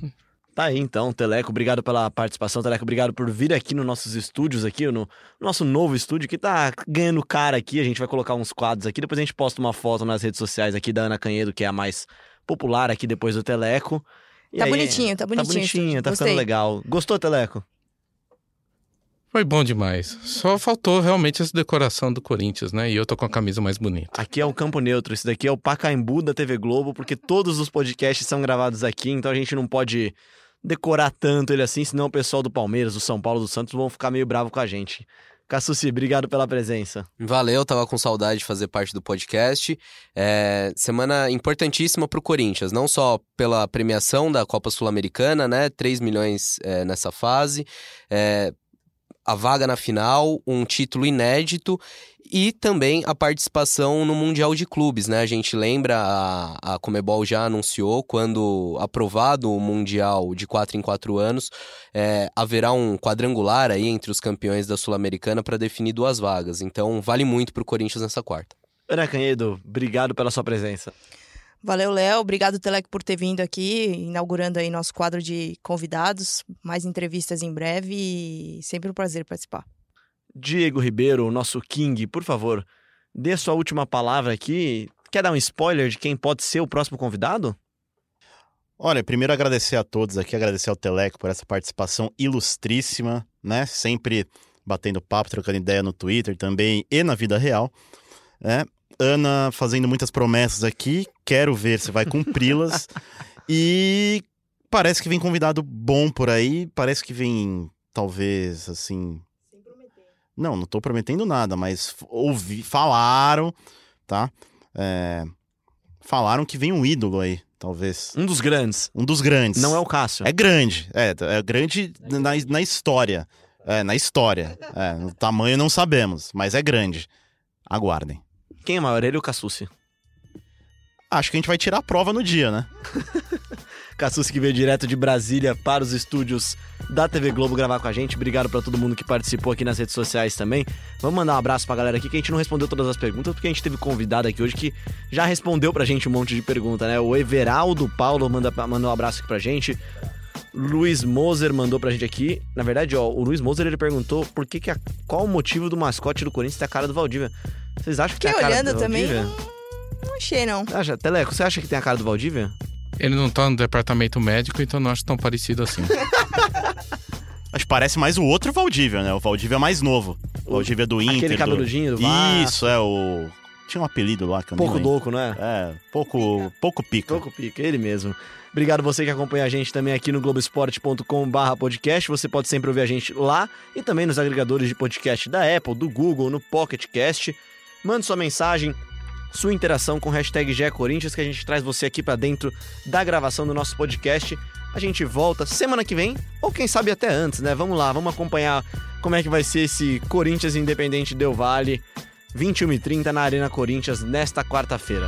Tá 0.60 0.66
aí 0.66 0.78
então, 0.78 1.14
Teleco, 1.14 1.51
obrigado 1.51 1.82
pela 1.82 2.12
participação, 2.12 2.62
Teleco, 2.62 2.84
obrigado 2.84 3.14
por 3.14 3.32
vir 3.32 3.53
aqui 3.53 3.74
nos 3.74 3.86
nossos 3.86 4.14
estúdios 4.14 4.66
aqui, 4.66 4.91
no 4.91 5.07
nosso 5.39 5.64
novo 5.64 5.95
estúdio 5.95 6.28
que 6.28 6.38
tá 6.38 6.74
ganhando 6.86 7.26
cara 7.26 7.55
aqui, 7.55 7.80
a 7.80 7.84
gente 7.86 7.97
vai 7.97 8.10
colocar 8.10 8.36
uns 8.36 8.51
quadros 8.51 8.86
aqui, 8.86 8.99
depois 8.99 9.18
a 9.18 9.22
gente 9.22 9.34
posta 9.34 9.62
uma 9.62 9.72
foto 9.72 10.03
nas 10.03 10.22
redes 10.22 10.38
sociais 10.38 10.76
aqui 10.76 10.91
da 10.91 11.03
Ana 11.03 11.18
Canhedo, 11.18 11.53
que 11.53 11.64
é 11.64 11.68
a 11.68 11.72
mais 11.72 12.05
popular 12.45 12.91
aqui 12.91 13.07
depois 13.07 13.36
do 13.36 13.41
Teleco. 13.41 14.03
E 14.51 14.57
tá 14.57 14.66
aí, 14.66 14.70
bonitinho, 14.70 15.16
tá 15.16 15.26
bonitinho. 15.26 15.47
Tá 15.47 15.53
bonitinho, 15.53 16.01
tá 16.01 16.12
ficando 16.12 16.36
legal. 16.36 16.84
Gostou, 16.86 17.18
Teleco? 17.18 17.64
Foi 19.30 19.45
bom 19.45 19.64
demais. 19.64 20.18
Só 20.24 20.60
faltou 20.60 20.99
realmente 20.99 21.41
essa 21.41 21.53
decoração 21.53 22.12
do 22.12 22.20
Corinthians, 22.20 22.74
né? 22.74 22.91
E 22.91 22.97
eu 22.97 23.05
tô 23.05 23.16
com 23.16 23.24
a 23.24 23.30
camisa 23.30 23.62
mais 23.62 23.78
bonita. 23.78 24.22
Aqui 24.22 24.41
é 24.41 24.45
o 24.45 24.53
Campo 24.53 24.82
Neutro, 24.82 25.14
esse 25.14 25.26
daqui 25.26 25.47
é 25.47 25.51
o 25.53 25.57
Pacaembu 25.57 26.22
da 26.22 26.34
TV 26.34 26.57
Globo, 26.57 26.93
porque 26.93 27.16
todos 27.16 27.60
os 27.60 27.70
podcasts 27.70 28.28
são 28.28 28.41
gravados 28.41 28.84
aqui, 28.84 29.10
então 29.10 29.32
a 29.32 29.36
gente 29.36 29.55
não 29.55 29.66
pode 29.66 30.14
decorar 30.64 31.12
tanto 31.12 31.53
ele 31.53 31.62
assim, 31.62 31.84
senão 31.84 32.05
o 32.05 32.12
pessoal 32.12 32.43
do 32.43 32.51
Palmeiras, 32.51 32.93
do 32.93 32.99
São 32.99 33.22
Paulo, 33.22 33.39
do 33.39 33.47
Santos 33.47 33.74
vão 33.74 33.89
ficar 33.89 34.12
meio 34.12 34.26
bravo 34.26 34.49
com 34.49 34.60
a 34.60 34.68
gente. 34.68 35.05
Cassuci, 35.49 35.89
obrigado 35.89 36.30
pela 36.30 36.47
presença. 36.47 37.07
Valeu, 37.20 37.66
tava 37.66 37.88
com 37.88 37.97
saudade 37.97 38.38
de 38.38 38.45
fazer 38.45 38.68
parte 38.68 38.93
do 38.93 39.01
podcast. 39.01 39.78
É, 40.16 40.72
semana 40.76 41.32
importantíssima 41.32 42.07
pro 42.07 42.22
Corinthians, 42.22 42.72
não 42.72 42.88
só 42.88 43.20
pela 43.36 43.68
premiação 43.68 44.32
da 44.32 44.45
Copa 44.45 44.70
Sul-Americana, 44.70 45.47
né? 45.47 45.68
3 45.72 46.01
milhões 46.01 46.57
é, 46.62 46.86
nessa 46.86 47.12
fase. 47.12 47.66
É, 48.12 48.53
a 49.30 49.36
vaga 49.36 49.68
na 49.68 49.76
final, 49.76 50.42
um 50.46 50.66
título 50.66 51.06
inédito 51.06 51.80
e 52.32 52.52
também 52.52 53.04
a 53.06 53.14
participação 53.14 54.04
no 54.04 54.16
Mundial 54.16 54.56
de 54.56 54.66
Clubes, 54.66 55.08
né? 55.08 55.20
A 55.20 55.26
gente 55.28 55.56
lembra, 55.56 55.98
a, 55.98 56.76
a 56.76 56.80
Comebol 56.80 57.24
já 57.24 57.46
anunciou, 57.46 58.04
quando 58.04 58.76
aprovado 58.80 59.52
o 59.52 59.60
Mundial 59.60 60.34
de 60.34 60.48
4 60.48 60.78
em 60.78 60.82
4 60.82 61.20
anos, 61.20 61.52
é, 61.94 62.28
haverá 62.36 62.72
um 62.72 62.98
quadrangular 62.98 63.70
aí 63.70 63.88
entre 63.88 64.10
os 64.10 64.20
campeões 64.20 64.66
da 64.66 64.76
Sul-Americana 64.76 65.44
para 65.44 65.58
definir 65.58 65.94
duas 65.94 66.18
vagas. 66.18 66.60
Então, 66.60 67.00
vale 67.00 67.24
muito 67.24 67.54
para 67.54 67.62
o 67.62 67.66
Corinthians 67.66 68.02
nessa 68.02 68.24
quarta. 68.24 68.56
Ana 68.90 69.08
Canhedo, 69.08 69.62
obrigado 69.64 70.16
pela 70.16 70.32
sua 70.32 70.44
presença. 70.44 70.92
Valeu, 71.62 71.91
Léo. 71.91 72.20
Obrigado, 72.20 72.57
Telec, 72.57 72.88
por 72.89 73.03
ter 73.03 73.18
vindo 73.18 73.41
aqui, 73.41 73.88
inaugurando 73.88 74.60
aí 74.60 74.70
nosso 74.70 74.93
quadro 74.93 75.22
de 75.22 75.57
convidados. 75.62 76.43
Mais 76.64 76.86
entrevistas 76.86 77.41
em 77.41 77.53
breve 77.53 77.93
e 77.93 78.64
sempre 78.64 78.89
um 78.89 78.93
prazer 78.93 79.26
participar. 79.26 79.66
Diego 80.34 80.80
Ribeiro, 80.80 81.28
o 81.28 81.32
nosso 81.32 81.60
King, 81.60 82.07
por 82.07 82.24
favor, 82.24 82.66
dê 83.14 83.36
sua 83.36 83.53
última 83.53 83.86
palavra 83.86 84.34
aqui. 84.34 84.88
Quer 85.12 85.24
dar 85.24 85.32
um 85.32 85.36
spoiler 85.36 85.89
de 85.89 85.97
quem 85.97 86.16
pode 86.16 86.43
ser 86.43 86.62
o 86.62 86.68
próximo 86.68 86.97
convidado? 86.97 87.55
Olha, 88.78 89.03
primeiro 89.03 89.34
agradecer 89.34 89.76
a 89.76 89.84
todos 89.84 90.18
aqui, 90.18 90.38
agradecer 90.38 90.70
ao 90.70 90.76
Teleco 90.76 91.20
por 91.20 91.30
essa 91.30 91.45
participação 91.45 92.10
ilustríssima, 92.18 93.28
né? 93.43 93.66
Sempre 93.66 94.26
batendo 94.66 95.01
papo, 95.01 95.30
trocando 95.30 95.57
ideia 95.57 95.84
no 95.84 95.91
Twitter 95.91 96.38
também 96.38 96.86
e 96.89 97.03
na 97.03 97.16
vida 97.16 97.38
real, 97.38 97.70
né? 98.39 98.64
Ana 99.00 99.50
fazendo 99.54 99.88
muitas 99.88 100.12
promessas 100.12 100.64
aqui, 100.64 101.08
quero 101.24 101.56
ver 101.56 101.80
se 101.80 101.89
vai 101.89 102.06
cumpri-las. 102.06 102.88
e 103.47 104.22
parece 104.70 105.02
que 105.02 105.08
vem 105.08 105.20
convidado 105.20 105.64
bom 105.64 106.10
por 106.10 106.30
aí, 106.30 106.68
parece 106.76 107.04
que 107.04 107.14
vem, 107.14 107.70
talvez, 107.93 108.68
assim. 108.68 109.22
Não, 110.36 110.56
não 110.56 110.66
tô 110.66 110.82
prometendo 110.82 111.26
nada, 111.26 111.56
mas 111.56 111.95
ouvi, 112.10 112.62
falaram, 112.62 113.54
tá? 114.06 114.30
É, 114.76 115.26
falaram 116.02 116.45
que 116.45 116.58
vem 116.58 116.72
um 116.72 116.86
ídolo 116.86 117.22
aí, 117.22 117.41
talvez. 117.58 118.14
Um 118.18 118.26
dos 118.26 118.41
grandes. 118.41 118.91
Um 118.93 119.06
dos 119.06 119.22
grandes. 119.22 119.62
Não 119.62 119.76
é 119.76 119.80
o 119.80 119.86
Cássio. 119.86 120.28
É 120.28 120.32
grande, 120.32 120.89
é, 120.93 121.16
é 121.38 121.41
grande 121.41 121.93
na, 122.02 122.32
na 122.47 122.62
história. 122.62 123.28
É, 123.66 123.84
na 123.84 123.95
história. 123.95 124.58
É, 124.76 124.93
no 124.93 125.14
tamanho 125.14 125.58
não 125.58 125.70
sabemos, 125.70 126.32
mas 126.34 126.54
é 126.54 126.62
grande. 126.62 127.08
Aguardem. 127.70 128.22
Quem 128.66 128.78
é 128.78 128.80
maior, 128.80 129.03
ele 129.03 129.18
ou 129.18 129.22
Cassucci? 129.22 129.68
Acho 131.12 131.32
que 131.32 131.38
a 131.38 131.39
gente 131.39 131.47
vai 131.47 131.57
tirar 131.57 131.78
a 131.80 131.84
prova 131.84 132.14
no 132.14 132.22
dia, 132.22 132.51
né? 132.51 132.68
Cassucci 133.97 134.32
que 134.32 134.39
veio 134.39 134.53
direto 134.53 134.86
de 134.86 134.95
Brasília 134.95 135.55
para 135.55 135.84
os 135.84 135.91
estúdios 135.91 136.55
da 136.89 137.07
TV 137.07 137.32
Globo 137.32 137.55
gravar 137.55 137.80
com 137.80 137.88
a 137.88 137.91
gente. 137.91 138.16
Obrigado 138.16 138.47
para 138.47 138.62
todo 138.62 138.78
mundo 138.78 138.95
que 138.95 139.03
participou 139.03 139.51
aqui 139.51 139.66
nas 139.66 139.78
redes 139.78 139.93
sociais 139.93 140.36
também. 140.36 140.66
Vamos 141.01 141.16
mandar 141.16 141.34
um 141.34 141.38
abraço 141.38 141.66
pra 141.66 141.76
galera 141.76 141.97
aqui 141.97 142.10
que 142.10 142.16
a 142.16 142.20
gente 142.20 142.32
não 142.32 142.38
respondeu 142.38 142.68
todas 142.68 142.88
as 142.88 142.95
perguntas, 142.95 143.34
porque 143.34 143.47
a 143.47 143.49
gente 143.49 143.64
teve 143.64 143.76
convidado 143.76 144.28
aqui 144.28 144.41
hoje 144.41 144.55
que 144.55 144.74
já 145.12 145.26
respondeu 145.26 145.74
pra 145.74 145.84
gente 145.84 146.07
um 146.07 146.12
monte 146.12 146.36
de 146.36 146.41
pergunta, 146.41 146.88
né? 146.88 146.99
O 146.99 147.16
Everaldo 147.16 147.89
Paulo 147.97 148.30
manda, 148.30 148.51
manda 148.68 148.88
um 148.88 148.91
abraço 148.91 149.20
aqui 149.20 149.28
pra 149.28 149.39
gente. 149.39 149.78
Luiz 150.54 151.04
Moser 151.04 151.54
mandou 151.54 151.80
pra 151.80 151.91
gente 151.91 152.04
aqui. 152.04 152.41
Na 152.56 152.64
verdade, 152.64 152.95
ó, 152.95 153.08
o 153.08 153.24
Luiz 153.24 153.39
Moser 153.41 153.68
ele 153.68 153.78
perguntou 153.78 154.26
por 154.26 154.45
que, 154.45 154.60
que 154.60 154.72
a, 154.72 154.78
qual 155.08 155.26
o 155.26 155.28
motivo 155.28 155.70
do 155.70 155.78
mascote 155.78 156.24
do 156.24 156.32
Corinthians 156.32 156.58
ter 156.58 156.66
a 156.66 156.68
cara 156.68 156.88
do 156.88 156.93
Valdívia. 156.93 157.32
Vocês 157.80 158.00
acham 158.00 158.18
que 158.18 158.28
Fiquei 158.28 158.32
tem 158.32 158.39
a 158.39 158.41
cara 158.41 158.54
olhando 158.62 158.74
do 158.74 158.80
também. 158.80 159.06
Valdívia? 159.08 159.36
Não 160.06 160.16
achei, 160.16 160.45
não. 160.45 160.66
Acha, 160.74 160.97
Teleco, 160.97 161.34
você 161.34 161.43
acha 161.43 161.62
que 161.62 161.68
tem 161.68 161.78
a 161.78 161.82
cara 161.82 161.97
do 161.97 162.04
Valdívia? 162.04 162.52
Ele 163.00 163.16
não 163.16 163.30
tá 163.30 163.50
no 163.50 163.56
departamento 163.56 164.20
médico, 164.20 164.62
então 164.62 164.80
não 164.80 164.91
acho 164.91 165.06
tão 165.06 165.16
parecido 165.16 165.64
assim. 165.64 165.82
Acho 167.52 167.66
que 167.66 167.70
parece 167.70 167.97
mais 167.97 168.16
o 168.18 168.24
outro 168.24 168.54
Valdívia, 168.54 169.02
né? 169.02 169.12
O 169.12 169.20
Valdívia 169.20 169.58
mais 169.58 169.82
novo. 169.82 170.16
O 170.45 170.52
Valdívia 170.52 170.86
do 170.86 171.02
Inter. 171.02 171.16
Aquele 171.18 171.34
do- 171.36 171.38
cabeludinho 171.39 171.95
do 171.95 172.02
Vasco. 172.02 172.43
Isso, 172.47 172.68
é 172.68 172.78
o. 172.78 173.28
Tinha 173.68 173.82
um 173.82 173.86
apelido 173.86 174.28
lá 174.28 174.43
que 174.43 174.54
eu 174.54 174.58
Pouco 174.58 174.78
louco, 174.78 175.10
não 175.10 175.18
é? 175.20 175.36
É, 175.39 175.74
pouco, 175.91 176.52
pouco 176.62 176.84
pica. 176.84 177.08
Pouco 177.08 177.32
pica, 177.32 177.62
ele 177.64 177.80
mesmo. 177.80 178.16
Obrigado 178.52 178.82
você 178.82 179.06
que 179.06 179.12
acompanha 179.12 179.45
a 179.45 179.50
gente 179.50 179.72
também 179.72 179.93
aqui 179.93 180.12
no 180.12 180.20
globesport.com.br 180.20 181.56
podcast. 181.58 182.10
Você 182.10 182.28
pode 182.28 182.47
sempre 182.47 182.70
ouvir 182.70 182.82
a 182.82 182.86
gente 182.86 183.14
lá 183.14 183.47
e 183.76 183.84
também 183.84 184.06
nos 184.06 184.18
agregadores 184.18 184.68
de 184.68 184.76
podcast 184.76 185.30
da 185.30 185.56
Apple, 185.56 185.76
do 185.76 185.89
Google, 185.89 186.30
no 186.30 186.39
Pocket 186.39 186.86
Cast. 186.91 187.36
Mande 187.84 188.06
sua 188.06 188.16
mensagem, 188.16 188.74
sua 189.32 189.54
interação 189.54 190.00
com 190.00 190.10
hashtag 190.10 190.52
GECorinthians 190.52 191.14
que 191.14 191.22
a 191.22 191.24
gente 191.24 191.45
traz 191.45 191.62
você 191.62 191.86
aqui 191.86 192.02
pra 192.02 192.16
dentro 192.16 192.52
da 192.86 193.04
gravação 193.04 193.45
do 193.45 193.54
nosso 193.54 193.78
podcast. 193.78 194.38
A 194.74 194.80
gente 194.80 195.06
volta 195.06 195.45
semana 195.45 195.84
que 195.84 195.95
vem, 195.95 196.18
ou 196.41 196.52
quem 196.52 196.68
sabe 196.68 196.91
até 196.91 197.08
antes, 197.08 197.39
né? 197.39 197.56
Vamos 197.56 197.78
lá, 197.78 197.91
vamos 197.93 198.14
acompanhar 198.14 198.64
como 199.02 199.16
é 199.16 199.24
que 199.24 199.30
vai 199.30 199.43
ser 199.43 199.62
esse 199.62 200.02
Corinthians 200.10 200.56
Independente 200.56 201.16
Del 201.16 201.34
Vale, 201.34 201.82
21h30 202.36 203.06
na 203.12 203.22
Arena 203.22 203.50
Corinthians 203.50 204.04
nesta 204.04 204.43
quarta-feira. 204.43 205.08